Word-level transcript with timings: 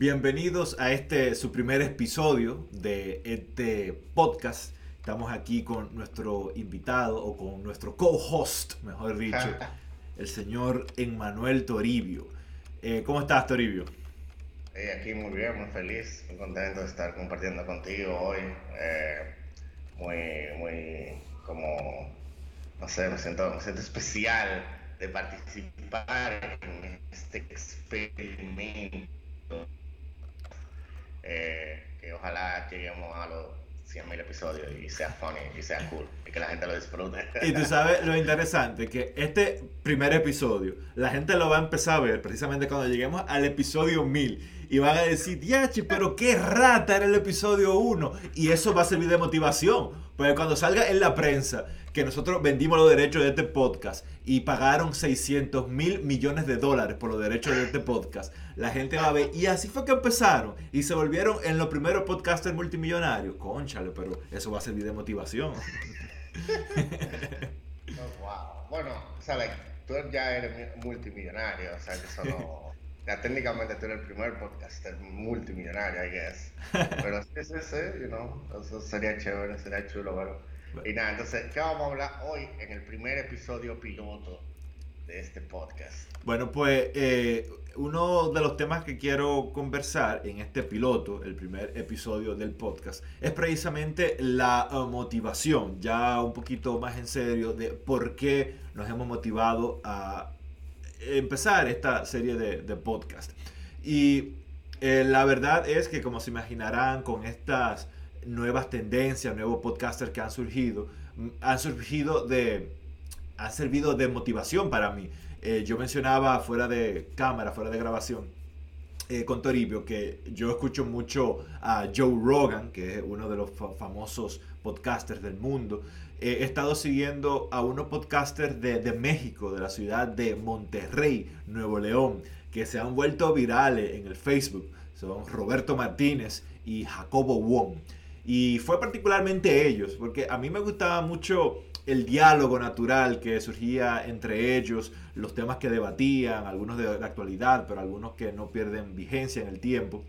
Bienvenidos 0.00 0.76
a 0.80 0.92
este 0.92 1.34
su 1.34 1.52
primer 1.52 1.82
episodio 1.82 2.66
de 2.70 3.20
este 3.22 3.92
podcast. 4.14 4.74
Estamos 4.96 5.30
aquí 5.30 5.62
con 5.62 5.94
nuestro 5.94 6.52
invitado 6.54 7.22
o 7.22 7.36
con 7.36 7.62
nuestro 7.62 7.94
co-host, 7.98 8.82
mejor 8.82 9.18
dicho, 9.18 9.58
el 10.16 10.26
señor 10.26 10.86
Emmanuel 10.96 11.66
Toribio. 11.66 12.26
Eh, 12.80 13.02
¿Cómo 13.04 13.20
estás, 13.20 13.46
Toribio? 13.46 13.84
aquí 14.98 15.12
muy 15.12 15.36
bien, 15.36 15.58
muy 15.58 15.68
feliz, 15.68 16.24
muy 16.28 16.38
contento 16.38 16.80
de 16.80 16.86
estar 16.86 17.14
compartiendo 17.14 17.66
contigo 17.66 18.18
hoy. 18.20 18.40
Eh, 18.80 19.34
muy, 19.98 20.16
muy, 20.56 21.22
como, 21.44 22.10
no 22.80 22.88
sé, 22.88 23.06
me 23.10 23.18
siento, 23.18 23.52
me 23.54 23.60
siento 23.60 23.82
especial 23.82 24.64
de 24.98 25.10
participar 25.10 26.58
en 26.62 26.98
este 27.12 27.36
experimento. 27.50 29.20
Eh, 31.22 31.82
que 32.00 32.12
ojalá 32.12 32.68
lleguemos 32.70 33.14
a 33.14 33.26
los 33.26 33.46
100.000 33.92 34.20
episodios 34.20 34.66
y 34.80 34.88
sea 34.88 35.10
funny 35.10 35.40
y 35.58 35.62
sea 35.62 35.88
cool 35.90 36.06
y 36.26 36.30
que 36.30 36.40
la 36.40 36.46
gente 36.46 36.66
lo 36.66 36.74
disfrute. 36.74 37.18
Y 37.42 37.52
tú 37.52 37.64
sabes 37.64 38.04
lo 38.06 38.16
interesante, 38.16 38.88
que 38.88 39.12
este 39.16 39.62
primer 39.82 40.12
episodio, 40.12 40.76
la 40.94 41.10
gente 41.10 41.36
lo 41.36 41.48
va 41.48 41.58
a 41.58 41.60
empezar 41.60 41.96
a 41.96 42.00
ver 42.00 42.22
precisamente 42.22 42.68
cuando 42.68 42.88
lleguemos 42.88 43.24
al 43.28 43.44
episodio 43.44 44.04
1000 44.04 44.59
y 44.70 44.78
van 44.78 44.96
a 44.96 45.02
decir, 45.02 45.40
Diachi, 45.40 45.82
pero 45.82 46.14
qué 46.14 46.36
rata 46.36 46.94
era 46.94 47.04
el 47.04 47.14
episodio 47.16 47.76
1. 47.76 48.12
Y 48.36 48.52
eso 48.52 48.72
va 48.72 48.82
a 48.82 48.84
servir 48.84 49.08
de 49.08 49.18
motivación. 49.18 49.90
Porque 50.16 50.36
cuando 50.36 50.54
salga 50.54 50.88
en 50.88 51.00
la 51.00 51.16
prensa 51.16 51.66
que 51.92 52.04
nosotros 52.04 52.40
vendimos 52.40 52.78
los 52.78 52.88
derechos 52.88 53.20
de 53.24 53.30
este 53.30 53.42
podcast 53.42 54.06
y 54.24 54.42
pagaron 54.42 54.94
600 54.94 55.66
mil 55.68 56.04
millones 56.04 56.46
de 56.46 56.56
dólares 56.56 56.96
por 56.96 57.10
los 57.10 57.20
derechos 57.20 57.56
de 57.56 57.64
este 57.64 57.80
podcast, 57.80 58.32
la 58.54 58.70
gente 58.70 58.96
va 58.96 59.06
a 59.06 59.12
ver. 59.12 59.30
Y 59.34 59.46
así 59.46 59.66
fue 59.66 59.84
que 59.84 59.90
empezaron. 59.90 60.54
Y 60.70 60.84
se 60.84 60.94
volvieron 60.94 61.38
en 61.42 61.58
los 61.58 61.66
primeros 61.66 62.04
podcasters 62.04 62.54
multimillonarios. 62.54 63.34
Conchale, 63.34 63.90
pero 63.90 64.20
eso 64.30 64.52
va 64.52 64.58
a 64.58 64.60
servir 64.60 64.84
de 64.84 64.92
motivación. 64.92 65.52
Wow. 68.20 68.68
Bueno, 68.70 68.90
o 68.94 69.22
tú 69.86 69.94
ya 70.12 70.36
eres 70.36 70.76
multimillonario, 70.76 71.70
o 71.76 71.80
sea, 71.80 72.00
que 72.00 72.06
eso 72.06 72.24
no 72.24 72.70
técnicamente 73.22 73.74
tú 73.74 73.86
eres 73.86 74.00
el 74.00 74.06
primer 74.06 74.38
podcaster 74.38 74.96
multimillonario, 74.96 76.04
I 76.04 76.10
guess. 76.10 76.52
Pero 77.02 77.22
sí, 77.22 77.44
sí, 77.44 77.54
sí, 77.62 77.76
you 78.00 78.08
know, 78.08 78.42
eso 78.60 78.80
sería 78.80 79.18
chévere, 79.18 79.58
sería 79.58 79.86
chulo, 79.86 80.14
bueno. 80.14 80.36
Y 80.84 80.92
nada, 80.92 81.12
entonces, 81.12 81.52
¿qué 81.52 81.60
vamos 81.60 81.82
a 81.82 81.86
hablar 81.86 82.10
hoy 82.24 82.48
en 82.60 82.70
el 82.70 82.82
primer 82.82 83.18
episodio 83.18 83.80
piloto 83.80 84.40
de 85.06 85.18
este 85.18 85.40
podcast? 85.40 86.08
Bueno, 86.24 86.52
pues 86.52 86.90
eh, 86.94 87.50
uno 87.74 88.30
de 88.30 88.40
los 88.40 88.56
temas 88.56 88.84
que 88.84 88.96
quiero 88.96 89.50
conversar 89.52 90.22
en 90.24 90.38
este 90.38 90.62
piloto, 90.62 91.24
el 91.24 91.34
primer 91.34 91.72
episodio 91.76 92.36
del 92.36 92.52
podcast, 92.52 93.02
es 93.20 93.32
precisamente 93.32 94.16
la 94.20 94.68
eh, 94.70 94.74
motivación, 94.88 95.80
ya 95.80 96.22
un 96.22 96.32
poquito 96.32 96.78
más 96.78 96.98
en 96.98 97.08
serio, 97.08 97.52
de 97.52 97.70
por 97.70 98.14
qué 98.14 98.54
nos 98.74 98.88
hemos 98.88 99.08
motivado 99.08 99.80
a 99.82 100.32
empezar 101.00 101.68
esta 101.68 102.04
serie 102.04 102.34
de, 102.34 102.62
de 102.62 102.76
podcast. 102.76 103.32
Y 103.82 104.34
eh, 104.80 105.04
la 105.06 105.24
verdad 105.24 105.68
es 105.68 105.88
que, 105.88 106.00
como 106.00 106.20
se 106.20 106.30
imaginarán, 106.30 107.02
con 107.02 107.24
estas 107.24 107.88
nuevas 108.24 108.70
tendencias, 108.70 109.34
nuevos 109.36 109.60
podcasters 109.60 110.10
que 110.10 110.20
han 110.20 110.30
surgido, 110.30 110.88
mm, 111.16 111.28
han 111.40 111.58
surgido 111.58 112.26
de, 112.26 112.72
han 113.36 113.52
servido 113.52 113.94
de 113.94 114.08
motivación 114.08 114.70
para 114.70 114.90
mí. 114.90 115.10
Eh, 115.42 115.64
yo 115.66 115.76
mencionaba 115.78 116.38
fuera 116.40 116.66
de 116.68 117.10
cámara, 117.14 117.52
fuera 117.52 117.70
de 117.70 117.78
grabación, 117.78 118.26
eh, 119.08 119.24
con 119.24 119.42
Toribio, 119.42 119.84
que 119.84 120.20
yo 120.32 120.50
escucho 120.50 120.84
mucho 120.84 121.44
a 121.60 121.88
Joe 121.94 122.14
Rogan, 122.22 122.70
que 122.70 122.96
es 122.96 123.04
uno 123.06 123.28
de 123.28 123.36
los 123.36 123.50
famosos 123.78 124.40
podcasters 124.62 125.22
del 125.22 125.34
mundo, 125.34 125.82
he 126.20 126.44
estado 126.44 126.74
siguiendo 126.74 127.48
a 127.50 127.62
unos 127.62 127.86
podcasters 127.86 128.60
de, 128.60 128.92
México, 128.92 129.52
de 129.52 129.60
la 129.60 129.70
ciudad 129.70 130.06
de 130.06 130.36
Monterrey, 130.36 131.30
Nuevo 131.46 131.78
León, 131.78 132.22
que 132.50 132.66
se 132.66 132.78
han 132.78 132.94
vuelto 132.94 133.32
virales 133.32 133.94
en 133.94 134.06
el 134.06 134.16
Facebook. 134.16 134.70
Son 134.94 135.26
Roberto 135.26 135.76
Martínez 135.76 136.44
y 136.66 136.84
Jacobo 136.84 137.40
Wong. 137.40 137.78
Y 138.24 138.58
fue 138.58 138.78
particularmente 138.78 139.66
ellos, 139.66 139.92
porque 139.98 140.26
a 140.28 140.36
mí 140.36 140.50
me 140.50 140.60
gustaba 140.60 141.00
mucho 141.00 141.62
el 141.86 142.04
diálogo 142.04 142.58
natural 142.58 143.18
que 143.20 143.40
surgía 143.40 144.04
entre 144.06 144.58
ellos, 144.58 144.92
los 145.14 145.34
temas 145.34 145.56
que 145.56 145.70
debatían, 145.70 146.46
algunos 146.46 146.76
de 146.76 146.98
la 146.98 147.06
actualidad, 147.06 147.66
pero 147.66 147.80
algunos 147.80 148.12
que 148.12 148.30
no 148.32 148.50
pierden 148.50 148.94
vigencia 148.94 149.40
en 149.42 149.48
el 149.48 149.58
tiempo. 149.58 150.04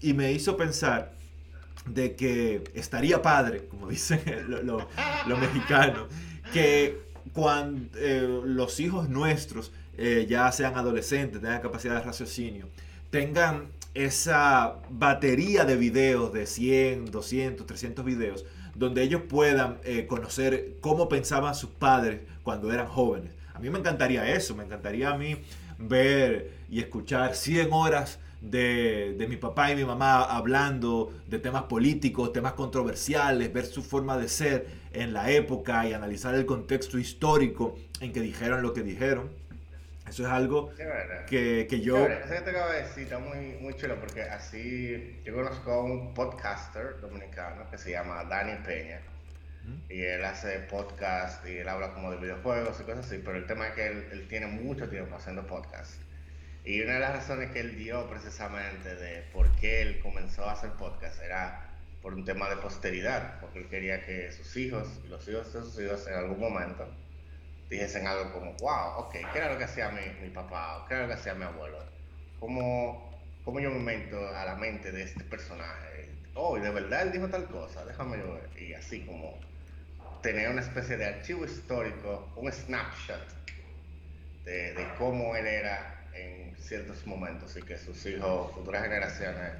Y 0.00 0.14
me 0.14 0.30
hizo 0.30 0.56
pensar 0.56 1.17
de 1.86 2.14
que 2.14 2.64
estaría 2.74 3.22
padre, 3.22 3.66
como 3.66 3.88
dicen 3.88 4.20
los 5.26 5.38
mexicanos, 5.38 6.06
que 6.52 7.00
cuando 7.32 7.98
eh, 7.98 8.40
los 8.44 8.80
hijos 8.80 9.08
nuestros 9.08 9.72
eh, 9.96 10.26
ya 10.28 10.50
sean 10.52 10.76
adolescentes, 10.76 11.40
tengan 11.40 11.60
capacidad 11.60 11.94
de 11.94 12.02
raciocinio, 12.02 12.68
tengan 13.10 13.68
esa 13.94 14.76
batería 14.90 15.64
de 15.64 15.76
videos 15.76 16.32
de 16.32 16.46
100, 16.46 17.10
200, 17.10 17.66
300 17.66 18.04
videos, 18.04 18.44
donde 18.74 19.02
ellos 19.02 19.22
puedan 19.28 19.78
eh, 19.84 20.06
conocer 20.06 20.76
cómo 20.80 21.08
pensaban 21.08 21.54
sus 21.54 21.70
padres 21.70 22.20
cuando 22.44 22.72
eran 22.72 22.86
jóvenes. 22.86 23.32
A 23.54 23.58
mí 23.58 23.70
me 23.70 23.80
encantaría 23.80 24.32
eso, 24.32 24.54
me 24.54 24.64
encantaría 24.64 25.10
a 25.10 25.18
mí 25.18 25.36
ver 25.78 26.52
y 26.70 26.78
escuchar 26.78 27.34
100 27.34 27.72
horas 27.72 28.20
de, 28.40 29.26
mi 29.28 29.36
papá 29.36 29.70
y 29.72 29.76
mi 29.76 29.84
mamá 29.84 30.22
hablando 30.22 31.12
de 31.26 31.38
temas 31.38 31.64
políticos, 31.64 32.32
temas 32.32 32.52
controversiales, 32.52 33.52
ver 33.52 33.66
su 33.66 33.82
forma 33.82 34.16
de 34.16 34.28
ser 34.28 34.66
en 34.92 35.12
la 35.12 35.30
época 35.30 35.86
y 35.86 35.92
analizar 35.92 36.34
el 36.34 36.46
contexto 36.46 36.98
histórico 36.98 37.76
en 38.00 38.12
que 38.12 38.20
dijeron 38.20 38.62
lo 38.62 38.72
que 38.72 38.82
dijeron. 38.82 39.30
Eso 40.08 40.22
es 40.22 40.30
algo 40.30 40.72
que, 41.28 41.66
que, 41.68 41.80
yo... 41.82 41.98
Eso 41.98 42.32
que 42.32 42.40
te 42.40 42.50
acabo 42.50 42.72
de 42.72 42.82
decir 42.82 43.02
está 43.02 43.18
muy, 43.18 43.58
muy 43.60 43.74
chulo 43.76 44.00
porque 44.00 44.22
así 44.22 45.20
yo 45.22 45.34
conozco 45.34 45.70
a 45.70 45.84
un 45.84 46.14
podcaster 46.14 46.98
dominicano 47.02 47.70
que 47.70 47.76
se 47.76 47.90
llama 47.90 48.24
Dani 48.24 48.54
Peña 48.64 49.00
y 49.90 50.00
él 50.00 50.24
hace 50.24 50.60
podcast 50.60 51.46
y 51.46 51.58
él 51.58 51.68
habla 51.68 51.92
como 51.92 52.10
de 52.10 52.16
videojuegos 52.16 52.80
y 52.80 52.84
cosas 52.84 53.04
así, 53.04 53.20
pero 53.22 53.36
el 53.36 53.46
tema 53.46 53.68
es 53.68 53.74
que 53.74 53.86
él, 53.86 54.08
él 54.12 54.26
tiene 54.28 54.46
mucho 54.46 54.88
tiempo 54.88 55.14
haciendo 55.14 55.46
podcast 55.46 56.00
y 56.68 56.82
una 56.82 56.94
de 56.94 57.00
las 57.00 57.12
razones 57.12 57.50
que 57.50 57.60
él 57.60 57.78
dio 57.78 58.06
precisamente 58.10 58.94
de 58.94 59.22
por 59.32 59.50
qué 59.56 59.80
él 59.80 60.00
comenzó 60.00 60.44
a 60.44 60.52
hacer 60.52 60.70
podcast 60.72 61.18
era 61.22 61.66
por 62.02 62.12
un 62.12 62.26
tema 62.26 62.50
de 62.50 62.56
posteridad, 62.56 63.40
porque 63.40 63.60
él 63.60 63.68
quería 63.70 64.04
que 64.04 64.30
sus 64.32 64.54
hijos 64.58 64.86
y 65.02 65.08
los 65.08 65.26
hijos 65.28 65.50
de 65.50 65.62
sus 65.62 65.80
hijos 65.80 66.06
en 66.06 66.12
algún 66.12 66.38
momento 66.38 66.86
dijesen 67.70 68.06
algo 68.06 68.34
como, 68.34 68.52
wow, 68.60 68.98
ok, 68.98 69.12
¿qué 69.32 69.38
era 69.38 69.50
lo 69.50 69.56
que 69.56 69.64
hacía 69.64 69.88
mi, 69.88 70.02
mi 70.20 70.28
papá? 70.28 70.84
¿Qué 70.86 70.92
era 70.92 71.04
lo 71.04 71.08
que 71.08 71.14
hacía 71.14 71.32
mi 71.32 71.44
abuelo? 71.44 71.78
¿Cómo, 72.38 73.18
¿Cómo 73.46 73.60
yo 73.60 73.70
me 73.70 73.78
meto 73.78 74.28
a 74.28 74.44
la 74.44 74.56
mente 74.56 74.92
de 74.92 75.04
este 75.04 75.24
personaje? 75.24 76.10
Oh, 76.34 76.58
y 76.58 76.60
de 76.60 76.68
verdad 76.68 77.00
él 77.00 77.12
dijo 77.12 77.28
tal 77.28 77.46
cosa, 77.46 77.82
déjame 77.86 78.18
yo 78.18 78.34
ver. 78.34 78.62
Y 78.62 78.74
así 78.74 79.06
como 79.06 79.40
tener 80.20 80.50
una 80.50 80.60
especie 80.60 80.98
de 80.98 81.06
archivo 81.06 81.46
histórico, 81.46 82.30
un 82.36 82.52
snapshot 82.52 83.26
de, 84.44 84.74
de 84.74 84.86
cómo 84.98 85.34
él 85.34 85.46
era 85.46 85.97
en 86.20 86.56
ciertos 86.58 87.06
momentos 87.06 87.56
y 87.56 87.62
que 87.62 87.78
sus 87.78 88.04
hijos, 88.06 88.52
futuras 88.52 88.82
generaciones 88.82 89.52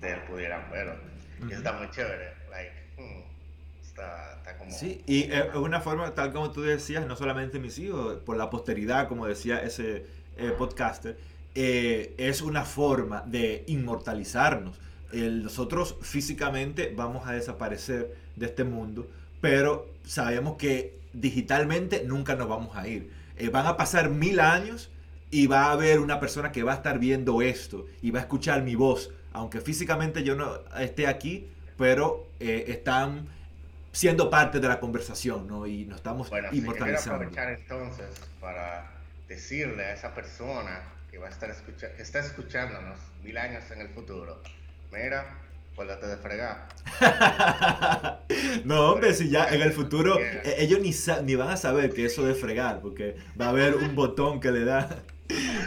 de 0.00 0.12
él 0.12 0.20
pudieran 0.28 0.70
verlo. 0.70 0.94
Y 1.48 1.52
está 1.52 1.72
muy 1.72 1.90
chévere. 1.90 2.32
Like, 2.50 2.72
hmm, 2.98 3.22
está, 3.82 4.34
está, 4.36 4.58
como... 4.58 4.70
Sí, 4.70 5.02
y 5.06 5.32
es 5.32 5.54
una 5.54 5.80
forma, 5.80 6.14
tal 6.14 6.32
como 6.32 6.50
tú 6.50 6.62
decías, 6.62 7.06
no 7.06 7.16
solamente 7.16 7.58
mis 7.58 7.78
hijos, 7.78 8.18
por 8.18 8.36
la 8.36 8.50
posteridad, 8.50 9.08
como 9.08 9.26
decía 9.26 9.62
ese 9.62 10.06
eh, 10.36 10.52
podcaster, 10.56 11.18
eh, 11.54 12.14
es 12.16 12.42
una 12.42 12.64
forma 12.64 13.22
de 13.26 13.64
inmortalizarnos. 13.66 14.78
nosotros 15.12 15.96
físicamente 16.00 16.92
vamos 16.94 17.26
a 17.26 17.32
desaparecer 17.32 18.16
de 18.36 18.46
este 18.46 18.64
mundo, 18.64 19.06
pero 19.40 19.90
sabemos 20.04 20.56
que 20.56 20.98
digitalmente 21.12 22.04
nunca 22.04 22.34
nos 22.34 22.48
vamos 22.48 22.76
a 22.76 22.86
ir. 22.88 23.10
Eh, 23.36 23.48
van 23.48 23.66
a 23.66 23.76
pasar 23.76 24.08
mil 24.10 24.40
años 24.40 24.90
y 25.32 25.46
va 25.46 25.64
a 25.64 25.72
haber 25.72 25.98
una 25.98 26.20
persona 26.20 26.52
que 26.52 26.62
va 26.62 26.72
a 26.72 26.74
estar 26.76 26.98
viendo 26.98 27.40
esto 27.40 27.86
y 28.02 28.10
va 28.10 28.20
a 28.20 28.22
escuchar 28.22 28.62
mi 28.62 28.74
voz, 28.74 29.10
aunque 29.32 29.62
físicamente 29.62 30.22
yo 30.22 30.36
no 30.36 30.60
esté 30.78 31.06
aquí, 31.06 31.48
pero 31.78 32.28
eh, 32.38 32.66
están 32.68 33.26
siendo 33.92 34.28
parte 34.28 34.60
de 34.60 34.68
la 34.68 34.78
conversación, 34.78 35.48
¿no? 35.48 35.66
Y 35.66 35.86
nos 35.86 35.96
estamos 35.96 36.28
bueno, 36.28 36.48
inmortalizando. 36.52 37.30
quiero 37.30 37.42
aprovechar 37.42 37.48
entonces 37.50 38.20
para 38.40 38.90
decirle 39.26 39.84
a 39.84 39.94
esa 39.94 40.14
persona 40.14 40.82
que 41.10 41.16
va 41.16 41.28
a 41.28 41.30
estar 41.30 41.48
escuchando, 41.48 41.96
que 41.96 42.02
está 42.02 42.18
escuchándonos 42.18 42.98
mil 43.24 43.38
años 43.38 43.64
en 43.70 43.80
el 43.80 43.88
futuro, 43.88 44.38
mira, 44.92 45.38
Acuérdate 45.72 46.06
de 46.06 46.16
fregar. 46.18 46.68
no, 48.66 48.90
hombre, 48.90 49.14
si 49.14 49.30
ya 49.30 49.48
en 49.48 49.62
el 49.62 49.72
futuro 49.72 50.18
eh, 50.20 50.56
ellos 50.58 50.80
ni, 50.80 50.92
ni 51.24 51.34
van 51.34 51.48
a 51.48 51.56
saber 51.56 51.94
que 51.94 52.04
eso 52.04 52.26
de 52.26 52.34
fregar, 52.34 52.80
porque 52.82 53.16
va 53.40 53.46
a 53.46 53.48
haber 53.48 53.76
un 53.76 53.94
botón 53.94 54.38
que 54.38 54.52
le 54.52 54.66
da 54.66 55.02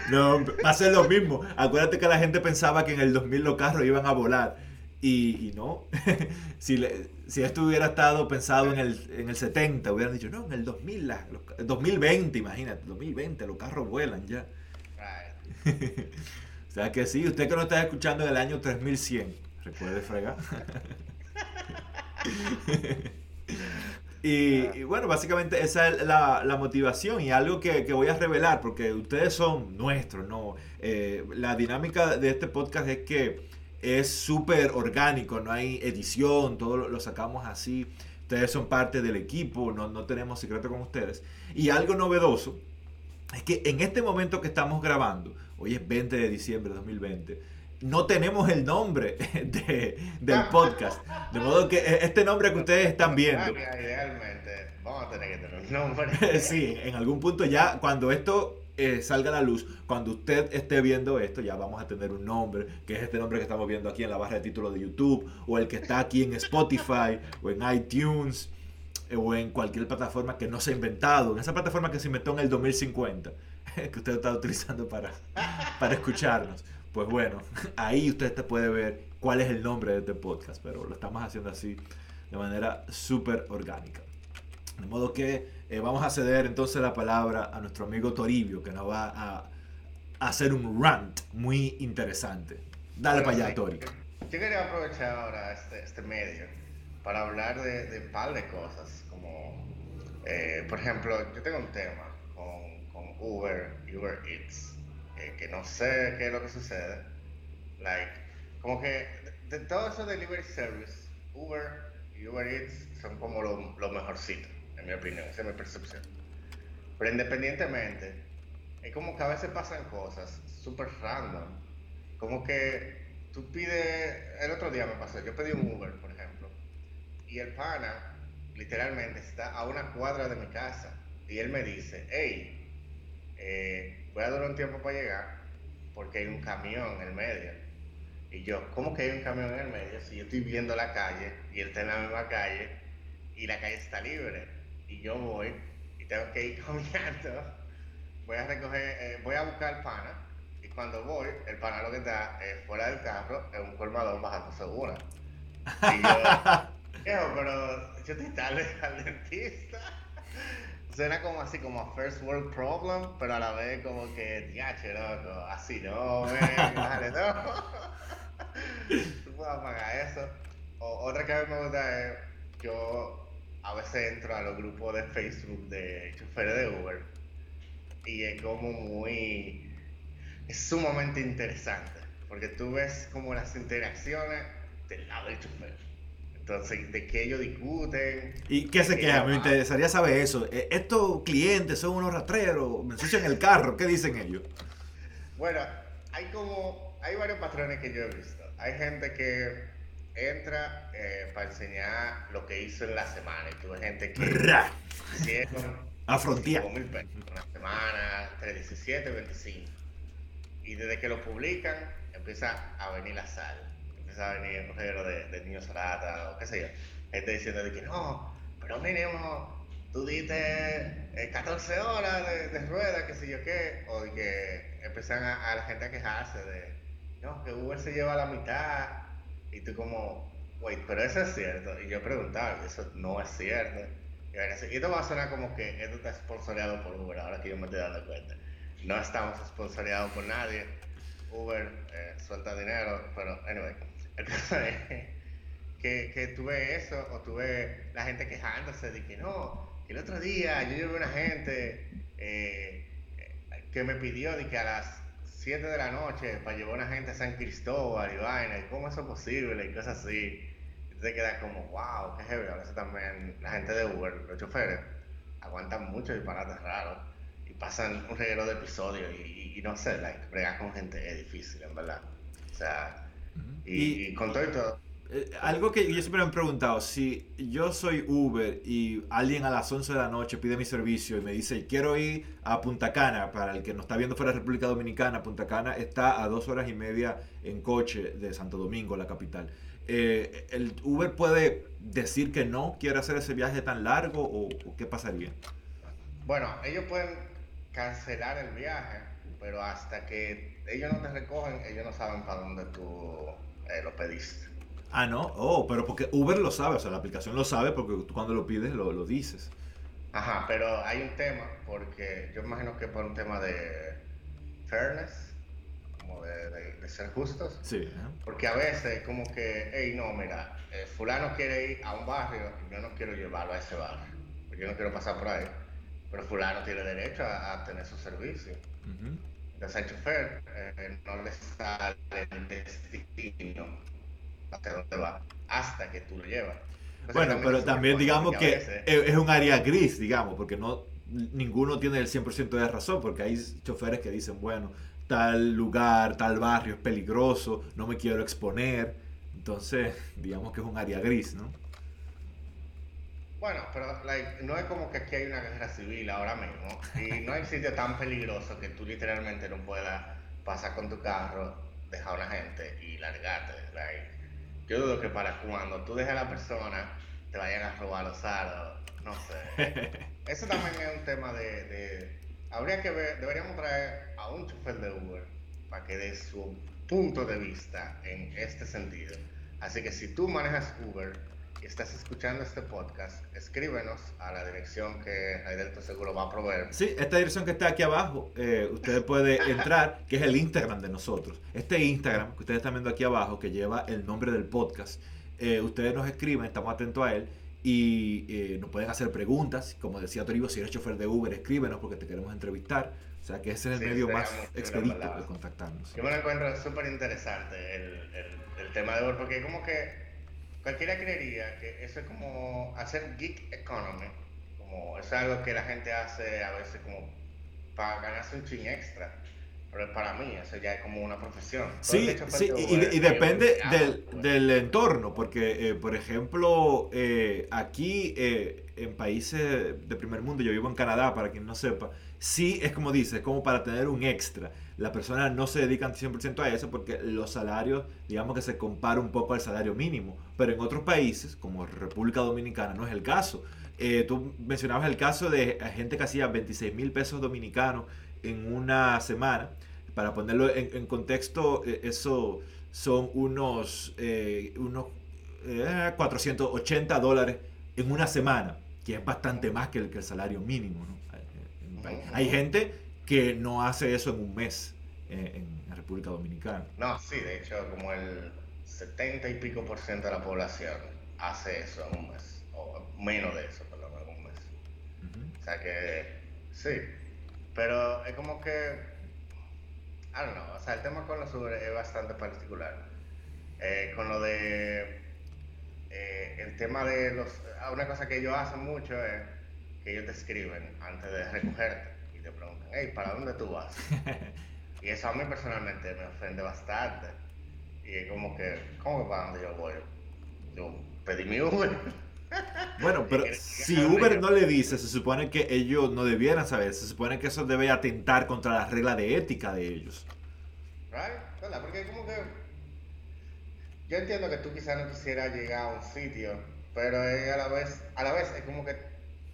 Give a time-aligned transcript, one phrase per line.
[0.10, 1.42] No, va a ser lo mismo.
[1.56, 4.58] Acuérdate que la gente pensaba que en el 2000 los carros iban a volar.
[5.02, 5.84] Y, no.
[6.60, 6.84] si,
[7.28, 10.66] si esto hubiera estado pensado en el, en el 70, hubieran dicho, no, en el
[10.66, 11.14] 2000,
[11.60, 14.48] 2020, imagínate, 2020, los carros vuelan ya.
[15.66, 20.38] o sea que sí, usted que no está escuchando en el año 3100, recuerde fregar.
[24.27, 29.36] Y, bueno, básicamente esa es la, motivación y algo que, voy a revelar, porque ustedes
[29.36, 30.56] son nuestros, ¿no?
[30.80, 33.48] Eh, la dinámica de este podcast es que
[33.83, 37.86] es súper orgánico, no hay edición, todo lo, sacamos así.
[38.24, 41.22] Ustedes son parte del equipo, no, no tenemos secreto con ustedes.
[41.54, 42.57] Y algo novedoso
[43.36, 47.42] es que en este momento que estamos grabando, hoy es 20 de diciembre de 2020,
[47.81, 49.18] no tenemos el nombre
[50.22, 51.06] del podcast.
[51.31, 53.51] De modo que e, este nombre que ustedes están viendo.
[53.51, 56.39] Idealmente, vamos a tener que tener un nombre.
[56.39, 60.81] sí, en algún punto ya, cuando esto eh, salga a la luz, cuando usted esté
[60.81, 63.89] viendo esto, ya vamos a tener un nombre, que es este nombre que estamos viendo
[63.89, 67.19] aquí en la barra de título de YouTube, o el que está aquí en Spotify,
[67.42, 68.50] o en iTunes,
[69.10, 72.07] eh, o en cualquier plataforma que no se ha inventado, en esa plataforma que se
[72.07, 73.31] inventó en el 2050,
[73.75, 75.12] que usted está utilizando para,
[75.80, 76.63] para escucharnos.
[76.96, 77.42] Pues bueno,
[77.76, 81.22] ahí usted te puede ver cuál es el nombre de este podcast, pero lo estamos
[81.22, 81.76] haciendo así
[82.32, 84.00] de manera súper orgánica.
[84.80, 88.72] De modo que eh, vamos a ceder entonces la palabra a nuestro amigo Toribio, que
[88.72, 89.50] nos va a,
[90.22, 92.62] hacer un rant muy interesante.
[92.96, 93.78] Dale para allá, Tori.
[93.78, 96.46] Yo quería aprovechar ahora este, este medio
[97.04, 99.68] para hablar de, de un par de cosas, como,
[100.26, 104.75] eh, por ejemplo, yo tengo un tema con, con Uber, Uber Eats
[105.33, 107.04] que no sé qué es lo que sucede.
[107.80, 108.12] Like,
[108.62, 109.07] como que
[109.50, 114.48] de, todo eso de delivery service, Uber y Uber Eats son como lo, lo mejorcito,
[114.77, 116.01] en mi opinión, esa es mi percepción.
[116.98, 118.13] Pero independientemente,
[118.81, 121.48] es como que a veces pasan cosas súper random.
[122.18, 126.50] Como que tú pides, el otro día me pasó, yo pedí un Uber, por ejemplo,
[127.27, 128.16] y el pana
[128.56, 130.94] literalmente está a una cuadra de mi casa
[131.27, 132.72] y él me dice, hey,
[133.38, 135.38] eh, voy a durar un tiempo para llegar
[135.94, 137.52] porque hay un camión en el medio.
[138.32, 140.00] Y yo, ¿cómo que hay un camión en el medio?
[140.02, 142.70] Si yo estoy viendo la calle y él está en la misma calle
[143.36, 144.48] y la calle está libre
[144.88, 145.54] y yo voy
[146.00, 147.44] y tengo que ir caminando,
[148.26, 150.14] voy a recoger, eh, voy a buscar el pana
[150.62, 154.52] y cuando voy, el pana lo que está fuera del carro es un colmador bajando
[154.54, 154.96] segura.
[155.94, 156.64] Y yo,
[157.36, 159.78] pero yo estoy tarde al dentista.
[160.96, 164.94] Suena como así, como a first world problem, pero a la vez como que, diache,
[164.94, 166.40] loco, así no, ven,
[166.76, 167.34] dale, no.
[169.26, 170.26] Tú puedes apagar eso.
[170.80, 172.18] O, otra que a mí me gusta es,
[172.62, 173.30] yo
[173.64, 177.04] a veces entro a los grupos de Facebook de choferes de Uber
[178.06, 179.70] y es como muy,
[180.48, 182.00] es sumamente interesante,
[182.30, 184.46] porque tú ves como las interacciones
[184.88, 185.85] del lado del chofer
[186.48, 188.36] entonces, ¿de qué ellos discuten?
[188.48, 189.24] ¿Y qué se queja?
[189.24, 190.48] Me interesaría saber eso.
[190.52, 192.86] Eh, ¿Estos clientes son unos rastreros?
[192.86, 193.76] ¿Me ensucian el carro?
[193.76, 194.44] ¿Qué dicen ellos?
[195.38, 195.62] Bueno,
[196.12, 197.00] hay como...
[197.02, 198.44] Hay varios patrones que yo he visto.
[198.60, 199.64] Hay gente que
[200.14, 203.50] entra eh, para enseñar lo que hizo en la semana.
[203.50, 204.24] Y tuve gente que...
[205.16, 205.96] Hicieron...
[206.06, 206.64] A frontear.
[206.64, 209.72] Una semana, entre 17 y 25.
[210.64, 211.76] Y desde que lo publican,
[212.14, 213.75] empieza a venir la sal
[214.20, 216.68] a venir género de, de niños rata o qué sé yo,
[217.12, 219.56] gente diciendo de que no, pero mínimo
[219.92, 225.24] tú diste 14 eh, horas de, rueda, qué sé yo qué, o de que empiezan
[225.24, 226.74] a, la gente a quejarse de,
[227.22, 228.89] no, que Uber se lleva la mitad,
[229.51, 233.30] y tú como, wait, pero eso es cierto, y yo preguntaba, y eso no es
[233.38, 233.86] cierto,
[234.70, 237.56] y esto va a sonar como que esto está sponsoreado por Uber, ahora que yo
[237.56, 238.36] me estoy dando cuenta.
[238.84, 240.66] No estamos sponsoreados por nadie.
[241.32, 243.74] Uber eh, suelta dinero, pero anyway.
[245.81, 250.63] que, que tuve eso, o tuve la gente quejándose de que no, el otro día
[250.63, 252.86] yo llevé una gente eh,
[253.72, 255.01] que me pidió de que a las
[255.45, 258.88] 7 de la noche para llevar una gente a San Cristóbal y vaina, y cómo
[258.88, 260.50] eso es posible, y cosas así.
[260.91, 262.48] Y te quedas como, wow, qué heavy.
[262.48, 264.79] A veces también la gente de Uber, los choferes,
[265.41, 266.98] aguantan muchos disparates raros
[267.45, 271.62] y pasan un reguero de episodios y, no sé, like, bregar con gente es difícil,
[271.62, 272.01] en verdad.
[272.51, 273.05] O sea,
[273.65, 274.80] y, con todo esto...
[275.12, 279.51] Eh, algo que yo siempre me he preguntado, si yo soy Uber y alguien a
[279.51, 282.92] las 11 de la noche pide mi servicio y me dice, quiero ir a Punta
[282.92, 286.27] Cana, para el que nos está viendo fuera de República Dominicana, Punta Cana está a
[286.27, 289.48] dos horas y media en coche de Santo Domingo, la capital.
[289.88, 294.86] Eh, ¿El Uber puede decir que no quiere hacer ese viaje tan largo o, qué
[294.86, 295.30] pasaría?
[296.25, 297.12] Bueno, ellos pueden
[297.72, 299.00] cancelar el viaje,
[299.46, 303.28] pero hasta que ellos no te recogen, ellos no saben para dónde tú
[303.70, 304.48] eh, lo pediste.
[304.92, 307.94] Ah, no, oh, pero porque Uber lo sabe, o sea, la aplicación lo sabe porque
[308.08, 309.52] tú cuando lo pides lo, lo dices.
[310.14, 313.94] Ajá, pero hay un tema, porque yo imagino que por un tema de
[314.66, 315.12] fairness,
[316.00, 317.60] como de, ser justos.
[317.62, 317.88] Sí.
[318.24, 322.52] Porque a veces como que, hey, no, mira, eh, fulano quiere ir a un barrio
[322.68, 324.06] y yo no quiero llevarlo a ese barrio,
[324.48, 325.46] porque yo no quiero pasar por ahí,
[326.10, 328.56] pero fulano tiene derecho a, tener su servicio.
[329.56, 331.96] Entonces el chofer eh, no le sale
[332.32, 333.66] el destino
[334.52, 336.58] hacia dónde va hasta que tú lo llevas.
[337.14, 342.08] bueno, pero también digamos que, es un área gris, digamos, porque no ninguno tiene el
[342.08, 344.72] 100% de razón, porque hay choferes que dicen, bueno,
[345.08, 348.96] tal lugar, tal barrio es peligroso, no me quiero exponer.
[349.36, 351.52] Entonces, digamos que es un área gris, ¿no?
[353.39, 354.01] Bueno, pero
[354.42, 357.74] no es como que aquí hay una guerra civil ahora mismo y no hay sitio
[357.74, 360.04] tan peligroso que tú literalmente no puedas
[360.44, 361.56] pasar con tu carro,
[361.92, 363.65] dejar a una gente y largarte.
[364.68, 366.89] Yo dudo que para cuando tú dejes a la persona
[367.32, 369.92] te vayan a robar los aros, no sé.
[370.27, 372.18] Eso también es un tema de,
[372.50, 375.24] Habría que ver, deberíamos traer a un chofer de Uber
[375.70, 379.15] para que dé su punto de vista en este sentido.
[379.60, 381.13] Así que si tú manejas Uber
[381.62, 386.68] estás escuchando este podcast, escríbenos a la dirección que Delta Seguro va a proveer.
[386.72, 390.82] Sí, esta dirección que está aquí abajo, eh, usted puede entrar, que es el Instagram
[390.82, 391.42] de nosotros.
[391.54, 395.02] Este Instagram que ustedes están viendo aquí abajo, que lleva el nombre del podcast,
[395.40, 397.28] eh, ustedes nos escriben, estamos atentos a él
[397.64, 399.76] y eh, nos pueden hacer preguntas.
[399.82, 402.94] Como decía Toribo, si eres chofer de Uber, escríbenos porque te queremos entrevistar.
[403.22, 405.96] O sea que ese es el medio más expedito de contactarnos.
[405.96, 408.16] Yo me lo encuentro súper interesante el,
[408.60, 410.05] el, tema de Uber porque como que
[410.65, 414.07] cualquiera creería que eso es como hacer geek economy.
[414.57, 417.07] Como es algo que la gente hace a veces como
[417.75, 419.13] para ganarse un ching extra
[419.75, 421.67] pero para mí eso ya es como una profesión.
[421.81, 428.95] Sí, sí y, depende del, del, entorno, porque, eh, por ejemplo, eh, aquí eh, en
[428.95, 432.93] países de primer mundo, yo vivo en Canadá, para quien no sepa, sí es como
[432.93, 434.50] dice, es como para tener un extra.
[434.77, 439.00] Las personas no se dedican 100% a eso porque los salarios, digamos que se compara
[439.00, 443.01] un poco al salario mínimo, pero en otros países, como República Dominicana, no es el
[443.01, 443.44] caso.
[444.08, 447.86] tú mencionabas el caso de gente que hacía 26 mil pesos dominicanos
[448.24, 449.50] en una semana.
[449.94, 452.41] Para ponerlo en, contexto, eh, eso
[452.72, 454.88] son unos, eh, unos
[455.96, 457.38] 480 eh, dólares
[457.77, 460.86] en una semana, que es bastante más que el, que el salario mínimo.
[462.13, 462.74] Hay gente
[463.06, 464.74] que no hace eso en un mes
[465.10, 466.66] en, la República Dominicana.
[466.78, 468.32] No, sí, de hecho, como el
[468.66, 470.76] 70 y pico por ciento de la población
[471.20, 474.34] hace eso en un mes, o menos de eso, menos en un mes.
[475.40, 476.20] O sea que,
[476.52, 476.82] sí,
[477.54, 478.80] pero es como que,
[480.14, 482.76] I don't know, o sea, el tema con los Uber es bastante particular.
[483.62, 485.00] Eh, con lo de,
[485.92, 487.28] eh, el tema de los,
[487.72, 489.22] una cosa que ellos hacen mucho es
[489.84, 491.95] que ellos te escriben antes de recogerte
[492.25, 493.75] te preguntan, hey, ¿para dónde tú vas?
[494.82, 497.08] y eso a mí personalmente me ofende bastante.
[497.84, 499.74] Y es como que, ¿cómo que para dónde yo voy?
[500.55, 501.72] Yo pedí mi Uber.
[502.82, 506.86] Bueno, pero si Uber no le dice, se supone que ellos no debieran saber, se
[506.86, 510.05] supone que eso debe atentar contra la regla de ética de ellos.
[510.91, 511.62] Right?
[511.62, 512.13] Porque como que
[513.88, 516.38] yo entiendo que tú quizás no quisieras llegar a un sitio,
[516.74, 518.75] pero a la vez, a la vez es como que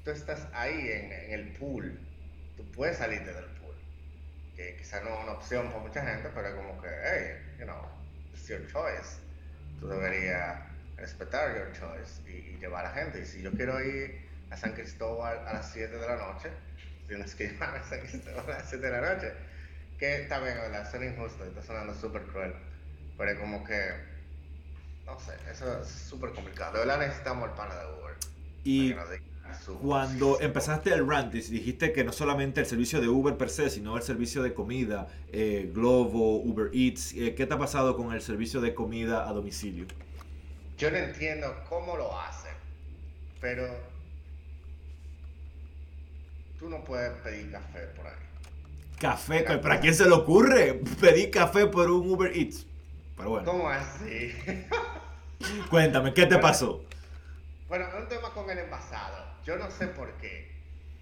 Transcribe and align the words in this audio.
tú 0.03 0.12
estás 0.12 0.48
ahí 0.53 0.91
en, 0.91 1.12
en 1.12 1.31
el 1.31 1.53
pool, 1.53 1.98
tú 2.62 2.72
puedes 2.72 2.98
salirte 2.98 3.34
del 3.34 3.46
pool, 3.46 3.75
que 4.56 4.75
quizás 4.77 5.03
no 5.03 5.10
es 5.10 5.24
una 5.24 5.32
opción 5.34 5.68
para 5.68 5.80
mucha 5.80 6.06
gente, 6.06 6.30
pero 6.34 6.48
es 6.48 6.56
como 6.56 6.82
que, 6.82 6.89
hey, 6.89 7.56
you 7.60 7.65
know, 7.65 7.88
it's 8.34 8.48
your 8.48 8.65
choice, 8.68 9.20
tú 9.80 9.88
deberías 9.88 10.60
respetar 10.98 11.56
your 11.56 11.72
choice 11.74 12.22
y, 12.30 12.58
llevar 12.62 12.86
a 12.86 12.91
gente. 12.91 13.22
Y 13.22 13.25
si 13.25 13.41
yo 13.41 13.51
quiero 13.51 13.82
ir 13.84 14.30
a 14.51 14.58
San 14.58 14.74
Cristóbal 14.74 15.39
a 15.48 15.53
las 15.53 15.72
7 15.72 15.98
de 15.98 16.08
la 16.08 16.15
noche, 16.15 16.51
tienes 17.08 17.34
que 17.34 17.48
llevarme 17.50 17.80
a 17.80 17.84
San 17.84 18.01
Cristóbal 18.01 18.46
a 18.46 18.60
las 18.60 18.70
7 18.70 18.86
de 18.86 19.01
la 19.01 19.15
noche. 19.15 19.34
Que 19.98 20.22
está 20.22 20.39
bien, 20.39 20.56
¿verdad? 20.56 20.89
Suena 20.89 21.08
injusto, 21.08 21.44
está 21.44 21.63
sonando 21.63 21.96
súper 21.96 22.22
cruel. 22.24 22.53
Pero 23.18 23.32
es 23.32 23.39
como 23.39 23.63
que, 23.63 23.94
no 25.06 25.20
sé, 25.20 25.34
eso 25.50 25.82
es 25.82 25.88
súper 25.88 26.34
complicado. 26.34 26.74
De 26.74 26.80
verdad 26.80 27.00
necesitamos 27.00 27.50
el 27.50 27.56
pana 27.56 27.75
de 27.75 27.86
Uber. 28.00 28.15
Y 28.63 28.94
cuando 29.81 30.39
empezaste 30.41 30.93
el 30.93 31.07
rant, 31.07 31.33
dijiste 31.33 31.91
que 31.91 32.03
no 32.03 32.12
solamente 32.12 32.62
el 32.62 32.65
servicio 32.65 33.01
de 33.01 33.07
Uber 33.07 33.38
per 33.38 33.50
se, 33.50 33.69
sino 33.69 33.95
el 33.98 34.03
servicio 34.03 34.43
de 34.43 34.53
comida, 34.53 35.07
eh, 35.31 35.71
Globo, 35.74 36.38
Uber 36.38 36.69
Eats, 36.74 37.13
eh, 37.13 37.36
¿qué 37.36 37.45
te 37.45 37.53
ha 37.53 37.57
pasado 37.57 37.95
con 37.95 38.13
el 38.13 38.21
servicio 38.21 38.62
de 38.62 38.74
comida 38.74 39.27
a 39.27 39.33
domicilio? 39.33 39.86
Yo 40.77 40.89
no 40.91 40.98
entiendo 40.98 41.53
cómo 41.69 41.95
lo 41.95 42.19
hacen, 42.19 42.53
pero 43.39 43.67
tú 46.60 46.69
no 46.69 46.83
puedes 46.83 47.12
pedir 47.19 47.51
café 47.51 47.81
por 47.95 48.07
ahí. 48.07 48.13
¿Café? 49.00 49.41
¿Para 49.41 49.79
quién 49.79 49.95
se 49.95 50.05
le 50.05 50.12
ocurre 50.12 50.81
pedir 51.00 51.31
café 51.31 51.65
por 51.65 51.89
un 51.89 52.10
Uber 52.10 52.36
Eats? 52.36 52.65
Pero 53.17 53.29
bueno. 53.29 53.51
¿Cómo 53.51 53.69
así? 53.69 54.31
Cuéntame, 55.69 56.13
¿qué 56.13 56.25
te 56.25 56.38
pasó? 56.38 56.83
Bueno, 57.72 57.88
un 57.98 58.10
tema 58.10 58.34
con 58.34 58.50
el 58.50 58.60
envasado. 58.60 59.34
Yo 59.46 59.56
no 59.56 59.72
sé 59.72 59.88
por 59.88 60.12
qué. 60.18 60.51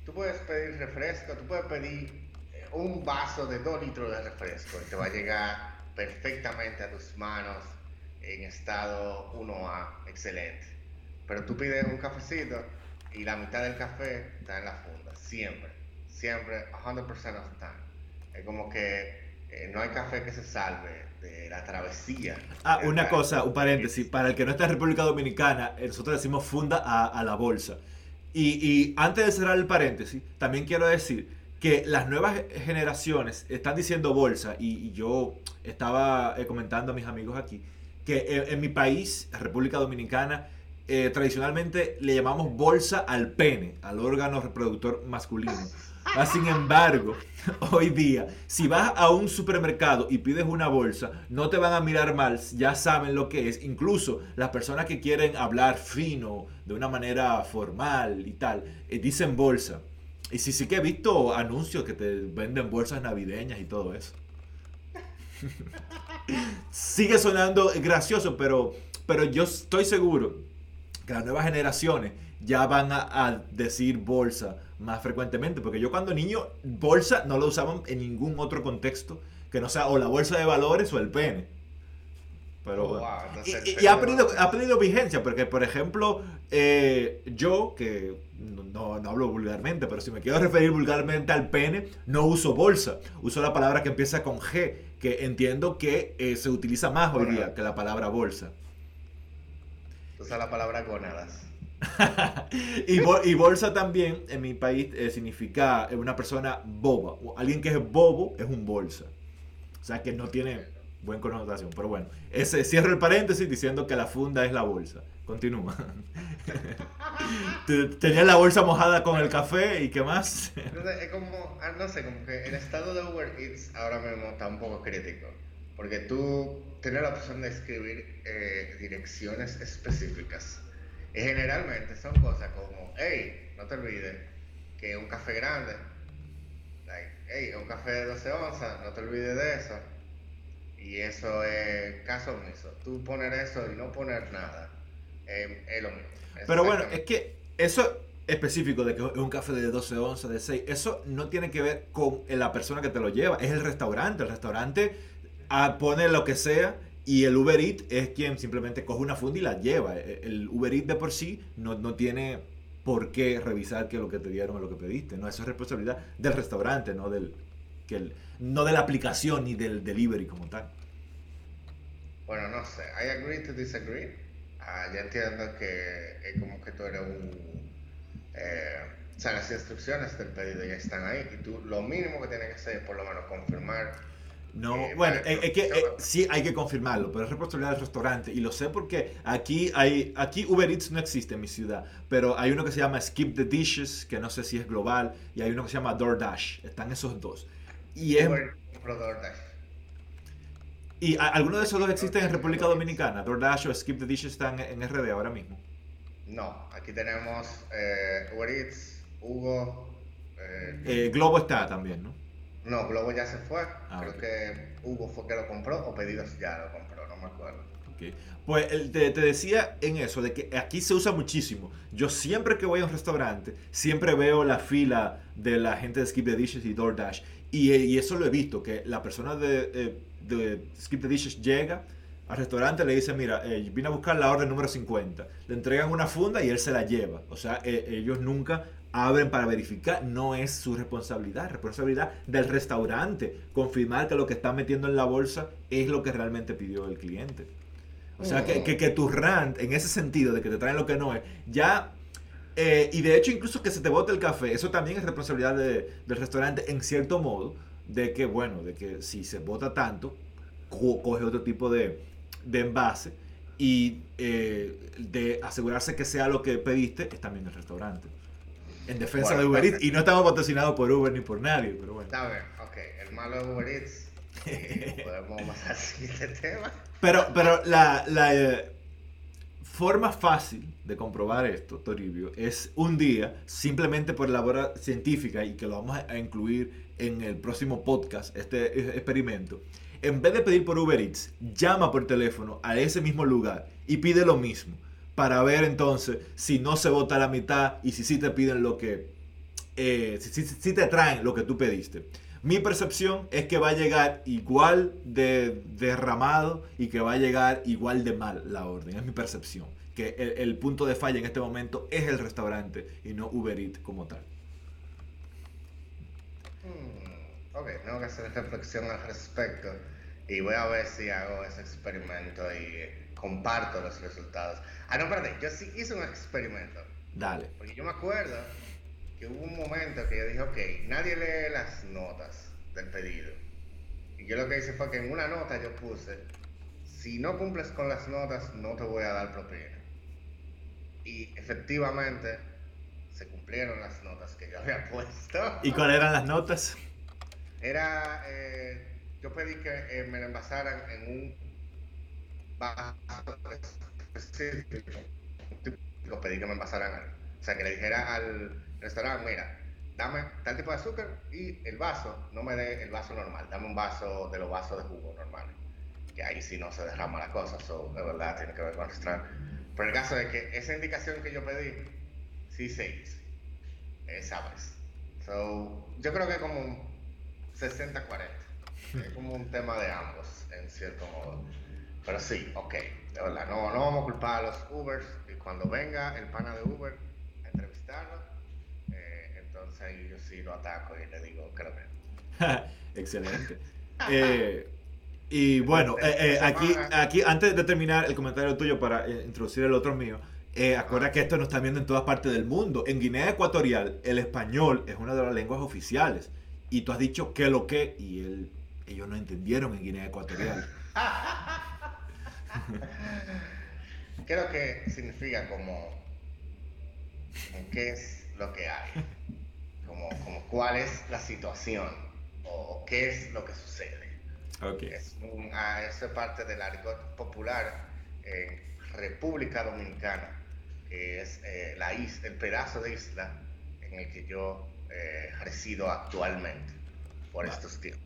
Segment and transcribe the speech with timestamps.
[0.06, 4.78] Tú puedes pedir refresco, tú puedes pedir eh, un vaso de 2 litros de refresco
[4.80, 5.58] y te va a llegar
[5.96, 7.58] perfectamente a tus manos
[8.22, 10.68] en estado 1A, excelente.
[11.28, 12.64] Pero tú pides un cafecito
[13.14, 15.72] y la mitad del café está en la funda, siempre,
[16.08, 18.36] siempre, 100% of the time.
[18.36, 22.38] Es como que eh, no hay café que se salve de la travesía.
[22.64, 24.06] Ah, una cosa, un paréntesis.
[24.06, 27.78] Para el que no está en República Dominicana, eh, nosotros decimos funda a, la bolsa.
[28.34, 33.76] Y, y, antes de cerrar el paréntesis, también quiero decir que las nuevas generaciones están
[33.76, 34.56] diciendo bolsa.
[34.60, 37.62] Y, yo estaba eh, comentando a mis amigos aquí
[38.06, 40.48] que en, mi país, República Dominicana,
[41.14, 45.54] tradicionalmente le llamamos bolsa al pene, al órgano reproductor masculino.
[46.16, 47.16] Ah, sin embargo,
[47.72, 51.82] hoy día, si vas a un supermercado y pides una bolsa, no te van a
[51.82, 53.64] mirar mal, ya saben lo que es.
[53.64, 59.36] Incluso las personas que quieren hablar fino, de una manera formal y tal, eh, dicen
[59.36, 59.82] bolsa.
[60.32, 64.14] Y sí, sí que he visto anuncios que te venden bolsas navideñas y todo eso.
[66.72, 68.76] Sigue sonando gracioso, pero,
[69.06, 70.36] pero yo estoy seguro
[71.06, 75.62] que las nuevas generaciones ya van a decir bolsa más frecuentemente.
[75.62, 79.20] Porque yo cuando niño, bolsa no lo usaban en ningún otro contexto
[79.52, 81.48] que no sea o la bolsa de valores o el pene.
[82.64, 83.02] Pero oh,
[83.46, 89.30] y, ha, perdido, ha perdido vigencia, porque por ejemplo, eh, yo, que no, no, hablo
[89.30, 93.82] vulgarmente, pero si me quiero referir vulgarmente al pene, no uso bolsa, uso la palabra
[93.82, 97.76] que empieza con G, que entiendo que eh, se utiliza más hoy día que la
[97.76, 98.52] palabra bolsa.
[100.20, 101.49] Usa la palabra gónadas.
[102.88, 107.18] y, bolsa también en mi país eh, significa eh, una persona boba.
[107.38, 109.06] Alguien que es bobo es un bolsa.
[109.82, 110.66] O sea que no tiene
[111.02, 111.70] buena connotación.
[111.76, 115.04] Pero bueno, ese, cierro el paréntesis diciendo que la funda es la bolsa.
[115.26, 115.76] Continúa.
[118.00, 120.52] Tenía la bolsa mojada con el café y qué más.
[121.02, 124.48] es como, ah, no sé, como que el estado de Uber Eats ahora mismo está
[124.48, 125.28] un poco crítico.
[125.76, 130.69] Porque tú tienes la opción de escribir eh, direcciones específicas y
[131.14, 134.16] generalmente son cosas como, hey, no te olvides
[134.80, 135.74] que un café grande,
[136.88, 139.80] like, hey, un café de 12 onzas, no te olvides de eso.
[140.78, 142.70] Y eso es caso omiso.
[142.84, 144.70] Tú poner eso y no poner nada
[145.28, 146.08] es lo mismo.
[146.48, 150.40] Pero bueno, es que eso específico de que es un café de 12 onzas, de
[150.40, 153.62] 6, eso no tiene que ver con la persona que te lo lleva, es el
[153.62, 154.24] restaurante.
[154.24, 154.96] El restaurante
[155.50, 159.40] ah, pone lo que sea y el Uber Eats es quien simplemente coge una funda
[159.40, 159.98] y la lleva.
[159.98, 162.40] E, el Uber Eats de por sí no, no tiene
[162.84, 165.18] por qué revisar que lo que te dieron es lo que pediste.
[165.18, 167.34] No, eso es responsabilidad del restaurante, no del,
[167.88, 170.72] que no de la aplicación ni del delivery como tal.
[172.26, 172.84] Bueno, no sé.
[173.04, 174.16] I agree to disagree.
[174.62, 177.32] Ah, ya entiendo que es como que tú eres un...
[178.36, 178.84] Eh,
[179.18, 182.48] o sea, las instrucciones del pedido ya están ahí y tú lo mínimo que tienes
[182.50, 183.94] que hacer es por lo menos confirmar
[184.54, 188.32] no, eh, bueno, es que eh, sí hay que confirmarlo, pero es responsabilidad del restaurante
[188.32, 192.38] y lo sé porque aquí hay aquí Uber Eats no existe en mi ciudad, pero
[192.38, 195.42] hay uno que se llama Skip the Dishes, que no sé si es global, y
[195.42, 197.48] hay uno que se llama DoorDash, están esos dos.
[197.96, 198.30] Y es
[201.02, 203.24] ¿Y alguno de esos dos existen en República Dominicana?
[203.24, 205.58] ¿DoorDash o Skip the Dishes están en RD ahora mismo?
[206.28, 209.88] No, aquí tenemos eh, Uber Eats, Hugo.
[211.12, 212.19] Globo está también, ¿no?
[212.66, 213.62] No, Globo ya se fue.
[213.90, 217.26] Ah, Creo que Hugo fue que lo compró o Pedidos ya lo compró, no me
[217.26, 217.70] acuerdo.
[218.46, 221.72] Pues te, te, decía en eso, de que aquí se usa muchísimo.
[221.92, 226.06] Yo siempre que voy a un restaurante, siempre veo la fila de la gente de
[226.06, 227.22] Skip the Dishes y DoorDash.
[227.52, 231.42] Y, y eso lo he visto, que la persona de, eh, de Skip the Dishes
[231.42, 231.84] llega
[232.28, 235.28] al restaurante, le dice, mira, eh, vine a buscar la orden número 50.
[235.48, 237.22] Le entregan una funda y él se la lleva.
[237.30, 242.46] O sea, eh, ellos nunca abren para verificar, no es su responsabilidad, es responsabilidad del
[242.46, 246.88] restaurante confirmar que lo que está metiendo en la bolsa es lo que realmente pidió
[246.88, 247.46] el cliente.
[248.18, 250.98] O sea, que, que, tu rant, en ese sentido de que te traen lo que
[250.98, 251.94] no es, ya...
[252.58, 255.56] Eh, y de hecho, incluso que se te bote el café, eso también es responsabilidad
[255.56, 257.56] del restaurante en cierto modo,
[257.88, 260.14] de que, bueno, de que si se bota tanto,
[260.70, 262.02] coge otro tipo de,
[262.44, 263.14] de envase
[263.58, 268.10] y eh, de asegurarse que sea lo que pediste, es también el restaurante
[268.90, 269.84] en defensa de Uber Eats.
[269.84, 272.08] Y no estamos patrocinados por Uber ni por nadie, pero bueno.
[272.08, 272.78] Está bien, ok.
[273.08, 274.10] El malo de Uber Eats.
[275.04, 276.72] Podemos pasar siguiente tema.
[277.00, 278.72] Pero, pero la, la eh,
[279.64, 285.68] forma fácil de comprobar esto, Toribio, es un día, simplemente por labor científica, y que
[285.68, 289.62] lo vamos a incluir en el próximo podcast, este experimento.
[290.02, 293.98] En vez de pedir por Uber Eats, llama por teléfono a ese mismo lugar y
[293.98, 294.76] pide lo mismo
[295.20, 298.78] para ver entonces si no se vota la mitad y si sí te piden lo
[298.78, 299.12] que,
[299.76, 302.06] eh, si, te traen lo que tú pediste.
[302.42, 307.64] Mi percepción es que va a llegar igual de derramado y que va a llegar
[307.66, 308.96] igual de mal la orden.
[308.96, 309.66] Es mi percepción.
[309.94, 313.80] Que el, punto de falla en este momento es el restaurante y no Uber Eats
[313.80, 314.22] como tal.
[316.64, 319.68] Hmm, ok, tengo que hacer reflexión al respecto
[320.30, 324.60] y voy a ver si hago ese experimento y comparto los resultados.
[324.88, 326.82] Ah, no, perdón, yo sí hice un experimento.
[327.14, 327.50] Dale.
[327.58, 328.38] Porque yo me acuerdo
[329.20, 333.32] que hubo un momento que yo dije, ok, nadie lee las notas del pedido.
[334.18, 336.20] Y yo lo que hice fue que en una nota yo puse,
[336.86, 339.78] si no cumples con las notas, no te voy a dar propina.
[341.04, 342.40] Y efectivamente
[343.14, 345.60] se cumplieron las notas que yo había puesto.
[345.64, 346.78] ¿Y cuáles eran las notas?
[347.62, 348.88] Era, eh,
[349.22, 351.49] yo pedí que eh, me lo envasaran en un
[352.60, 352.94] vaso
[354.14, 355.00] específico.
[356.22, 359.60] Pedí que me envasaran, o sea, que le dijera al restaurante, mira,
[359.96, 363.68] dame tal tipo de azúcar y el vaso, no me dé el vaso normal, dame
[363.68, 365.56] un vaso de los vasos de jugo normales.
[366.16, 368.84] Que ahí sí no se derrama la cosa, eso de verdad tiene que ver con
[368.84, 369.30] el restaurante.
[369.76, 371.74] Pero el caso es que esa indicación que yo pedí,
[372.50, 373.18] sí se hizo.
[374.08, 374.74] Esa vez.
[375.26, 376.90] So, yo creo que como
[377.58, 378.40] 60-40.
[379.06, 381.44] Es como un tema de ambos, en cierto modo.
[382.06, 382.74] Pero sí, ok,
[383.14, 385.06] de verdad, no, no vamos a culpar a los Ubers.
[385.32, 386.94] Y cuando venga el pana de Uber
[387.46, 388.16] a entrevistarlo,
[388.94, 392.60] eh, entonces ahí yo sí lo ataco y le digo, creo que.
[393.00, 393.58] Excelente.
[394.10, 394.68] Eh,
[395.30, 399.94] y bueno, eh, aquí, aquí, antes de terminar el comentario tuyo para introducir el otro
[399.94, 400.20] mío,
[400.56, 402.84] eh, acuerda que esto nos está viendo en todas partes del mundo.
[402.88, 406.32] En Guinea Ecuatorial, el español es una de las lenguas oficiales.
[406.70, 408.52] Y tú has dicho que lo que, y él,
[408.88, 410.68] ellos no entendieron en Guinea Ecuatorial.
[414.28, 416.04] Creo que significa como,
[417.72, 418.92] qué es lo que hay,
[419.88, 421.90] como, como cuál es la situación
[422.44, 424.10] o, qué es lo que sucede.
[424.62, 424.90] Okay.
[424.90, 425.16] Es,
[425.54, 427.88] ah, eso es parte del argot popular
[428.24, 428.62] en
[428.94, 430.40] República Dominicana
[430.90, 433.32] que es eh, la isla, el pedazo de isla
[433.82, 436.74] en el que yo eh, resido actualmente
[437.32, 438.04] por estos tiempos.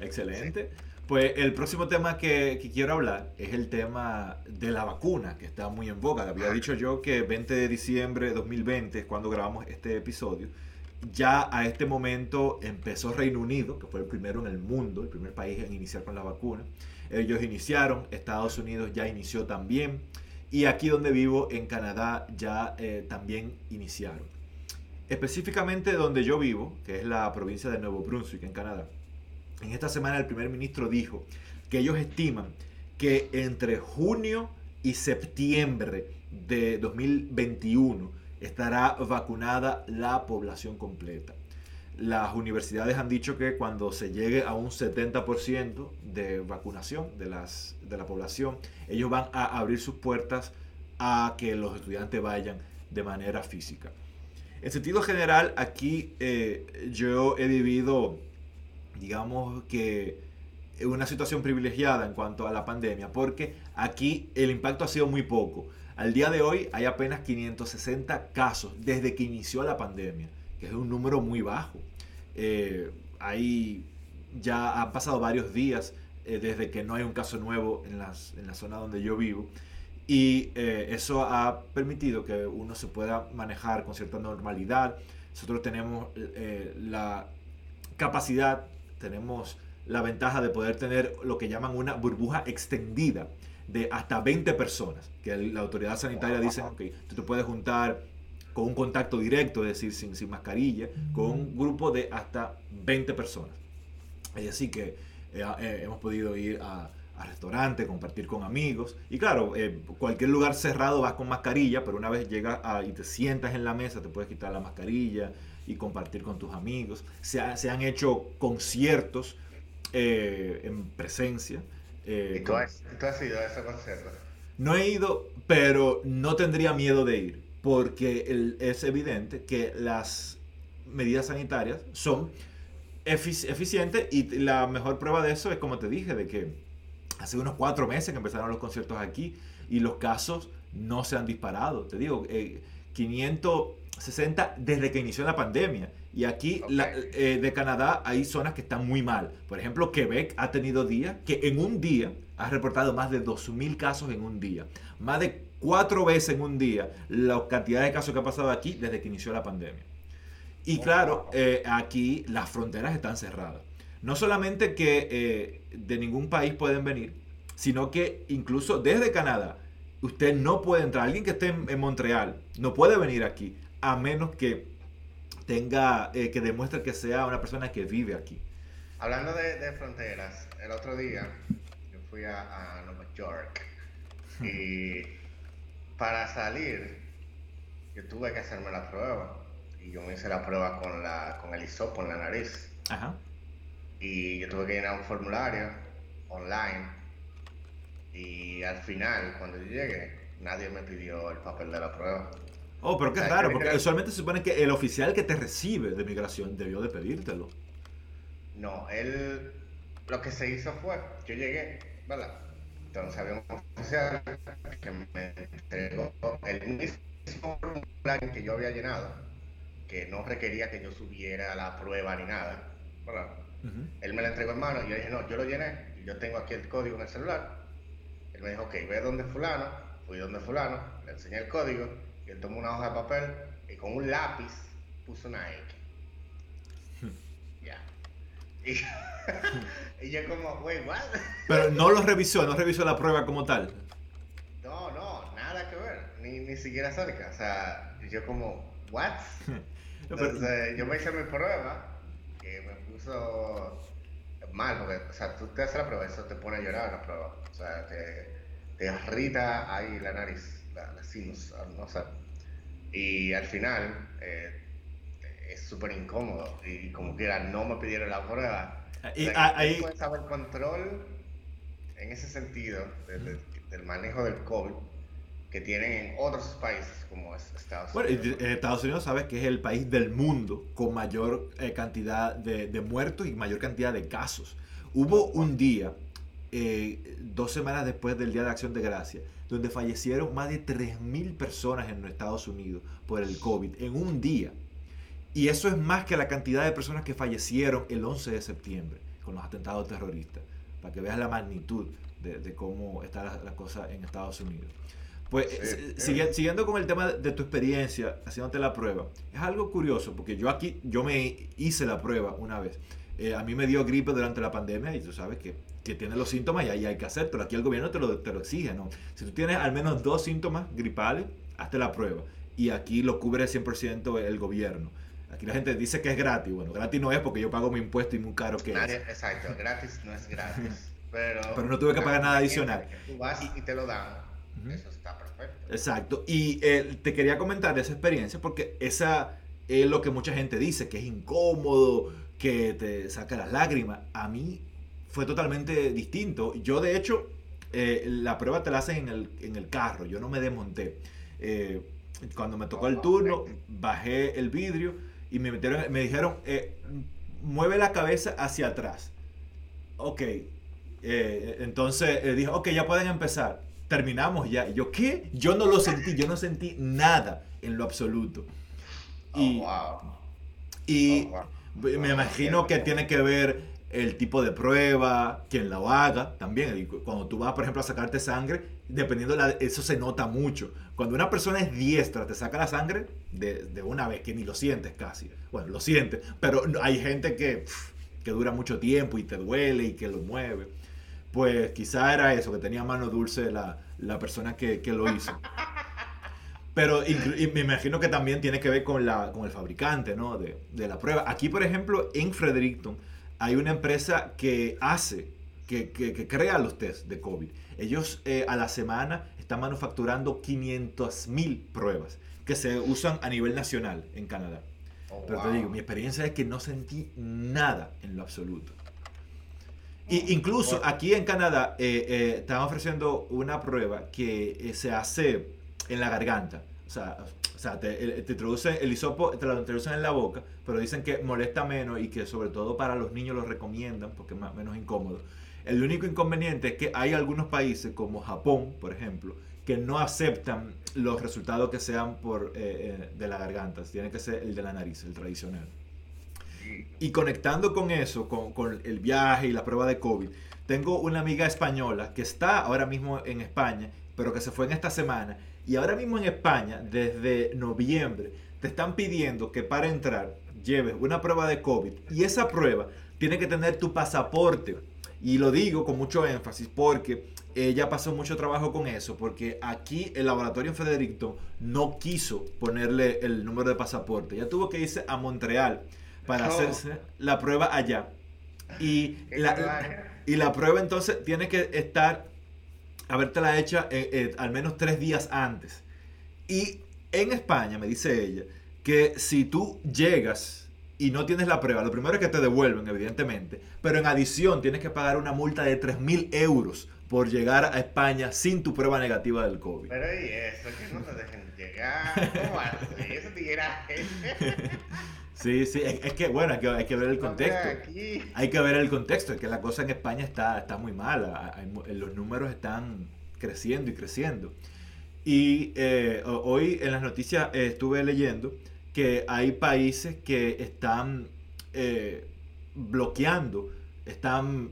[0.00, 0.70] Excelente.
[1.06, 5.68] Pues el próximo tema que, quiero hablar es el tema de la vacuna, que está
[5.68, 6.26] muy en boga.
[6.26, 10.48] Había dicho yo que 20 de diciembre de 2020 es cuando grabamos este episodio.
[11.12, 15.10] Ya a este momento empezó Reino Unido, que fue el primero en el mundo, el
[15.10, 16.64] primer país en iniciar con la vacuna.
[17.10, 20.00] Ellos iniciaron, Estados Unidos ya inició también.
[20.50, 24.22] Y aquí donde vivo, en Canadá, ya eh, también iniciaron.
[25.10, 28.88] Específicamente donde yo vivo, que es la provincia de Nuevo Brunswick, en Canadá.
[29.64, 31.24] En esta semana el primer ministro dijo
[31.68, 32.46] que ellos estiman
[32.98, 34.48] que entre junio
[34.82, 41.34] y septiembre de 2021 estará vacunada la población completa
[41.98, 47.76] las universidades han dicho que cuando se llegue a un 70% de vacunación de, las,
[47.82, 50.52] de la población, ellos van a abrir sus puertas
[50.98, 52.58] a que los estudiantes vayan
[52.90, 53.92] de manera física.
[54.62, 58.18] En sentido general, aquí eh, yo he vivido,
[59.00, 60.22] digamos que,
[60.84, 65.22] una situación privilegiada en cuanto a la pandemia, porque aquí el impacto ha sido muy
[65.22, 65.66] poco.
[65.94, 70.28] Al día de hoy hay apenas 560 casos desde que inició la pandemia
[70.66, 71.78] es un número muy bajo.
[72.34, 73.84] Eh, ahí
[74.40, 78.34] ya han pasado varios días eh, desde que no hay un caso nuevo en, las,
[78.36, 79.46] en la zona donde yo vivo.
[80.06, 84.96] Y eh, eso ha permitido que uno se pueda manejar con cierta normalidad.
[85.30, 86.08] Nosotros tenemos
[86.76, 87.26] la
[87.96, 88.66] capacidad,
[88.98, 93.28] tenemos la ventaja de poder tener lo que llaman una burbuja extendida
[93.68, 98.02] de hasta 20 personas, que la autoridad sanitaria dice, ok, tú te puedes juntar
[98.52, 103.14] con un contacto directo, es decir, sin, sin mascarilla, con un grupo de hasta 20
[103.14, 103.54] personas.
[104.36, 104.96] Es decir, que
[105.32, 108.96] eh, eh, hemos podido ir a, a restaurantes, compartir con amigos.
[109.10, 113.04] Y claro, eh, cualquier lugar cerrado vas con mascarilla, pero una vez llegas y te
[113.04, 115.32] sientas en la mesa, te puedes quitar la mascarilla
[115.66, 117.04] y compartir con tus amigos.
[117.20, 119.36] Se, ha, se han hecho conciertos
[119.92, 121.62] eh, en presencia.
[122.06, 124.10] Eh, ¿Y tú has, tú has ido a ese concierto?
[124.58, 130.38] No he ido, pero no tendría miedo de ir, porque es evidente que las
[130.86, 132.30] medidas sanitarias son
[133.04, 136.54] eficientes y la mejor prueba de eso es, como te dije, de que
[137.18, 139.36] hace unos cuatro meses que empezaron los conciertos aquí
[139.68, 141.84] y los casos no se han disparado.
[141.86, 145.90] Te digo, eh, 500 60 desde que inició la pandemia.
[146.12, 149.32] Y aquí eh, de Canadá hay zonas que están muy mal.
[149.48, 153.76] Por ejemplo, Quebec ha tenido días que en un día ha reportado más de 2.000
[153.76, 154.66] casos en un día.
[154.98, 158.74] Más de cuatro veces en un día la cantidad de casos que ha pasado aquí
[158.74, 159.82] desde que inició la pandemia.
[160.64, 163.62] Y claro, eh, aquí las fronteras están cerradas.
[164.02, 167.14] No solamente que eh, de ningún país pueden venir,
[167.54, 169.58] sino que incluso desde Canadá
[170.02, 171.06] usted no puede entrar.
[171.06, 174.66] Alguien que esté en Montreal no puede venir aquí a menos que
[175.46, 178.40] tenga, eh, que demuestre que sea una persona que vive aquí.
[178.98, 181.28] hablando de, fronteras, el otro día
[181.92, 183.60] yo fui a, Nueva York
[184.40, 185.02] y
[185.98, 186.98] para salir
[187.94, 189.36] yo tuve que hacerme la prueba
[189.78, 192.72] y yo me hice la prueba con, la, con el hisopo en la nariz.
[192.88, 193.14] Ajá.
[194.00, 195.68] Y yo tuve que llenar un formulario
[196.30, 196.88] online
[198.14, 202.30] y al final, cuando yo llegué, nadie me pidió el papel de la prueba.
[202.86, 206.04] Oh, pero qué raro, porque usualmente se supone que el oficial que te recibe de
[206.04, 207.48] migración debió de pedírtelo.
[208.56, 209.52] No, él
[210.06, 212.38] lo que se hizo fue, yo llegué, ¿verdad?
[212.88, 214.22] Entonces había un oficial
[214.82, 216.12] que me entregó
[216.46, 216.98] el mismo
[217.40, 219.08] formulario que yo había llenado,
[219.88, 222.68] que no requería que yo subiera la prueba ni nada,
[223.06, 223.28] ¿verdad?
[224.02, 226.18] Él me la entregó en mano y yo dije, no, yo lo llené, y yo
[226.18, 227.64] tengo aquí el código en el celular.
[228.34, 229.70] Él me dijo, ok, ve donde fulano,
[230.06, 231.88] fui donde fulano, le enseñé el código,
[232.26, 233.34] y él tomó una hoja de papel
[233.68, 234.52] y con un lápiz
[235.06, 237.10] puso una X.
[237.62, 237.78] ya.
[240.02, 241.00] Y, yo como, wait, what?
[241.48, 243.72] Pero no lo revisó, no revisó la prueba como tal.
[244.62, 247.30] No, no, nada que ver, ni, ni siquiera cerca.
[247.32, 249.18] O sea, yo como, what?
[250.10, 251.86] Entonces yo me hice mi prueba,
[252.40, 253.82] que me puso
[254.52, 257.02] mal, porque, o sea, tú te haces la prueba, eso te pone a llorar la
[257.02, 257.34] prueba.
[257.50, 258.30] O sea, te,
[258.76, 262.00] te irrita ahí la nariz, la, sinus, no sé.
[262.92, 264.52] Y al final eh,
[265.50, 268.84] es súper incómodo y como quiera no me pidieron la prueba.
[269.16, 271.04] Y ahí puedes saber control
[271.98, 273.38] en ese sentido del,
[273.70, 274.72] del, manejo del COVID
[275.50, 278.18] que tienen en otros países como es Estados Unidos.
[278.18, 282.34] Bueno, en Estados Unidos sabes que es el país del mundo con mayor eh, cantidad
[282.34, 284.56] de, de muertos y mayor cantidad de casos.
[284.94, 285.92] Hubo un día
[286.56, 291.36] eh, dos semanas después del Día de Acción de Gracia, donde fallecieron más de 3.000
[291.36, 294.52] personas en los Estados Unidos por el COVID en un día.
[295.34, 299.00] Y eso es más que la cantidad de personas que fallecieron el 11 de septiembre
[299.24, 300.44] con los atentados terroristas,
[300.80, 301.88] para que veas la magnitud
[302.22, 304.70] de, cómo está la, cosa en Estados Unidos.
[305.30, 305.48] Pues
[305.96, 310.48] siguiendo con el tema de tu experiencia haciéndote la prueba, es algo curioso porque yo
[310.48, 312.78] aquí, yo me hice la prueba una vez.
[313.18, 316.16] Eh, a mí me dio gripe durante la pandemia y tú sabes que que tiene
[316.16, 318.72] los síntomas y ahí hay que pero Aquí el gobierno te lo, te lo exige,
[318.72, 318.88] ¿no?
[319.14, 321.26] Si tú tienes al menos dos síntomas gripales,
[321.58, 322.22] hazte la prueba.
[322.56, 324.90] Y aquí lo cubre 100% el gobierno.
[325.30, 326.52] Aquí la gente dice que es gratis.
[326.54, 328.92] Bueno, gratis no es porque yo pago mi impuesto y muy caro que es.
[328.92, 330.90] Exacto, gratis no es gratis.
[331.14, 332.88] Pero, pero no tuve que pagar nada adicional.
[333.06, 334.16] Tú vas y, te lo dan.
[334.68, 335.72] Eso está perfecto.
[335.72, 336.24] Exacto.
[336.26, 339.36] Y eh, te quería comentar de esa experiencia porque esa
[339.68, 344.00] es lo que mucha gente dice, que es incómodo, que te saca las lágrimas.
[344.12, 344.60] A mí
[345.14, 346.54] fue totalmente distinto.
[346.54, 347.30] Yo, de hecho,
[347.72, 350.98] eh, la prueba te la hacen en el, en el carro, yo no me desmonté.
[351.38, 351.82] Eh,
[352.34, 354.96] cuando me tocó el turno, bajé el vidrio
[355.30, 356.74] y me, metieron, me dijeron, eh,
[357.44, 359.12] mueve la cabeza hacia atrás.
[359.98, 360.22] Ok,
[361.00, 363.62] entonces dije, ok, ya pueden empezar.
[363.86, 364.66] Terminamos ya.
[364.66, 365.30] Y yo, ¿qué?
[365.32, 368.44] Yo no lo sentí, yo no sentí nada en lo absoluto.
[369.36, 370.18] Y, oh,
[370.88, 371.44] y oh,
[371.76, 376.86] me imagino que tiene que ver el tipo de prueba, quien la haga, también.
[377.04, 380.72] Cuando tú vas, por ejemplo, a sacarte sangre, dependiendo de la, eso se nota mucho.
[380.96, 384.54] Cuando una persona es diestra, te saca la sangre de, una vez, que ni lo
[384.54, 385.30] sientes casi.
[385.52, 387.66] Bueno, lo sientes, pero hay gente que,
[388.24, 390.66] que dura mucho tiempo y te duele y que lo mueve.
[391.30, 395.38] Pues quizá era eso, que tenía mano dulce la, la persona que, que, lo hizo.
[396.74, 397.02] Pero
[397.54, 400.36] me imagino que también tiene que ver con, la, con el fabricante ¿no?
[400.36, 401.24] de, de la prueba.
[401.28, 402.96] Aquí, por ejemplo, en Fredericton,
[403.38, 405.28] hay una empresa que hace,
[405.66, 407.48] que, que, crea los test de COVID.
[407.78, 413.54] Ellos eh, a la semana están manufacturando 500 mil pruebas que se usan a nivel
[413.54, 414.60] nacional en Canadá.
[415.10, 418.72] Oh, Pero te digo, mi experiencia es que no sentí nada en lo absoluto.
[420.08, 425.48] Y incluso aquí en Canadá eh, eh, están ofreciendo una prueba que se hace
[425.88, 426.62] en la garganta.
[426.86, 427.16] O sea,
[427.64, 431.18] sea, te, te introducen el hisopo, te lo introducen en la boca, pero dicen que
[431.18, 435.20] molesta menos y que sobre todo para los niños lo recomiendan porque es menos incómodo.
[435.64, 440.74] El único inconveniente es que hay algunos países como Japón, por ejemplo, que no aceptan
[440.94, 444.62] los resultados que sean por, eh, eh, de la garganta, tiene que ser el de
[444.62, 445.66] la nariz, el tradicional.
[447.00, 450.28] Y conectando con eso, con, con, el viaje y la prueba de COVID,
[450.66, 454.72] tengo una amiga española que está ahora mismo en España, pero que se fue en
[454.72, 460.34] esta semana y ahora mismo en España, desde noviembre, te están pidiendo que para entrar
[460.64, 462.86] lleves una prueba de COVID y esa prueba
[463.18, 464.76] tiene que tener tu pasaporte.
[465.22, 470.12] Y lo digo con mucho énfasis porque ella pasó mucho trabajo con eso, porque aquí
[470.16, 474.36] el laboratorio en Fredericton no quiso ponerle el número de pasaporte.
[474.36, 475.82] Ya tuvo que irse a Montreal
[476.26, 478.08] para hacerse la prueba allá.
[478.80, 482.26] Y la, y la prueba entonces tiene que estar,
[483.08, 485.82] habértela hecha eh, eh, al menos tres días antes.
[486.48, 486.80] Y
[487.12, 488.42] en España, me dice ella,
[488.82, 492.86] que si tú llegas y no tienes la prueba, lo primero es que te devuelven,
[492.88, 497.78] evidentemente, pero en adición tienes que pagar una multa de 3.000 euros por llegar a
[497.78, 499.88] España sin tu prueba negativa del COVID.
[499.88, 503.12] Pero y eso, que no te dejen llegar, ¿cómo así?
[503.12, 503.28] Eso
[505.44, 507.68] Sí, sí, es, que bueno, hay que, hay que ver el contexto.
[508.32, 511.54] Hay que ver el contexto, es que la cosa en España está, está muy mala,
[511.86, 514.54] los números están creciendo y creciendo.
[515.22, 518.54] Y eh, hoy en las noticias eh, estuve leyendo
[518.94, 521.26] que hay países que están
[521.74, 522.24] eh,
[522.74, 523.68] bloqueando,
[524.06, 524.70] están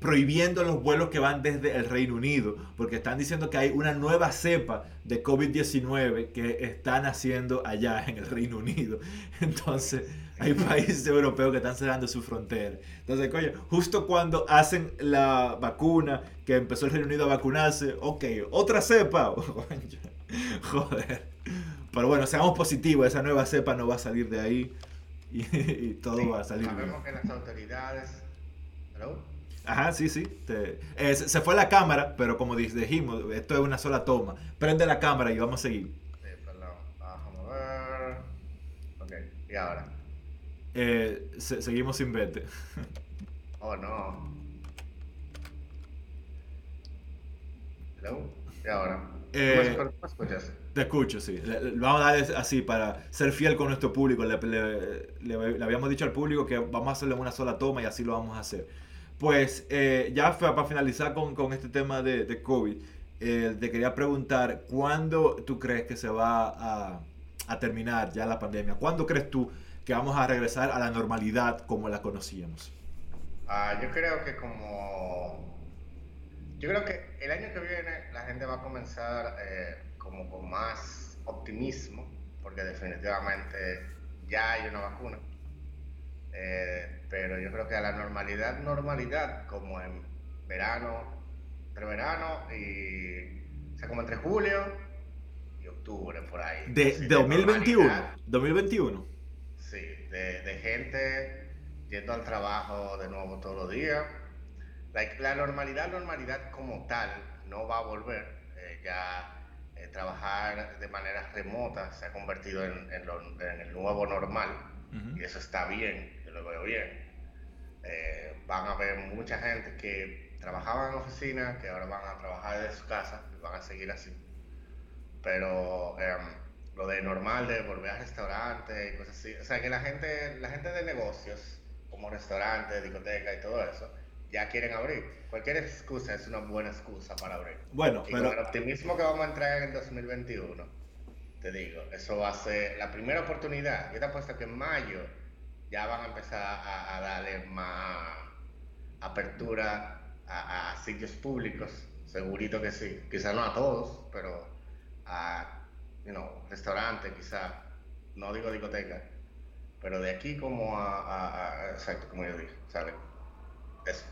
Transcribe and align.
prohibiendo 0.00 0.64
los 0.64 0.82
vuelos 0.82 1.08
que 1.08 1.18
van 1.18 1.42
desde 1.42 1.76
el 1.76 1.86
Reino 1.86 2.14
Unido, 2.14 2.56
porque 2.76 2.96
están 2.96 3.18
diciendo 3.18 3.50
que 3.50 3.58
hay 3.58 3.70
una 3.70 3.94
nueva 3.94 4.32
cepa 4.32 4.84
de 5.04 5.22
COVID-19 5.22 6.32
que 6.32 6.64
están 6.64 7.06
haciendo 7.06 7.66
allá 7.66 8.04
en 8.06 8.18
el 8.18 8.26
Reino 8.26 8.58
Unido. 8.58 8.98
Entonces, 9.40 10.02
hay 10.38 10.54
países 10.54 11.06
europeos 11.06 11.52
que 11.52 11.58
están 11.58 11.76
cerrando 11.76 12.08
su 12.08 12.22
frontera. 12.22 12.76
Entonces, 13.00 13.30
coño, 13.30 13.52
justo 13.68 14.06
cuando 14.06 14.44
hacen 14.48 14.92
la 14.98 15.56
vacuna, 15.60 16.22
que 16.44 16.56
empezó 16.56 16.86
el 16.86 16.92
Reino 16.92 17.06
Unido 17.06 17.24
a 17.24 17.28
vacunarse, 17.28 17.94
ok, 18.00 18.24
otra 18.50 18.80
cepa. 18.80 19.34
Joder. 20.62 21.22
Pero 21.92 22.08
bueno, 22.08 22.26
seamos 22.26 22.56
positivos, 22.56 23.06
esa 23.06 23.22
nueva 23.22 23.46
cepa 23.46 23.74
no 23.74 23.86
va 23.86 23.94
a 23.94 23.98
salir 23.98 24.28
de 24.28 24.40
ahí 24.40 24.72
y, 25.32 25.94
todo 26.02 26.28
va 26.28 26.40
a 26.40 26.44
salir. 26.44 26.66
Sabemos 26.66 27.04
que 27.04 27.12
las 27.12 27.30
autoridades... 27.30 28.10
Ajá, 29.64 29.92
sí, 29.92 30.08
sí. 30.08 30.26
Eh, 30.96 31.14
se 31.14 31.40
fue 31.40 31.54
la 31.54 31.68
cámara, 31.68 32.14
pero 32.16 32.36
como 32.36 32.54
dijimos, 32.54 33.24
esto 33.32 33.54
es 33.54 33.60
una 33.60 33.78
sola 33.78 34.04
toma. 34.04 34.34
Prende 34.58 34.84
la 34.84 34.98
cámara 34.98 35.32
y 35.32 35.38
vamos 35.38 35.60
a 35.60 35.62
seguir. 35.62 35.94
Sí, 36.22 36.28
perdón. 36.44 36.68
Vamos 36.98 37.50
a 37.50 37.54
ver. 37.54 38.16
Ok, 39.00 39.12
¿y 39.48 39.54
ahora? 39.54 39.86
Eh, 40.74 41.30
seguimos 41.38 41.96
sin 41.96 42.12
verte. 42.12 42.44
oh, 43.60 43.76
no. 43.76 44.34
Hello. 47.98 48.20
¿Y 48.62 48.68
ahora? 48.68 49.02
Eh, 49.32 49.76
¿Me 49.78 50.06
escuchas? 50.06 50.52
Te 50.74 50.82
escucho, 50.82 51.20
sí. 51.20 51.40
vamos 51.76 52.02
a 52.02 52.12
dar 52.12 52.36
así 52.36 52.60
para 52.60 53.04
ser 53.10 53.32
fiel 53.32 53.56
con 53.56 53.68
nuestro 53.68 53.92
público. 53.92 54.24
le 54.24 55.64
habíamos 55.64 55.88
dicho 55.88 56.04
al 56.04 56.12
público 56.12 56.44
que 56.44 56.58
vamos 56.58 56.88
a 56.88 56.92
hacerlo 56.92 57.14
en 57.14 57.20
una 57.20 57.32
sola 57.32 57.58
toma 57.58 57.80
y 57.82 57.84
así 57.86 58.04
lo 58.04 58.12
vamos 58.12 58.36
a 58.36 58.40
hacer. 58.40 58.68
Pues 59.18 59.66
eh, 59.70 60.12
ya 60.14 60.36
para 60.36 60.64
finalizar 60.64 61.14
con, 61.14 61.34
con, 61.34 61.52
este 61.52 61.68
tema 61.68 62.02
de, 62.02 62.24
de 62.24 62.42
COVID, 62.42 62.76
eh, 63.20 63.56
te 63.58 63.70
quería 63.70 63.94
preguntar, 63.94 64.62
¿cuándo 64.68 65.36
tú 65.46 65.58
crees 65.58 65.84
que 65.84 65.96
se 65.96 66.08
va 66.08 66.48
a, 66.48 67.00
a, 67.46 67.58
terminar 67.60 68.12
ya 68.12 68.26
la 68.26 68.38
pandemia? 68.38 68.74
¿Cuándo 68.74 69.06
crees 69.06 69.30
tú 69.30 69.50
que 69.84 69.92
vamos 69.92 70.16
a 70.16 70.26
regresar 70.26 70.70
a 70.72 70.78
la 70.78 70.90
normalidad 70.90 71.64
como 71.66 71.88
la 71.88 72.02
conocíamos? 72.02 72.72
Ah, 73.46 73.78
yo 73.80 73.90
creo 73.90 74.24
que 74.24 74.36
como... 74.36 75.54
Yo 76.58 76.70
creo 76.70 76.84
que 76.84 77.16
el 77.20 77.30
año 77.30 77.52
que 77.52 77.60
viene 77.60 78.12
la 78.12 78.22
gente 78.22 78.46
va 78.46 78.54
a 78.54 78.62
comenzar 78.62 79.36
eh, 79.40 79.76
como 79.98 80.28
con 80.30 80.48
más 80.48 81.18
optimismo, 81.24 82.06
porque 82.42 82.62
definitivamente 82.62 83.86
ya 84.28 84.52
hay 84.52 84.68
una 84.68 84.80
vacuna. 84.80 85.18
Eh, 86.34 87.06
pero 87.08 87.38
yo 87.38 87.52
creo 87.52 87.68
que 87.68 87.76
a 87.76 87.80
la 87.80 87.92
normalidad, 87.92 88.58
normalidad, 88.58 89.46
como 89.46 89.80
en 89.80 90.02
verano, 90.48 91.22
entre 91.68 91.84
verano 91.84 92.52
y, 92.52 93.74
o 93.74 93.78
sea, 93.78 93.88
como 93.88 94.00
entre 94.00 94.16
julio 94.16 94.76
y 95.62 95.68
octubre, 95.68 96.20
por 96.22 96.42
ahí. 96.42 96.72
¿De, 96.72 97.06
2021? 97.06 97.88
¿2021? 98.28 99.06
Sí, 99.56 99.78
de, 100.10 100.42
de, 100.42 100.54
gente 100.58 101.54
yendo 101.88 102.12
al 102.12 102.24
trabajo 102.24 102.98
de 102.98 103.08
nuevo 103.08 103.38
todos 103.38 103.56
los 103.56 103.70
días. 103.70 104.04
la 105.20 105.34
normalidad, 105.36 105.90
normalidad 105.90 106.50
como 106.50 106.86
tal, 106.88 107.10
no 107.46 107.68
va 107.68 107.78
a 107.78 107.82
volver. 107.82 108.26
Eh, 108.56 108.80
ya 108.84 109.46
eh, 109.76 109.88
trabajar 109.88 110.80
de 110.80 110.88
manera 110.88 111.30
remota 111.32 111.92
se 111.92 112.06
ha 112.06 112.12
convertido 112.12 112.64
en, 112.64 112.92
en, 112.92 113.60
el 113.60 113.72
nuevo 113.72 114.06
normal 114.06 114.74
y 115.16 115.24
eso 115.24 115.38
está 115.38 115.66
bien, 115.66 116.22
lo 116.34 116.44
veo 116.44 116.62
bien. 116.64 117.04
Eh, 117.84 118.36
van 118.46 118.66
a 118.66 118.72
haber 118.72 118.98
mucha 119.14 119.38
gente 119.38 119.76
que 119.76 120.36
trabajaba 120.40 120.88
en 120.90 120.94
oficina, 120.94 121.58
que 121.60 121.68
ahora 121.68 121.86
van 121.86 122.04
a 122.04 122.18
trabajar 122.18 122.62
desde 122.62 122.76
su 122.76 122.86
casa 122.86 123.22
y 123.36 123.40
van 123.40 123.54
a 123.54 123.62
seguir 123.62 123.90
así. 123.90 124.12
Pero 125.22 125.98
em, 125.98 126.26
lo 126.76 126.86
de 126.86 127.02
normal 127.02 127.46
de 127.46 127.62
volver 127.62 127.90
a 127.90 127.98
restaurantes 127.98 128.94
y 128.94 128.96
cosas 128.98 129.16
así, 129.16 129.34
o 129.34 129.44
sea 129.44 129.60
que 129.60 129.70
la 129.70 129.80
gente, 129.80 130.38
la 130.40 130.50
gente 130.50 130.70
de 130.70 130.82
negocios, 130.82 131.60
como 131.90 132.10
restaurantes, 132.10 132.82
discotecas 132.82 133.38
y 133.38 133.40
todo 133.40 133.62
eso, 133.64 133.90
ya 134.30 134.48
quieren 134.48 134.72
abrir. 134.74 135.04
Cualquier 135.30 135.58
excusa 135.58 136.14
es 136.14 136.26
una 136.26 136.38
buena 136.38 136.70
excusa 136.70 137.14
para 137.16 137.36
abrir. 137.36 137.56
Bueno, 137.72 138.04
y 138.06 138.12
con 138.12 138.26
el 138.26 138.38
optimismo 138.38 138.96
que 138.96 139.02
vamos 139.02 139.20
a 139.20 139.28
entrar 139.28 139.58
en 139.58 139.68
el 139.68 139.72
2021, 139.72 140.66
te 141.40 141.52
digo, 141.52 141.82
eso 141.92 142.18
va 142.18 142.30
a 142.30 142.34
ser 142.34 142.76
la 142.78 142.90
primera 142.90 143.20
oportunidad. 143.20 143.92
Yo 143.92 144.00
te 144.00 144.06
apuesto 144.06 144.36
que 144.36 144.44
en 144.44 144.56
mayo 144.56 145.00
ya 145.70 145.86
van 145.86 146.00
a 146.02 146.06
empezar 146.06 146.42
a, 146.42 147.00
darle 147.00 147.46
más 147.46 148.18
apertura 149.00 150.00
a, 150.26 150.76
sitios 150.84 151.10
públicos, 151.12 151.70
segurito 152.06 152.60
que 152.60 152.70
sí, 152.70 153.00
quizás 153.10 153.34
no 153.34 153.42
a 153.42 153.54
todos, 153.54 154.06
pero 154.12 154.46
a 155.06 155.66
you 156.04 156.12
know, 156.12 156.28
restaurantes, 156.48 157.12
quizás, 157.12 157.52
no 158.14 158.32
digo 158.32 158.50
discoteca, 158.50 159.02
pero 159.80 160.00
de 160.00 160.10
aquí 160.10 160.36
como 160.36 160.78
a, 160.78 161.70
exacto, 161.72 162.08
como 162.08 162.24
yo 162.24 162.36
dije, 162.36 162.54
¿sabes? 162.68 162.94
Eso. 163.86 164.04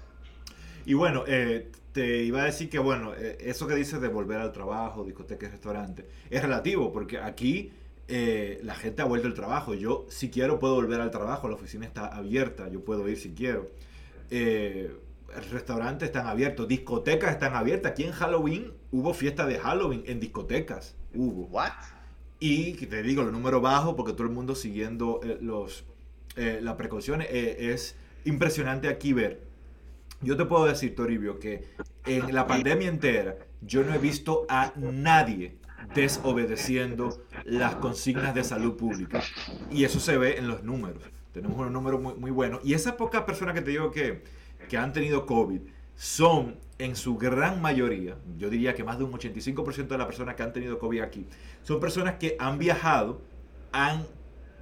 Y 0.85 0.95
bueno, 0.95 1.25
eh, 1.27 1.71
te 1.93 2.23
iba 2.23 2.43
a 2.43 2.45
decir 2.47 2.69
que, 2.69 2.79
bueno, 2.79 3.15
eh, 3.15 3.39
eso 3.41 3.67
que 3.67 3.75
dices 3.75 4.01
de 4.01 4.09
volver 4.09 4.39
al 4.39 4.53
trabajo, 4.53 5.05
discoteca 5.05 5.47
y 5.47 5.51
restaurante, 5.51 6.09
es 6.29 6.43
relativo, 6.43 6.93
porque 6.93 7.19
aquí 7.19 7.73
eh, 8.09 8.61
la 8.63 8.75
gente 8.75 9.03
ha 9.03 9.05
vuelto 9.05 9.27
al 9.27 9.35
trabajo. 9.35 9.75
Yo, 9.75 10.07
si 10.09 10.31
quiero, 10.31 10.59
puedo 10.59 10.75
volver 10.75 11.01
al 11.01 11.11
trabajo. 11.11 11.49
La 11.49 11.55
oficina 11.55 11.87
está 11.87 12.07
abierta. 12.07 12.69
Yo 12.69 12.85
puedo 12.85 13.09
ir 13.09 13.19
si 13.19 13.33
quiero. 13.33 13.71
Eh, 14.31 14.95
restaurantes 15.51 16.07
están 16.07 16.27
abiertos. 16.27 16.69
Discotecas 16.69 17.33
están 17.33 17.55
abiertas. 17.55 17.93
Aquí 17.93 18.05
en 18.05 18.13
Halloween 18.13 18.73
hubo 18.91 19.15
fiesta 19.15 19.47
de 19.47 19.59
Halloween 19.59 20.03
en 20.07 20.21
discotecas. 20.21 20.95
Hubo. 21.15 21.47
¿What? 21.47 21.71
Y 22.41 22.73
te 22.75 23.03
digo, 23.03 23.23
los 23.23 23.33
números 23.33 23.63
bajos 23.63 23.95
porque 23.95 24.13
todo 24.13 24.25
el 24.25 24.33
mundo 24.33 24.55
siguiendo 24.55 25.21
eh, 25.23 25.39
los, 25.41 25.85
las 26.35 26.75
precauciones. 26.75 27.29
es 27.31 27.95
impresionante 28.25 28.89
aquí 28.89 29.13
ver. 29.13 29.43
Yo 30.21 30.37
te 30.37 30.45
puedo 30.45 30.67
decir, 30.67 30.95
Toribio, 30.95 31.39
que 31.39 31.65
en 32.07 32.35
la 32.35 32.47
pandemia 32.47 32.89
entera 32.89 33.37
yo 33.61 33.85
no 33.85 33.95
he 33.95 33.99
visto 33.99 34.45
a 34.49 34.73
nadie 34.77 35.57
desobedeciendo 35.95 37.25
las 37.45 37.77
consignas 37.77 38.35
de 38.35 38.45
salud 38.45 38.77
pública. 38.77 39.23
Y 39.71 39.85
eso 39.85 40.01
se 40.01 40.17
ve 40.19 40.39
en 40.39 40.49
los 40.49 40.63
números. 40.63 41.03
Tenemos 41.33 41.59
unos 41.59 41.73
números 41.73 42.01
muy, 42.01 42.15
muy 42.15 42.31
buenos. 42.31 42.61
Y 42.65 42.75
esas 42.75 42.95
pocas 42.95 43.23
personas 43.23 43.55
que 43.55 43.63
te 43.63 43.71
digo 43.71 43.91
que, 43.91 44.23
que 44.69 44.77
han 44.77 44.93
tenido 44.93 45.27
COVID 45.27 45.61
son 45.95 46.59
en 46.79 46.97
su 46.97 47.17
gran 47.17 47.63
mayoría, 47.63 48.17
yo 48.37 48.51
diría 48.51 48.75
que 48.75 48.83
más 48.83 48.99
de 48.99 49.05
un 49.05 49.13
85% 49.13 49.87
de 49.87 49.99
las 49.99 50.07
personas 50.07 50.35
que 50.35 50.43
han 50.43 50.53
tenido 50.53 50.79
COVID 50.79 51.01
aquí, 51.01 51.27
son 51.63 51.79
personas 51.79 52.17
que 52.17 52.37
han 52.41 52.59
viajado, 52.59 53.23
han 53.71 54.05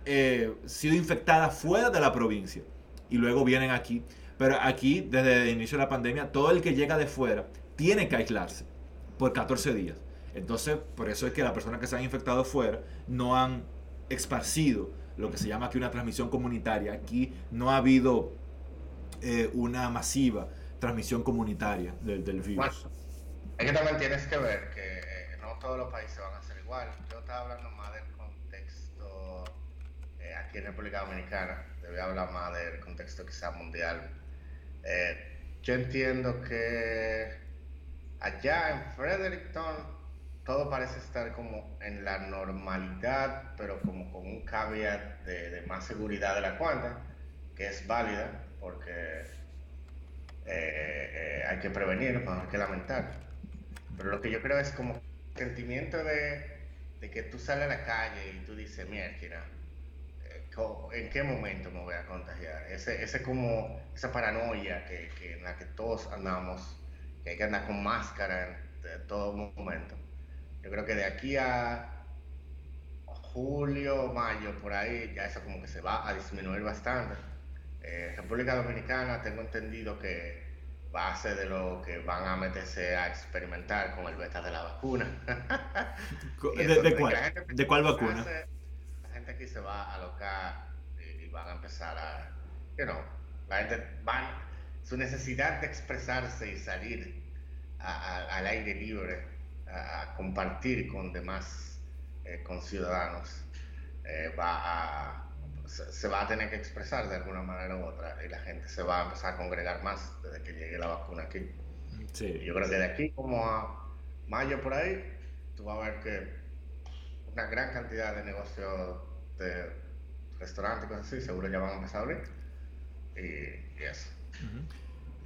eh, 0.04 0.54
sido 0.66 0.94
infectadas 0.94 1.58
fuera 1.58 1.88
de 1.88 2.00
la 2.00 2.12
provincia 2.12 2.62
y 3.08 3.16
luego 3.16 3.44
vienen 3.44 3.70
aquí. 3.70 4.02
Pero 4.36 4.56
aquí, 4.60 5.00
desde 5.00 5.42
el 5.42 5.48
inicio 5.50 5.78
de 5.78 5.84
la 5.84 5.88
pandemia, 5.88 6.32
todo 6.32 6.50
el 6.50 6.60
que 6.60 6.74
llega 6.74 6.96
de 6.96 7.06
fuera 7.06 7.46
tiene 7.76 8.08
que 8.08 8.16
aislarse 8.16 8.64
por 9.18 9.32
14 9.32 9.74
días. 9.74 9.96
Entonces, 10.34 10.76
por 10.96 11.08
eso 11.08 11.26
es 11.26 11.32
que 11.32 11.42
las 11.42 11.52
personas 11.52 11.80
que 11.80 11.86
se 11.86 11.96
han 11.96 12.02
infectado 12.02 12.44
fuera 12.44 12.80
no 13.06 13.36
han 13.36 13.64
esparcido 14.08 14.90
lo 15.16 15.30
que 15.30 15.36
se 15.36 15.48
llama 15.48 15.66
aquí 15.66 15.78
una 15.78 15.90
transmisión 15.90 16.30
comunitaria. 16.30 16.92
Aquí 16.92 17.34
no 17.50 17.70
ha 17.70 17.76
habido 17.76 18.32
eh, 19.22 19.50
una 19.54 19.88
masiva 19.90 20.48
transmisión 20.78 21.22
comunitaria 21.22 21.94
del, 22.00 22.22
virus. 22.22 22.56
Bueno, 22.56 22.72
es 23.58 23.66
que 23.66 23.72
también 23.72 23.98
tienes 23.98 24.26
que 24.26 24.38
ver 24.38 24.70
que 24.70 24.98
eh, 24.98 25.36
no 25.40 25.58
todos 25.58 25.78
los 25.78 25.92
países 25.92 26.18
van 26.18 26.34
a 26.34 26.42
ser 26.42 26.58
igual. 26.58 26.88
Yo 27.10 27.18
estaba 27.18 27.42
hablando 27.42 27.70
más 27.70 27.92
del 27.92 28.04
contexto 28.16 29.44
eh, 30.18 30.34
aquí 30.34 30.58
en 30.58 30.64
República 30.64 31.00
Dominicana, 31.02 31.66
debe 31.82 32.00
hablar 32.00 32.32
más 32.32 32.52
del 32.54 32.80
contexto 32.80 33.26
quizá 33.26 33.50
mundial. 33.50 34.10
Eh, 34.84 35.58
yo 35.62 35.74
entiendo 35.74 36.40
que 36.40 37.38
allá 38.20 38.70
en 38.70 38.92
Fredericton 38.96 39.99
todo 40.44 40.70
parece 40.70 40.98
estar 40.98 41.32
como 41.32 41.78
en 41.80 42.04
la 42.04 42.18
normalidad, 42.18 43.54
pero 43.56 43.80
como 43.80 44.10
con 44.12 44.26
un 44.26 44.44
caveat 44.44 45.24
de, 45.24 45.62
más 45.66 45.86
seguridad 45.86 46.34
de 46.34 46.40
la 46.40 46.58
cuenta, 46.58 46.98
que 47.56 47.68
es 47.68 47.86
válida, 47.86 48.44
porque 48.60 49.24
hay 51.48 51.58
que 51.60 51.70
prevenir, 51.70 52.18
mejor 52.18 52.48
que 52.48 52.58
lamentar. 52.58 53.12
Pero 53.96 54.10
lo 54.10 54.20
que 54.20 54.30
yo 54.30 54.40
creo 54.42 54.58
es 54.58 54.72
como 54.72 55.00
sentimiento 55.36 56.02
de 56.02 56.60
de 57.00 57.10
que 57.10 57.22
tú 57.22 57.38
sales 57.38 57.64
a 57.64 57.68
la 57.68 57.84
calle 57.84 58.34
y 58.34 58.44
tú 58.44 58.54
dices, 58.54 58.86
mira, 58.88 59.06
eh, 59.06 60.50
¿en 60.92 61.10
qué 61.10 61.22
momento 61.22 61.70
me 61.70 61.80
voy 61.80 61.94
a 61.94 62.06
contagiar? 62.06 62.70
Ese, 62.70 63.02
ese 63.02 63.22
como, 63.22 63.80
esa 63.94 64.12
paranoia 64.12 64.84
que, 64.84 65.08
que, 65.18 65.32
en 65.32 65.42
la 65.42 65.56
que 65.56 65.64
todos 65.64 66.12
andamos, 66.12 66.76
que 67.24 67.30
hay 67.30 67.36
que 67.38 67.44
andar 67.44 67.66
con 67.66 67.82
máscara 67.82 68.48
en, 68.84 69.06
todo 69.06 69.32
momento. 69.32 69.94
Yo 70.62 70.70
creo 70.70 70.84
que 70.84 70.94
de 70.94 71.04
aquí 71.04 71.36
a 71.36 72.00
julio, 73.06 74.12
mayo, 74.12 74.58
por 74.60 74.72
ahí, 74.72 75.12
ya 75.14 75.26
eso 75.26 75.40
como 75.42 75.60
que 75.60 75.68
se 75.68 75.80
va 75.80 76.08
a 76.08 76.14
disminuir 76.14 76.62
bastante. 76.62 77.14
Eh, 77.82 78.14
República 78.16 78.56
Dominicana 78.56 79.22
tengo 79.22 79.40
entendido 79.40 79.98
que 79.98 80.50
base 80.92 81.34
de 81.34 81.46
lo 81.46 81.82
que 81.82 81.98
van 81.98 82.26
a 82.26 82.36
meterse 82.36 82.96
a 82.96 83.08
experimentar 83.08 83.94
con 83.94 84.06
el 84.06 84.16
beta 84.16 84.42
de 84.42 84.50
la 84.50 84.62
vacuna. 84.62 85.06
¿De, 86.56 86.96
cuál? 86.96 87.14
¿De 87.48 87.66
cuál 87.66 87.82
vacuna? 87.84 88.24
la 89.02 89.08
gente 89.10 89.30
aquí 89.30 89.46
se 89.46 89.60
va 89.60 89.84
a 89.84 89.94
alocar 89.94 90.66
y, 90.98 91.28
van 91.28 91.48
a 91.48 91.52
empezar 91.52 91.96
a, 91.96 92.28
you 92.76 92.84
know, 92.84 93.00
la 93.48 93.58
gente 93.58 93.86
van, 94.02 94.24
su 94.82 94.96
necesidad 94.96 95.60
de 95.60 95.68
expresarse 95.68 96.50
y 96.50 96.58
salir 96.58 97.22
al 97.78 98.46
aire 98.46 98.74
libre, 98.74 99.24
a, 99.72 100.14
compartir 100.16 100.88
con 100.88 101.12
demás 101.12 101.80
eh, 102.24 102.42
conciudadanos, 102.42 103.44
eh, 104.04 104.34
va 104.38 105.16
a 105.16 105.30
se, 105.70 106.08
va 106.08 106.22
a 106.22 106.26
tener 106.26 106.50
que 106.50 106.56
expresar 106.56 107.08
de 107.08 107.16
alguna 107.16 107.42
manera 107.42 107.76
u 107.76 107.84
otra 107.84 108.16
y 108.24 108.28
la 108.28 108.38
gente 108.40 108.68
se 108.68 108.82
va 108.82 109.02
a 109.02 109.04
empezar 109.04 109.34
a 109.34 109.36
congregar 109.36 109.82
más 109.82 110.12
desde 110.22 110.42
que 110.42 110.52
llegue 110.52 110.78
la 110.78 110.88
vacuna 110.88 111.22
aquí. 111.22 111.48
Sí. 112.12 112.40
Yo 112.44 112.54
creo 112.54 112.68
que 112.68 112.76
de 112.76 112.84
aquí 112.84 113.10
como 113.10 113.44
a 113.44 113.88
mayo 114.26 114.60
por 114.60 114.74
ahí, 114.74 115.04
tú 115.56 115.64
vas 115.64 115.78
a 115.78 115.90
ver 115.90 116.00
que 116.00 116.40
una 117.32 117.46
gran 117.46 117.72
cantidad 117.72 118.16
de 118.16 118.24
negocios 118.24 119.00
de 119.38 119.70
restaurantes 120.38 120.86
y 120.86 120.88
cosas 120.88 121.06
así, 121.06 121.20
seguro 121.20 121.48
ya 121.48 121.58
van 121.58 121.70
a 121.70 121.74
empezar 121.74 122.00
a 122.00 122.02
abrir. 122.02 122.22
Y, 123.16 123.82
eso. 123.82 124.10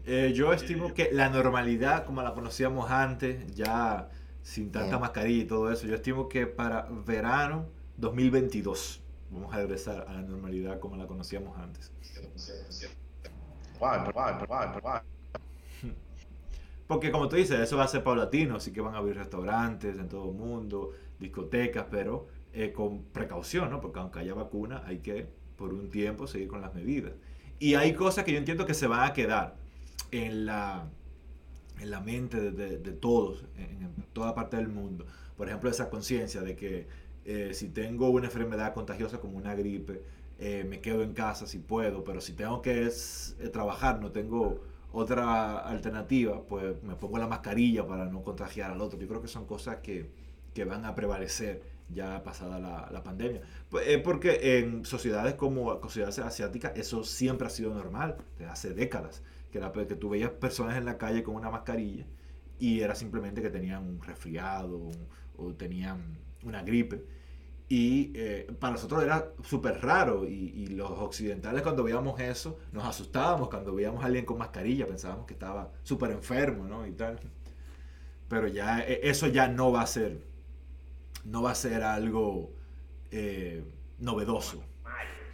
Eh, 0.07 0.32
yo 0.32 0.53
estimo 0.53 0.95
que 0.95 1.11
la 1.12 1.28
normalidad 1.28 2.05
como 2.05 2.22
la 2.22 2.34
conocíamos 2.34 2.90
antes, 2.90 3.55
ya 3.55 4.09
sin 4.45 4.70
tanta 4.70 4.99
mascarilla 4.99 5.42
y 5.42 5.47
todo 5.47 5.72
eso, 5.72 5.86
yo 5.86 5.95
estimo 5.95 6.28
que 6.28 6.47
para 6.47 6.86
verano 7.07 7.66
2022 7.97 9.03
vamos 9.30 9.53
a 9.55 9.57
regresar 9.57 10.05
a 10.07 10.12
la 10.12 10.20
normalidad 10.20 10.78
como 10.78 10.97
la 10.97 11.07
conocíamos 11.07 11.59
antes. 11.59 11.90
Porque 16.86 17.11
como 17.11 17.28
tú 17.28 17.36
dices, 17.36 17.59
eso 17.59 17.78
va 17.78 17.84
a 17.84 17.88
ser 17.88 18.05
paulatino, 18.05 18.57
así 18.57 18.70
que 18.70 18.82
van 18.82 18.95
a 18.95 18.99
abrir 18.99 19.16
restaurantes 19.16 19.99
en 19.99 20.09
todo 20.11 20.30
el 20.30 20.36
mundo, 20.36 20.92
discotecas, 21.18 21.86
pero 21.90 22.26
eh, 22.53 22.70
con 22.70 23.03
precaución, 23.05 23.70
¿no? 23.70 23.80
Porque 23.80 23.99
aunque 23.99 24.18
haya 24.18 24.34
vacuna, 24.34 24.82
hay 24.86 24.99
que 24.99 25.26
por 25.57 25.72
un 25.72 25.90
tiempo 25.90 26.26
seguir 26.26 26.49
con 26.49 26.61
las 26.61 26.74
medidas. 26.74 27.12
Y 27.59 27.76
hay 27.76 27.95
cosas 27.95 28.24
que 28.24 28.32
yo 28.32 28.38
entiendo 28.38 28.66
que 28.66 28.74
se 28.74 28.86
van 28.86 29.09
a 29.09 29.14
quedar 29.14 29.57
en 30.11 30.45
la, 30.45 30.86
en 31.81 31.91
la 31.91 32.01
mente 32.01 32.51
de, 32.53 32.79
de, 32.79 32.93
todos, 32.93 33.45
en, 33.57 33.83
en, 33.83 33.95
toda 34.12 34.35
parte 34.35 34.57
del 34.57 34.68
mundo. 34.68 35.07
Por 35.37 35.49
ejemplo, 35.49 35.70
esa 35.70 35.91
conciencia 35.91 36.43
de 36.43 36.57
que 36.57 36.87
eh, 37.25 37.53
si 37.55 37.68
tengo 37.68 38.11
una 38.11 38.27
enfermedad 38.27 38.75
contagiosa 38.75 39.18
como 39.18 39.39
una 39.39 39.55
gripe, 39.55 40.03
eh, 40.39 40.64
me 40.68 40.81
quedo 40.81 41.03
en 41.03 41.14
casa 41.14 41.47
si 41.47 41.59
puedo, 41.59 42.05
pero 42.05 42.20
si 42.20 42.33
tengo 42.35 42.61
que 42.61 42.87
eh, 42.87 43.49
trabajar, 43.49 44.01
no 44.01 44.11
tengo 44.11 44.61
otra 44.93 45.59
alternativa, 45.59 46.43
pues 46.43 46.83
me 46.83 46.95
pongo 46.97 47.18
la 47.18 47.27
mascarilla 47.27 47.87
para 47.87 48.05
no 48.07 48.22
contagiar 48.22 48.70
al 48.70 48.81
otro. 48.81 48.99
Yo 48.99 49.09
creo 49.09 49.22
que 49.22 49.29
son 49.29 49.47
cosas 49.47 49.77
que, 49.77 50.11
que 50.53 50.64
van 50.64 50.85
a 50.85 50.95
prevalecer 50.95 51.62
ya 51.89 52.22
pasada 52.22 52.59
la, 52.59 52.89
la 52.93 53.03
pandemia. 53.03 53.41
Pues, 53.70 53.99
porque 54.03 54.59
en 54.59 54.85
sociedades 54.85 55.35
como 55.35 55.81
sociedades 55.83 56.18
asiáticas 56.18 56.72
eso 56.77 57.05
siempre 57.05 57.47
ha 57.47 57.51
sido 57.51 57.75
normal, 57.75 58.16
desde 58.39 58.51
hace 58.51 58.75
décadas, 58.75 59.22
que, 59.55 59.59
era, 59.59 59.72
que 59.72 59.94
tú 59.94 60.09
veías 60.09 60.30
personas 60.30 60.76
en 60.76 60.84
la 60.84 60.98
calle 60.98 61.22
con 61.22 61.36
una 61.36 61.48
mascarilla 61.48 62.05
y 62.59 62.80
era 62.80 62.96
simplemente 62.96 63.40
que 63.40 63.50
tenían 63.50 63.84
un 63.84 64.02
resfriado 64.02 64.90
o 65.36 65.55
tenían 65.55 66.18
una 66.42 66.64
gripe. 66.64 67.05
Y 67.68 68.12
eh, 68.16 68.52
para 68.59 68.72
nosotros 68.72 69.05
era 69.05 69.28
súper 69.44 69.80
raro 69.80 70.26
y, 70.26 70.66
los 70.66 70.90
occidentales 70.90 71.62
cuando 71.62 71.84
veíamos 71.84 72.18
eso 72.18 72.59
nos 72.72 72.84
asustábamos 72.84 73.48
cuando 73.48 73.72
veíamos 73.72 74.02
a 74.02 74.07
alguien 74.07 74.24
con 74.24 74.38
mascarilla, 74.38 74.88
pensábamos 74.88 75.24
que 75.24 75.34
estaba 75.34 75.70
súper 75.84 76.11
enfermo, 76.11 76.66
¿no? 76.66 76.84
Y 76.84 76.92
tal. 76.92 77.20
Pero 78.28 78.48
ya 78.48 78.80
e, 78.80 79.09
eso 79.09 79.28
ya 79.28 79.46
no 79.46 79.70
va 79.70 79.82
a 79.82 79.86
ser, 79.86 80.18
no 81.24 81.42
va 81.42 81.52
a 81.52 81.55
ser 81.55 81.84
algo 81.84 82.50
eh, 83.12 83.62
novedoso. 84.00 84.64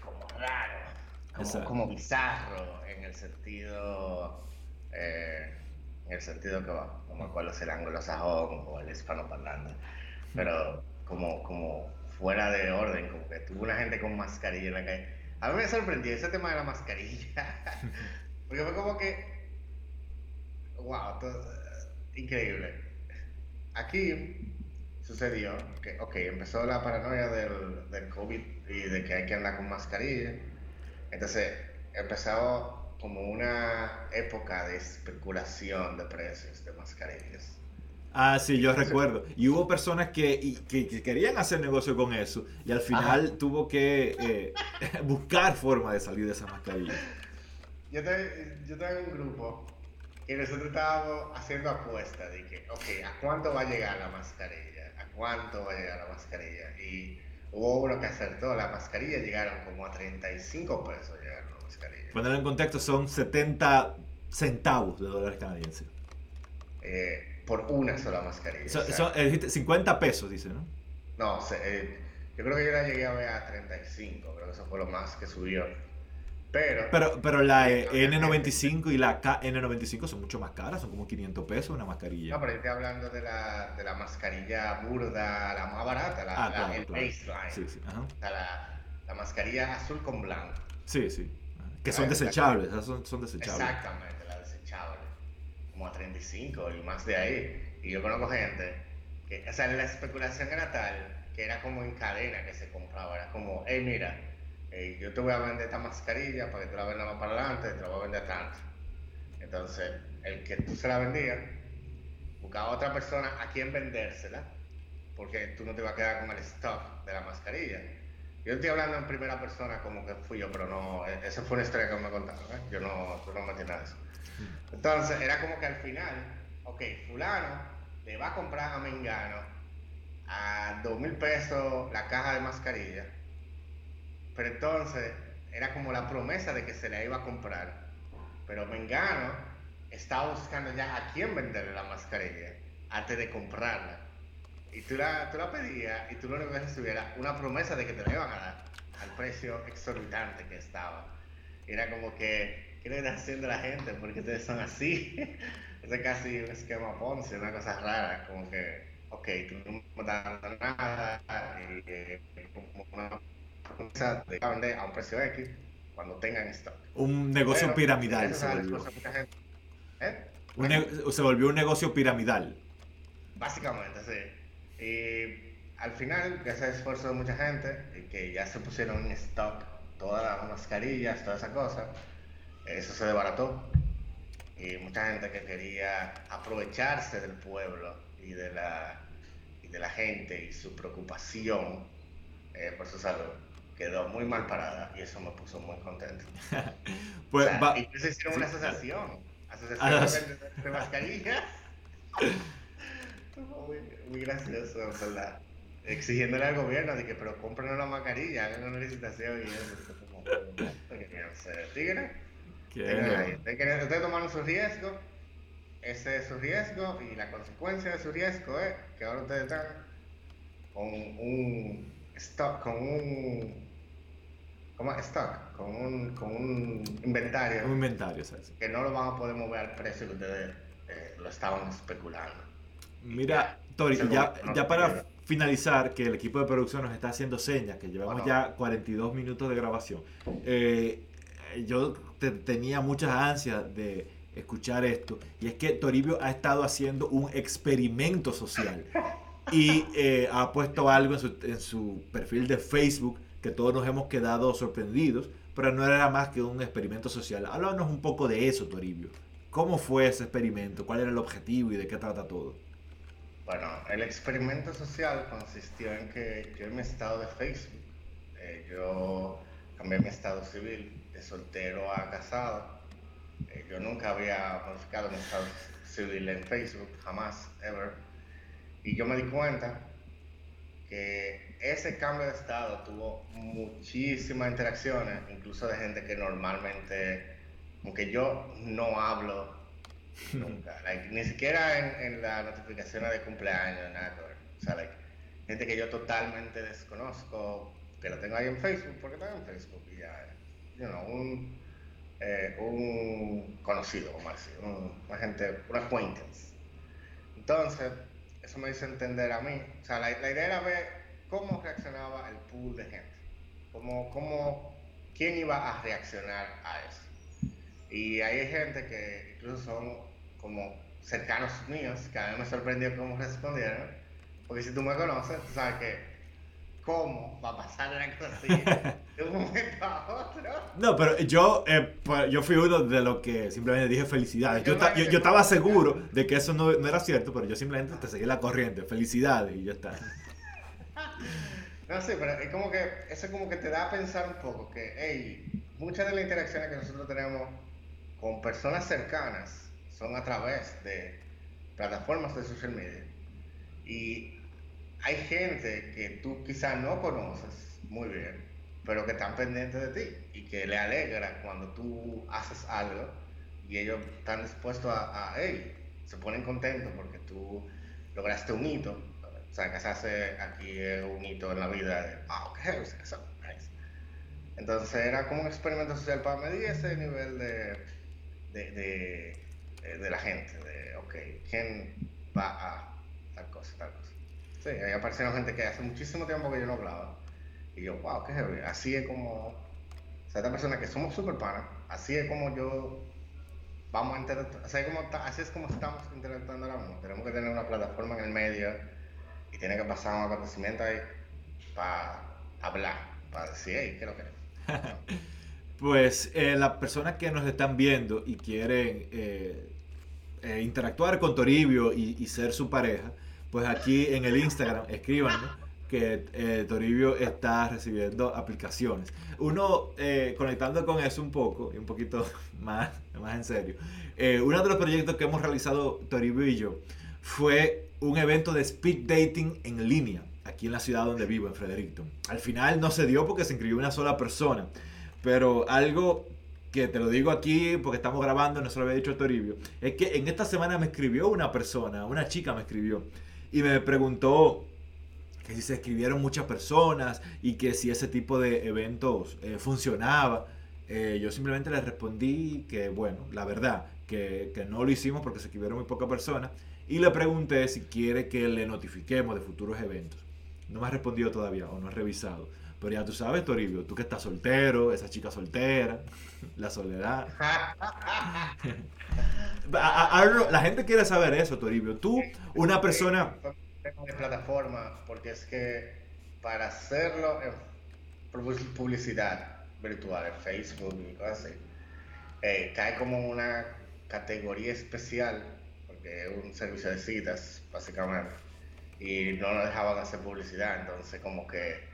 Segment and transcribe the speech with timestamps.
[0.04, 2.80] Como raro, como, bizarro en
[3.11, 4.40] el sentido,
[4.92, 5.52] eh,
[6.06, 9.74] en el sentido que va, como cuál es el anglosajón o el hispano parlante.
[10.34, 14.84] Pero como, como fuera de orden, como que tuvo una gente con mascarilla en la
[14.84, 15.08] calle.
[15.40, 17.62] A mí me sorprendió ese tema de la mascarilla,
[18.48, 19.24] porque fue como que,
[20.78, 21.18] wow,
[22.14, 22.74] increíble.
[23.74, 24.54] Aquí
[25.02, 29.56] sucedió que, ok, empezó la paranoia del, del COVID y de que hay que andar
[29.56, 30.34] con mascarilla.
[31.11, 31.52] Entonces
[31.94, 37.57] empezó como una época de especulación de precios de mascarillas.
[38.12, 39.24] Ah, sí, yo recuerdo.
[39.36, 44.16] Y hubo personas que, que, querían hacer negocio con eso y al final tuvo que
[44.18, 44.55] eh,
[45.05, 46.92] buscar forma de salir de esa mascarilla.
[47.90, 48.01] Yo,
[48.66, 49.66] yo tengo un grupo
[50.26, 54.92] y nosotros estábamos haciendo apuestas de que, ok, ¿a cuánto va a llegar la mascarilla?
[54.98, 56.80] ¿A cuánto va a llegar la mascarilla?
[56.80, 57.20] Y
[57.53, 62.12] hubo uno que acertó, la mascarilla llegaron como a 35 pesos llegaron la mascarilla.
[62.12, 63.96] Ponerlo en contexto, son 70
[64.30, 65.86] centavos de dólares canadienses.
[66.82, 68.68] Eh, por una sola mascarilla.
[68.68, 70.64] So, 50 pesos, dice, ¿no?
[71.18, 71.98] No, eh,
[72.36, 74.86] yo creo que yo la llegué a ver a 35, creo que eso fue lo
[74.86, 75.66] más que subió.
[76.52, 81.44] Pero, pero, pero la N95 y la KN95 son mucho más caras, son como 500
[81.44, 82.34] pesos una mascarilla.
[82.34, 86.46] No, pero yo estoy hablando de la, de la mascarilla burda, la más barata, la,
[86.46, 87.50] ah, el baseline.
[87.50, 88.02] Sí, sí, ajá.
[88.20, 90.54] la, la, mascarilla azul con blanco.
[90.86, 91.30] Sí, sí.
[91.83, 93.61] Que son desechables, son, son desechables.
[93.61, 94.20] Exactamente
[95.81, 97.78] como a 35 y más de ahí.
[97.83, 98.74] Y yo conozco gente
[99.26, 103.16] que, o sea, la especulación era tal que era como en cadena que se compraba.
[103.16, 104.14] Era como, hey, mira,
[104.72, 107.33] eh, yo te voy a vender esta mascarilla para que tú la vendas más para
[107.33, 108.59] adelante, te la voy a vender tanto.
[109.41, 109.91] Entonces,
[110.22, 111.39] el que tú se la vendías,
[112.43, 114.43] buscaba a otra persona a quien vendérsela,
[115.16, 117.81] porque tú no te vas a quedar con el stock de la mascarilla.
[118.45, 121.57] Yo estoy hablando en primera persona como que fui yo, pero no, e, esa fue
[121.57, 122.61] una historia que me contaron, ¿eh?
[122.70, 123.97] Yo no, no me nada de eso.
[124.72, 126.14] Entonces, era como que al final,
[126.64, 127.62] ok, fulano
[128.07, 129.36] le va a comprar a Mengano
[130.26, 133.05] a dos mil pesos la caja de mascarilla,
[134.34, 135.12] pero entonces
[135.53, 137.88] era como la promesa de que se la iba a comprar,
[138.47, 139.32] pero Mengano
[139.91, 142.55] estaba buscando ya a quién venderle la mascarilla
[142.91, 143.99] antes de comprarla.
[144.72, 147.86] Y tú la, tú la pedías y tú lo único que recibías una promesa de
[147.86, 148.64] que te la iban a dar
[149.02, 151.06] al precio exorbitante que estaba.
[151.66, 153.94] era como que, ¿qué le está haciendo la gente?
[153.94, 155.16] Porque ustedes son así.
[155.82, 160.24] es casi un esquema Ponzi, una cosa rara, como que, ok, tú no me estás
[160.40, 161.22] dando nada
[161.60, 163.20] y como una
[163.76, 165.48] promesa de vender a un precio X
[165.94, 166.74] cuando tengan stock.
[166.94, 168.86] Un negocio piramidal se volvió.
[170.00, 170.26] ¿Eh?
[171.10, 172.56] se volvió un negocio piramidal.
[173.36, 174.39] Básicamente, sí.
[174.81, 179.12] Y al final, gracias al esfuerzo de mucha gente, y que ya se pusieron en
[179.12, 179.62] stock
[179.99, 181.87] todas las mascarillas, toda esa cosa,
[182.66, 183.62] eso se desbarató.
[184.57, 189.01] Y mucha gente que quería aprovecharse del pueblo y de la,
[189.62, 191.85] y de la gente y su preocupación
[192.55, 193.33] eh, por su salud
[193.78, 196.24] quedó muy mal parada y eso me puso muy contento.
[197.31, 199.18] pues, o incluso hicieron una asociación,
[199.49, 201.45] asociación de, de mascarillas.
[203.37, 203.78] muy,
[204.09, 205.39] muy gracioso, ¿verdad?
[205.85, 209.95] Exigiéndole al gobierno de que, pero compren una mascarilla, hagan una licitación y eso.
[210.01, 210.24] Como,
[211.72, 212.11] tigres.
[213.83, 214.99] Ustedes tomaron su riesgo,
[215.83, 219.66] ese es su riesgo y la consecuencia de su riesgo es que ahora ustedes están
[220.74, 223.70] con un stock, con un
[224.81, 224.93] ¿Cómo?
[224.93, 227.66] Stock, con un, con un inventario.
[227.66, 228.51] Un inventario, ¿sabes?
[228.59, 230.55] Que no lo van a poder mover al precio que ustedes
[230.89, 232.49] eh, lo estaban especulando.
[233.05, 237.78] Mira, Tori, ya, ya para finalizar, que el equipo de producción nos está haciendo señas,
[237.78, 240.01] que llevamos ya 42 minutos de grabación.
[240.44, 241.03] Eh,
[241.66, 241.94] yo
[242.44, 248.32] tenía muchas ansias de escuchar esto, y es que Toribio ha estado haciendo un experimento
[248.32, 248.84] social
[249.53, 253.86] y eh, ha puesto algo en su, en su perfil de Facebook que todos nos
[253.86, 257.46] hemos quedado sorprendidos, pero no era más que un experimento social.
[257.46, 259.11] Háblanos un poco de eso, Toribio.
[259.51, 260.86] ¿Cómo fue ese experimento?
[260.86, 262.55] ¿Cuál era el objetivo y de qué trata todo?
[263.51, 267.82] Bueno, el experimento social consistió en que yo en mi estado de Facebook,
[268.38, 269.42] eh, yo
[269.76, 272.78] cambié mi estado civil de soltero a casado.
[273.48, 275.46] Eh, yo nunca había modificado mi estado
[275.84, 277.94] civil en Facebook, jamás, ever.
[278.84, 279.80] Y yo me di cuenta
[280.88, 287.36] que ese cambio de estado tuvo muchísimas interacciones, incluso de gente que normalmente,
[287.82, 289.59] aunque yo no hablo
[290.32, 290.76] Nunca.
[291.11, 294.14] ni siquiera en, en las notificaciones de cumpleaños, nada
[294.58, 294.92] O sea, like,
[295.46, 299.82] gente que yo totalmente desconozco, que lo tengo ahí en Facebook, porque tengo en Facebook
[299.92, 300.26] y ya,
[300.78, 301.58] you know, un,
[302.20, 304.50] eh, un conocido, como así,
[305.08, 306.54] una gente, una acquaintance.
[307.36, 307.92] Entonces,
[308.42, 309.61] eso me hizo entender a mí.
[309.82, 310.86] O sea, la, la idea era ver
[311.28, 313.11] cómo reaccionaba el pool de gente.
[313.72, 314.76] Cómo, cómo,
[315.16, 317.00] quién iba a reaccionar a eso.
[317.91, 319.99] Y hay gente que incluso son
[320.41, 323.88] como cercanos míos, que a mí me sorprendió cómo respondieron,
[324.47, 326.11] porque si tú me conoces, tú sabes que
[326.84, 328.49] cómo va a pasar una cosa así
[329.16, 330.43] de un momento a otro.
[330.76, 334.64] No, pero yo, eh, pues, yo fui uno de los que simplemente dije felicidades.
[334.64, 338.07] Yo, yo, estaba seguro de que eso no, no, era cierto, pero yo simplemente te
[338.07, 338.82] seguí la corriente.
[338.82, 339.93] Felicidades y ya está.
[341.88, 342.78] No, sí, pero es como que
[343.11, 346.68] eso como que te da a pensar un poco que, hey, muchas de las interacciones
[346.68, 347.49] que nosotros tenemos
[348.20, 351.18] con personas cercanas son a través de
[351.76, 353.04] plataformas de social media.
[353.84, 354.38] Y
[355.02, 358.44] hay gente que tú quizás no conoces muy bien,
[358.84, 363.08] pero que están pendientes de ti y que le alegra cuando tú haces algo
[363.68, 365.74] y ellos están dispuestos a, a hey,
[366.06, 367.66] se ponen contentos porque tú
[368.14, 368.92] lograste un hito.
[369.50, 373.26] O sea, casarse aquí es un hito en la vida de, wow, qué es eso.
[374.56, 377.78] Entonces era como un experimento social para medir ese nivel de,
[378.53, 379.51] de
[379.82, 381.14] eh, de la gente, de, ok,
[381.48, 381.94] ¿quién
[382.36, 382.94] va a
[383.34, 384.11] tal cosa, tal cosa?
[384.62, 387.16] Sí, ahí aparecieron gente que hace muchísimo tiempo que yo no hablaba.
[387.74, 388.61] Y yo, wow, qué heavy.
[388.61, 393.03] Así es como, o sea, esta persona que somos super panas, así es como yo
[393.90, 394.78] vamos a interactuar, así,
[395.14, 396.98] así es como estamos interactuando ahora mismo.
[397.01, 398.70] Tenemos que tener una plataforma en el medio
[399.51, 401.01] y tiene que pasar un acontecimiento ahí
[401.74, 402.22] para
[402.61, 402.96] hablar,
[403.32, 405.30] para decir, hey, ¿qué es lo que es?
[405.81, 409.66] Pues eh, las personas que nos están viendo y quieren eh,
[410.43, 413.12] eh, interactuar con Toribio y, ser su pareja,
[413.51, 415.41] pues aquí en el Instagram escríbanos
[415.89, 419.12] que Toribio está recibiendo aplicaciones.
[419.39, 419.89] Uno,
[420.37, 422.26] conectando con eso un poco, y un poquito
[422.61, 423.74] más, más en serio,
[424.45, 426.78] uno de los proyectos que hemos realizado Toribio y yo
[427.22, 431.55] fue un evento de speed dating en línea, aquí en la ciudad donde vivo, en
[431.55, 432.09] Fredericton.
[432.28, 434.66] Al final no se dio porque se inscribió una sola persona,
[435.22, 436.26] pero algo
[436.72, 439.56] que te lo digo aquí porque estamos grabando, no se lo había dicho a Toribio,
[439.80, 443.02] es que en esta semana me escribió una persona, una chica me escribió,
[443.52, 444.64] y me preguntó
[445.50, 450.46] que si se escribieron muchas personas y que si ese tipo de eventos eh, funcionaba.
[450.88, 455.38] Eh, yo simplemente le respondí que, bueno, la verdad, que, que, no lo hicimos porque
[455.38, 456.50] se escribieron muy pocas personas.
[456.88, 460.19] Y le pregunté si quiere que le notifiquemos de futuros eventos.
[460.70, 462.48] No me ha respondido todavía o no ha revisado.
[462.80, 466.00] Pero ya tú sabes, Toribio, tú que estás soltero, esa chica soltera,
[466.56, 467.28] la soledad.
[469.70, 471.98] la gente quiere saber eso, Toribio.
[471.98, 472.22] Tú,
[472.54, 473.34] una persona...
[473.82, 475.92] De plataforma, porque es que
[476.40, 477.52] para hacerlo en
[478.74, 481.54] publicidad virtual, en Facebook y cosas así,
[482.42, 483.66] eh, cae como una
[484.08, 485.42] categoría especial,
[485.86, 488.30] porque es un servicio de citas, básicamente,
[489.01, 491.88] y no nos dejaban hacer publicidad, entonces como que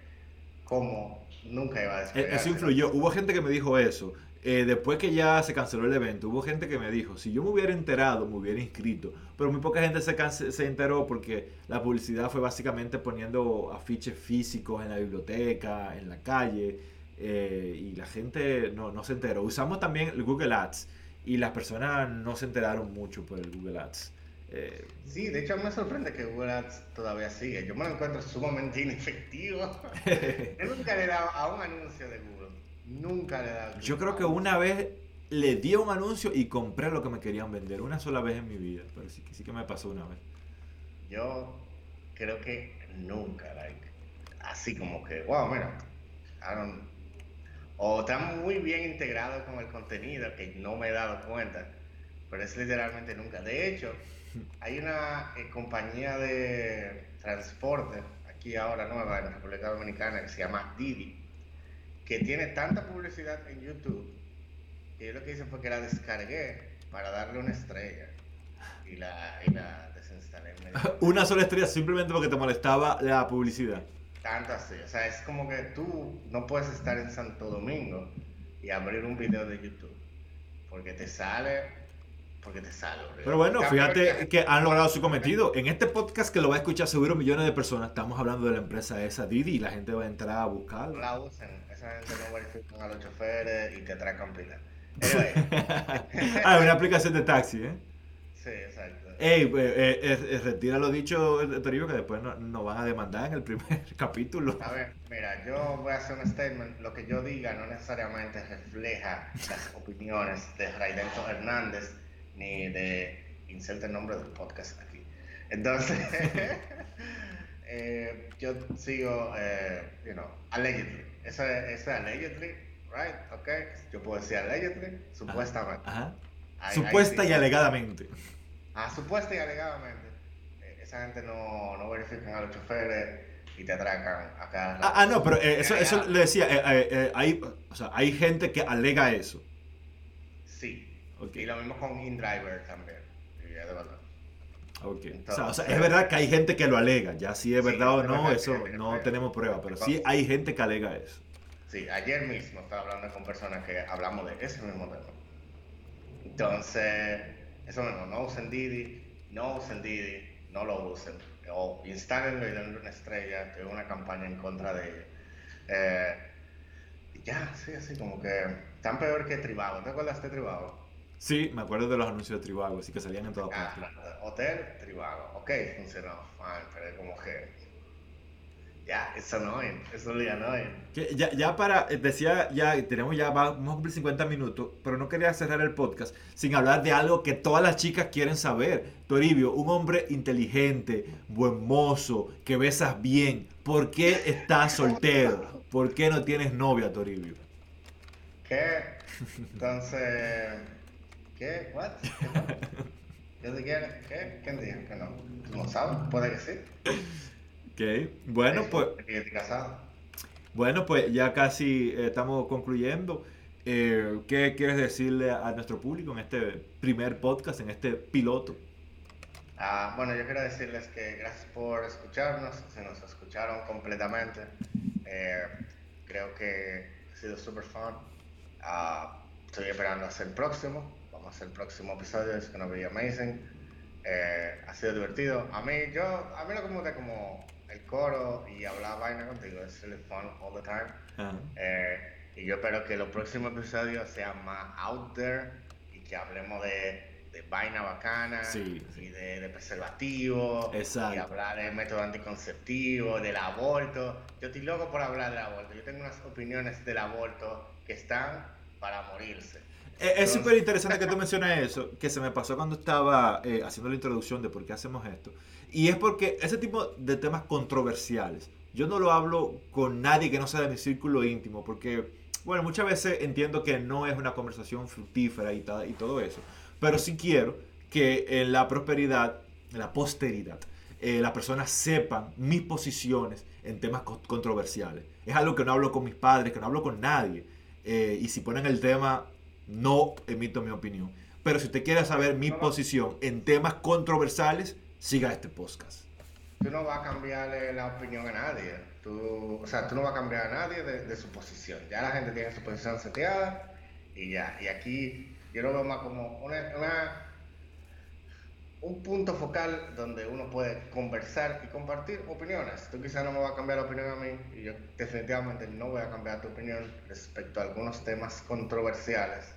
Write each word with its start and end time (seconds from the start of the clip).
como 0.65 1.27
nunca 1.45 1.83
iba 1.83 1.97
a 1.97 2.01
e-, 2.01 2.05
despegar. 2.05 2.35
Eso 2.35 2.49
influyó. 2.49 2.91
Hubo 2.93 3.11
gente 3.11 3.33
que 3.33 3.41
me 3.41 3.51
dijo 3.51 3.79
eso. 3.79 4.13
Eh, 4.43 4.65
después 4.65 4.99
que 4.99 5.13
ya 5.13 5.43
se 5.43 5.55
canceló 5.55 5.87
el 5.87 5.93
evento, 5.93 6.29
hubo 6.29 6.41
gente 6.41 6.69
que 6.69 6.79
me 6.79 6.89
dijo, 6.91 7.17
si 7.17 7.33
yo 7.33 7.43
me 7.43 7.51
hubiera 7.51 7.73
enterado, 7.73 8.27
me 8.27 8.37
hubiera 8.37 8.61
inscrito. 8.61 9.13
Pero 9.37 9.51
muy 9.51 9.61
poca 9.61 9.81
gente 9.81 10.01
se, 10.01 10.53
se 10.53 10.67
enteró 10.67 11.07
porque 11.07 11.49
la 11.67 11.83
publicidad 11.83 12.31
fue 12.31 12.41
básicamente 12.41 12.99
poniendo 12.99 13.73
afiches 13.73 14.17
físicos 14.17 14.85
en 14.85 14.91
la 14.91 14.99
biblioteca, 14.99 15.97
en 15.97 16.09
la 16.09 16.19
calle, 16.19 16.79
eh, 17.19 17.77
y 17.77 17.97
la 17.97 18.07
gente 18.07 18.71
no, 18.73 18.93
no 18.93 19.03
se 19.03 19.15
enteró. 19.15 19.43
Usamos 19.43 19.81
también 19.81 20.11
el 20.11 20.23
Google 20.23 20.55
Ads 20.55 20.87
y 21.25 21.39
las 21.39 21.51
personas 21.51 22.09
no 22.09 22.37
se 22.37 22.45
enteraron 22.45 22.93
mucho 22.93 23.27
por 23.27 23.41
el 23.41 23.51
Google 23.51 23.81
Ads. 23.81 24.13
Eh, 24.51 24.87
sí, 25.07 25.29
de 25.29 25.41
hecho 25.41 25.57
me 25.57 25.73
sorprende 25.73 26.13
que 26.13 26.25
Google 26.25 26.53
Ads 26.53 26.95
todavía 26.95 27.31
sigue. 27.31 27.67
Yo 27.67 27.75
me 27.75 27.85
lo 27.85 27.95
encuentro 27.95 28.23
sumamente 28.23 28.83
inefectivo. 28.83 29.61
Yo 30.59 30.75
nunca 30.75 30.95
le 30.97 31.05
he 31.05 31.07
dado 31.07 31.31
a 31.31 31.55
un 31.55 31.63
anuncio 31.63 32.09
de 32.09 32.19
Google. 32.19 32.49
Nunca 32.87 33.43
le 33.43 33.51
he 33.51 33.55
dado. 33.55 33.81
Yo 33.81 33.99
creo 33.99 34.17
que 34.17 34.25
una 34.25 34.57
vez 34.59 34.89
le 35.31 35.57
di 35.57 35.75
un 35.75 35.91
anuncio 35.91 36.33
y 36.33 36.47
compré 36.47 36.91
lo 36.91 37.03
que 37.03 37.09
me 37.09 37.19
querían 37.19 37.51
vender. 37.51 37.83
Una 37.83 37.99
sola 37.99 38.21
vez 38.21 38.37
en 38.37 38.49
mi 38.49 38.57
vida. 38.57 38.85
Pero 38.95 39.09
sí, 39.09 39.23
sí 39.33 39.43
que 39.43 39.53
me 39.53 39.65
pasó 39.65 39.91
una 39.91 40.07
vez. 40.07 40.19
Yo 41.11 41.57
creo 42.15 42.41
que 42.41 42.75
nunca, 42.97 43.53
like. 43.55 43.87
Así 44.41 44.77
como 44.77 45.03
que, 45.03 45.23
wow, 45.23 45.49
mira. 45.49 45.77
o 47.77 48.01
está 48.01 48.19
muy 48.19 48.59
bien 48.59 48.93
integrado 48.93 49.45
con 49.45 49.59
el 49.59 49.67
contenido 49.67 50.35
que 50.37 50.55
no 50.57 50.77
me 50.77 50.89
he 50.89 50.93
dado 50.93 51.27
cuenta. 51.29 51.67
Pero 52.31 52.43
es 52.43 52.57
literalmente 52.57 53.15
nunca. 53.15 53.41
De 53.43 53.69
hecho, 53.69 53.93
hay 54.61 54.79
una 54.79 55.33
eh, 55.37 55.49
compañía 55.51 56.19
de 56.19 57.05
transporte 57.21 58.03
aquí 58.29 58.57
ahora 58.57 58.87
nueva 58.89 59.19
en 59.19 59.25
la 59.27 59.31
República 59.33 59.71
Dominicana 59.71 60.23
que 60.23 60.29
se 60.29 60.39
llama 60.39 60.75
Didi, 60.79 61.25
que 62.05 62.19
tiene 62.21 62.49
tanta 62.49 62.87
publicidad 62.87 63.49
en 63.49 63.61
YouTube 63.61 64.17
que 64.99 65.07
yo 65.07 65.13
lo 65.13 65.25
que 65.25 65.33
hice 65.33 65.45
fue 65.45 65.61
que 65.61 65.71
la 65.71 65.81
descargué 65.81 66.59
para 66.91 67.11
darle 67.11 67.41
una 67.41 67.53
estrella 67.53 68.09
y 68.85 68.97
la, 68.97 69.41
y 69.47 69.51
la 69.51 69.91
desinstalé. 69.95 70.55
una 71.01 71.27
sola 71.27 71.43
estrella 71.43 71.67
simplemente 71.67 72.13
porque 72.13 72.29
te 72.29 72.37
molestaba 72.37 72.99
la 73.03 73.27
publicidad. 73.29 73.83
Tanto 74.23 74.53
así, 74.53 74.75
o 74.85 74.89
sea, 74.89 75.07
es 75.07 75.17
como 75.23 75.49
que 75.49 75.57
tú 75.75 76.21
no 76.31 76.47
puedes 76.47 76.69
estar 76.69 76.99
en 76.99 77.11
Santo 77.11 77.49
Domingo 77.49 78.11
y 78.63 78.71
abrir 78.71 79.05
un 79.05 79.17
video 79.17 79.47
de 79.47 79.57
YouTube 79.57 79.95
porque 80.71 80.93
te 80.93 81.07
sale 81.07 81.63
porque 82.47 82.61
te 82.61 82.73
salgo. 82.73 83.09
Pero 83.17 83.37
bueno, 83.37 83.61
fíjate 83.63 84.29
que 84.29 84.45
han 84.47 84.63
logrado 84.63 84.89
su 84.89 85.01
cometido. 85.01 85.51
En 85.57 85.67
este 85.67 85.87
podcast 85.87 86.33
que 86.33 86.41
lo 86.41 86.49
va 86.49 86.55
a 86.55 86.59
escuchar 86.59 86.87
seguro 86.87 87.17
millones 87.17 87.45
de 87.45 87.51
personas, 87.51 87.89
estamos 87.89 88.21
hablando 88.21 88.47
de 88.47 88.53
la 88.53 88.59
empresa 88.59 89.03
esa 89.03 89.27
Didi 89.27 89.57
y 89.57 89.59
la 89.59 89.71
gente 89.71 89.93
va 89.93 90.05
a 90.05 90.07
entrar 90.07 90.39
a 90.39 90.47
buscarlo. 90.47 90.97
La 90.97 91.19
usan, 91.19 91.49
esa 91.73 91.91
gente 91.91 92.15
no 92.25 92.35
verifican 92.35 92.81
a 92.81 92.87
los 92.87 93.01
choferes 93.01 93.77
y 93.77 93.81
te 93.83 93.95
atracan 93.95 94.33
pila. 94.33 94.59
ah, 96.45 96.59
una 96.63 96.73
aplicación 96.73 97.15
de 97.15 97.23
taxi, 97.23 97.65
¿eh? 97.65 97.75
Sí, 98.37 98.51
exacto. 98.51 99.11
Ey, 99.19 99.53
eh, 99.57 100.01
eh, 100.03 100.41
retira 100.45 100.79
lo 100.79 100.91
dicho, 100.93 101.41
Toribio, 101.65 101.89
que 101.89 101.95
después 101.95 102.23
nos 102.23 102.39
no 102.39 102.63
van 102.63 102.79
a 102.79 102.85
demandar 102.85 103.27
en 103.27 103.33
el 103.33 103.43
primer 103.43 103.83
capítulo. 103.97 104.57
A 104.63 104.71
ver, 104.71 104.93
mira, 105.11 105.45
yo 105.45 105.79
voy 105.83 105.93
a 105.93 105.97
hacer 105.97 106.17
un 106.17 106.31
statement. 106.31 106.79
Lo 106.79 106.95
que 106.95 107.07
yo 107.07 107.23
diga 107.23 107.55
no 107.55 107.67
necesariamente 107.67 108.41
refleja 108.45 109.33
las 109.51 109.75
opiniones 109.75 110.47
de 110.59 110.71
Raidento 110.71 111.29
Hernández 111.29 112.06
ni 112.37 112.69
de 112.69 113.19
inserte 113.49 113.87
el 113.87 113.93
nombre 113.93 114.17
del 114.17 114.29
podcast 114.29 114.81
aquí. 114.81 115.05
Entonces, 115.51 115.99
eh, 117.67 118.31
yo 118.39 118.55
sigo, 118.77 119.35
eh, 119.39 119.83
you 120.05 120.13
know, 120.13 120.27
allegedly. 120.51 121.05
Eso 121.25 121.45
es 121.45 121.87
allegedly, 121.89 122.55
right? 122.93 123.17
Ok. 123.33 123.49
Yo 123.93 124.03
puedo 124.03 124.21
decir 124.21 124.39
allegedly, 124.39 124.99
supuestamente. 125.13 125.83
Ajá. 125.89 126.15
Supuesta 126.73 127.25
y 127.25 127.33
alegadamente. 127.33 128.09
Ah, 128.75 128.91
supuesta 128.95 129.35
y 129.35 129.39
alegadamente. 129.39 130.07
Eh, 130.63 130.79
esa 130.83 131.03
gente 131.03 131.23
no, 131.23 131.77
no 131.77 131.91
verifican 131.91 132.35
a 132.35 132.41
los 132.43 132.51
choferes 132.55 133.21
y 133.57 133.65
te 133.65 133.73
atracan 133.73 134.31
acá. 134.39 134.79
Ah, 134.83 134.93
ah, 134.97 135.07
no, 135.07 135.23
pero 135.23 135.41
eso, 135.41 135.75
eso 135.77 136.05
le 136.09 136.21
decía, 136.21 136.47
hay, 137.15 137.41
o 137.71 137.75
sea, 137.75 137.91
hay 137.93 138.13
gente 138.13 138.53
que 138.53 138.63
alega 138.63 139.13
eso. 139.13 139.43
Y 141.35 141.47
lo 141.47 141.57
mismo 141.57 141.77
con 141.79 141.99
InDriver 142.01 142.65
también. 142.67 143.07
Okay. 144.85 145.25
o, 145.27 145.55
sea, 145.55 145.65
es 145.67 145.81
verdad 145.81 146.07
que 146.07 146.17
hay 146.17 146.29
gente 146.29 146.55
que 146.55 146.67
lo 146.67 146.77
alega, 146.77 147.15
ya 147.15 147.35
si 147.35 147.55
es 147.57 147.65
verdad 147.65 147.95
o 147.95 148.03
no, 148.03 148.31
eso 148.31 148.69
no 148.75 149.01
tenemos 149.01 149.33
prueba, 149.33 149.61
pero 149.63 149.77
sí 149.77 150.03
hay 150.05 150.27
gente 150.27 150.55
que 150.55 150.63
alega 150.63 150.95
eso. 150.97 151.19
Sí, 151.69 151.89
ayer 151.89 152.29
mismo 152.29 152.61
estaba 152.61 152.83
hablando 152.83 153.13
con 153.13 153.25
personas 153.25 153.65
que 153.65 153.81
hablamos 153.81 154.27
de 154.27 154.45
ese 154.45 154.63
mismo 154.63 154.85
tema. 154.87 155.07
Entonces, 156.25 157.23
eso 157.67 157.83
mismo, 157.83 158.07
no 158.07 158.25
usen 158.25 158.51
Didi, 158.51 159.03
no 159.31 159.57
usen 159.57 159.83
Didi, 159.83 160.23
no 160.51 160.65
lo 160.65 160.91
usen. 160.91 161.15
O 161.51 161.83
instálenlo 161.87 162.47
y 162.47 162.53
denle 162.53 162.79
una 162.79 162.91
estrella, 162.91 163.57
es 163.57 163.65
una 163.65 163.87
campaña 163.89 164.27
en 164.27 164.37
contra 164.37 164.75
de 164.75 164.89
ellos. 164.89 165.05
Eh, 165.69 166.17
ya, 167.25 167.53
sí, 167.57 167.75
así 167.75 167.97
como 167.97 168.21
que 168.21 168.29
tan 168.83 168.99
peor 168.99 169.27
que 169.27 169.39
Tribago. 169.39 169.83
¿Te 169.83 169.91
acuerdas 169.91 170.23
de 170.23 170.29
Tribago? 170.29 170.86
Sí, 171.19 171.51
me 171.55 171.63
acuerdo 171.63 171.89
de 171.89 171.97
los 171.97 172.07
anuncios 172.07 172.39
de 172.39 172.45
Tribago, 172.45 172.79
así 172.79 172.93
que 172.93 173.01
salían 173.01 173.27
en 173.27 173.33
todas 173.33 173.51
ah, 173.53 173.75
partes. 173.81 174.13
hotel, 174.23 174.61
Tribago. 174.81 175.33
Ok, 175.35 175.51
funcionó. 175.77 176.15
Fine, 176.37 176.67
pero 176.75 176.97
como 176.97 177.17
que. 177.17 177.57
Ya, 178.87 179.13
eso 179.17 179.41
no 179.41 179.61
es, 179.63 179.75
eso 179.93 180.15
no 180.15 180.55
es. 180.55 181.17
Ya, 181.17 181.33
ya 181.33 181.57
para, 181.57 181.89
eh, 181.91 181.97
decía, 181.97 182.49
ya 182.53 182.81
tenemos 182.87 183.17
ya, 183.17 183.31
vamos 183.31 183.69
a 183.69 183.75
cumplir 183.75 183.93
50 183.93 184.27
minutos, 184.27 184.69
pero 184.85 184.97
no 184.97 185.09
quería 185.09 185.35
cerrar 185.35 185.61
el 185.61 185.75
podcast 185.75 186.15
sin 186.35 186.55
hablar 186.55 186.85
de 186.85 186.93
algo 186.93 187.25
que 187.25 187.33
todas 187.33 187.65
las 187.65 187.75
chicas 187.77 188.09
quieren 188.13 188.37
saber. 188.37 188.93
Toribio, 189.09 189.53
un 189.53 189.69
hombre 189.71 190.07
inteligente, 190.11 191.07
buen 191.27 191.67
mozo, 191.67 192.33
que 192.45 192.57
besas 192.57 193.03
bien. 193.03 193.49
¿Por 193.65 193.91
qué 193.91 194.23
estás 194.27 194.75
soltero? 194.75 195.65
¿Por 195.69 195.93
qué 195.93 196.09
no 196.09 196.23
tienes 196.23 196.53
novia, 196.53 196.93
Toribio? 196.93 197.35
¿Qué? 198.49 198.99
Entonces. 199.53 200.76
¿Qué? 201.39 201.71
¿What? 201.75 201.93
¿Qué 203.43 203.51
te 203.51 203.63
quiere? 203.63 204.01
¿Qué? 204.09 204.41
¿Quién 204.43 204.61
dijo 204.61 204.89
que 204.89 204.97
no? 204.97 205.09
¿Tú 205.51 205.57
no 205.57 205.69
sabes? 205.69 205.99
Puede 206.11 206.31
que 206.31 206.39
sí. 206.39 206.53
Ok, 207.73 208.11
bueno, 208.27 208.65
pues. 208.71 208.89
casado. 209.33 209.79
Bueno, 210.55 210.87
pues 210.87 211.13
ya 211.13 211.35
casi 211.35 211.91
eh, 211.91 212.07
estamos 212.07 212.49
concluyendo. 212.49 213.27
Eh, 213.67 214.21
¿Qué 214.27 214.55
quieres 214.57 214.77
decirle 214.77 215.31
a 215.31 215.51
nuestro 215.53 215.81
público 215.81 216.13
en 216.13 216.21
este 216.21 216.65
primer 216.81 217.21
podcast, 217.21 217.61
en 217.61 217.69
este 217.69 217.93
piloto? 217.93 218.57
Ah, 219.59 219.95
bueno, 219.97 220.15
yo 220.15 220.25
quiero 220.25 220.43
decirles 220.43 220.87
que 220.89 221.17
gracias 221.17 221.47
por 221.53 221.85
escucharnos, 221.85 222.55
se 222.73 222.83
nos 222.83 223.03
escucharon 223.03 223.67
completamente. 223.67 224.41
Eh, 225.05 225.43
creo 226.07 226.35
que 226.35 226.87
ha 227.13 227.17
sido 227.17 227.37
súper 227.37 227.65
fun. 227.65 227.95
Ah, 228.63 229.23
estoy 229.47 229.69
esperando 229.69 230.07
hacer 230.07 230.29
el 230.29 230.33
próximo. 230.33 230.91
Vamos 231.27 231.43
el 231.43 231.51
próximo 231.51 231.95
episodio, 231.95 232.37
es 232.37 232.53
gonna 232.53 232.67
be 232.67 232.85
amazing. 232.85 233.41
Eh, 234.05 234.61
ha 234.65 234.73
sido 234.73 234.93
divertido. 234.93 235.49
A 235.53 235.61
mí, 235.61 235.73
yo, 235.93 236.05
a 236.05 236.45
mí 236.45 236.55
lo 236.55 236.63
que 236.63 236.69
me 236.69 236.75
gusta 236.77 236.95
como 236.95 237.45
el 237.69 237.83
coro 237.83 238.47
y 238.49 238.65
hablar 238.65 239.01
vaina 239.01 239.27
contigo 239.27 239.61
es 239.61 239.83
really 239.83 240.01
fun 240.05 240.31
all 240.41 240.55
the 240.55 240.63
time. 240.63 241.43
Eh, 241.57 242.31
y 242.37 242.45
yo 242.45 242.55
espero 242.55 242.85
que 242.85 242.97
los 242.97 243.09
próximos 243.09 243.51
episodios 243.51 244.09
sean 244.09 244.45
más 244.45 244.67
out 244.77 245.15
there 245.15 245.51
y 245.93 245.99
que 245.99 246.15
hablemos 246.15 246.63
de 246.63 247.27
de 247.33 247.43
vaina 247.43 247.83
bacana 247.83 248.41
y 248.55 249.09
de, 249.09 249.41
de 249.41 249.49
preservativo 249.49 250.71
y 250.73 251.19
hablar 251.19 251.57
del 251.57 251.75
método 251.75 252.03
anticonceptivo, 252.03 253.19
del 253.19 253.37
aborto. 253.37 254.23
Yo 254.41 254.47
estoy 254.47 254.63
loco 254.63 254.93
por 254.93 255.03
hablar 255.03 255.33
del 255.33 255.41
aborto. 255.41 255.75
Yo 255.75 255.83
tengo 255.83 255.99
unas 256.01 256.21
opiniones 256.25 256.85
del 256.85 256.99
aborto 256.99 257.75
que 257.85 257.95
están 257.95 258.47
para 258.79 259.03
morirse. 259.03 259.61
Eh, 259.99 260.15
es 260.19 260.33
súper 260.33 260.57
interesante 260.59 260.99
que 260.99 261.07
tú 261.07 261.17
menciones 261.17 261.71
eso, 261.71 261.91
que 261.99 262.11
se 262.11 262.21
me 262.21 262.31
pasó 262.31 262.57
cuando 262.57 262.77
estaba 262.77 263.41
eh, 263.45 263.63
haciendo 263.65 263.89
la 263.89 263.95
introducción 263.95 264.43
de 264.43 264.51
por 264.51 264.65
qué 264.65 264.73
hacemos 264.73 265.07
esto. 265.07 265.33
Y 265.73 265.89
es 265.89 265.97
porque 265.97 266.39
ese 266.41 266.59
tipo 266.59 266.87
de 266.99 267.17
temas 267.17 267.43
controversiales, 267.45 268.51
yo 268.75 268.87
no 268.87 268.99
lo 268.99 269.11
hablo 269.11 269.55
con 269.71 270.03
nadie 270.03 270.31
que 270.31 270.39
no 270.39 270.47
sea 270.47 270.61
de 270.61 270.69
mi 270.69 270.77
círculo 270.77 271.25
íntimo, 271.25 271.65
porque, 271.65 272.13
bueno, 272.45 272.63
muchas 272.63 272.87
veces 272.87 273.19
entiendo 273.23 273.63
que 273.65 273.79
no 273.79 274.07
es 274.07 274.17
una 274.17 274.35
conversación 274.35 274.89
fructífera 274.89 275.53
y, 275.53 275.65
y 275.89 275.93
todo 275.93 276.21
eso. 276.21 276.41
Pero 276.79 276.99
sí 276.99 277.17
quiero 277.17 277.57
que 277.91 278.27
en 278.29 278.53
la 278.53 278.69
prosperidad, 278.69 279.41
en 279.73 279.79
la 279.79 279.93
posteridad, 279.93 280.59
eh, 281.01 281.21
las 281.21 281.33
personas 281.33 281.71
sepan 281.71 282.33
mis 282.37 282.63
posiciones 282.63 283.45
en 283.65 283.81
temas 283.81 284.03
controversiales. 284.03 285.05
Es 285.25 285.35
algo 285.35 285.55
que 285.55 285.65
no 285.65 285.73
hablo 285.73 285.93
con 285.93 286.05
mis 286.05 286.15
padres, 286.15 286.53
que 286.53 286.61
no 286.61 286.67
hablo 286.67 286.83
con 286.83 287.01
nadie. 287.01 287.45
Eh, 287.85 288.19
y 288.21 288.29
si 288.29 288.41
ponen 288.41 288.67
el 288.67 288.81
tema, 288.81 289.27
no 289.67 290.15
emito 290.27 290.63
mi 290.63 290.71
opinión. 290.71 291.13
Pero 291.43 291.59
si 291.59 291.67
usted 291.67 291.85
quiere 291.85 292.05
saber 292.05 292.35
mi 292.35 292.51
posición 292.51 293.17
en 293.21 293.45
temas 293.45 293.75
controversiales, 293.75 294.77
siga 294.99 295.33
este 295.33 295.49
podcast. 295.49 296.03
Tú 296.63 296.71
no 296.71 296.85
vas 296.85 297.01
a 297.01 297.03
cambiarle 297.03 297.73
la 297.73 297.87
opinión 297.87 298.27
a 298.27 298.33
nadie. 298.33 298.75
Tú, 299.03 299.61
o 299.63 299.67
sea, 299.67 299.87
tú 299.87 299.95
no 299.95 300.03
vas 300.03 300.13
a 300.13 300.15
cambiar 300.15 300.49
a 300.49 300.67
nadie 300.67 300.83
de, 300.83 301.05
de 301.07 301.17
su 301.17 301.29
posición. 301.29 301.79
Ya 301.89 302.03
la 302.03 302.11
gente 302.11 302.33
tiene 302.33 302.53
su 302.53 302.61
posición 302.63 302.99
seteada 302.99 303.73
y 304.17 304.33
ya. 304.33 304.59
Y 304.61 304.67
aquí 304.67 305.37
yo 305.53 305.63
lo 305.63 305.73
veo 305.73 305.85
más 305.85 305.99
como 305.99 306.45
una, 306.45 307.27
un 308.83 309.03
punto 309.03 309.35
focal 309.35 309.95
donde 309.97 310.27
uno 310.27 310.51
puede 310.51 310.91
conversar 310.91 311.63
y 311.65 311.69
compartir 311.69 312.21
opiniones. 312.29 312.89
Tú 312.91 313.01
quizás 313.01 313.25
no 313.25 313.33
me 313.33 313.39
vas 313.39 313.53
a 313.53 313.57
cambiar 313.57 313.79
la 313.79 313.85
opinión 313.85 314.11
a 314.11 314.17
mí 314.17 314.39
y 314.55 314.65
yo 314.65 314.75
definitivamente 314.99 315.67
no 315.69 315.91
voy 315.91 316.03
a 316.03 316.11
cambiar 316.11 316.43
tu 316.43 316.49
opinión 316.49 316.93
respecto 317.09 317.61
a 317.61 317.65
algunos 317.65 318.05
temas 318.05 318.43
controversiales. 318.43 319.56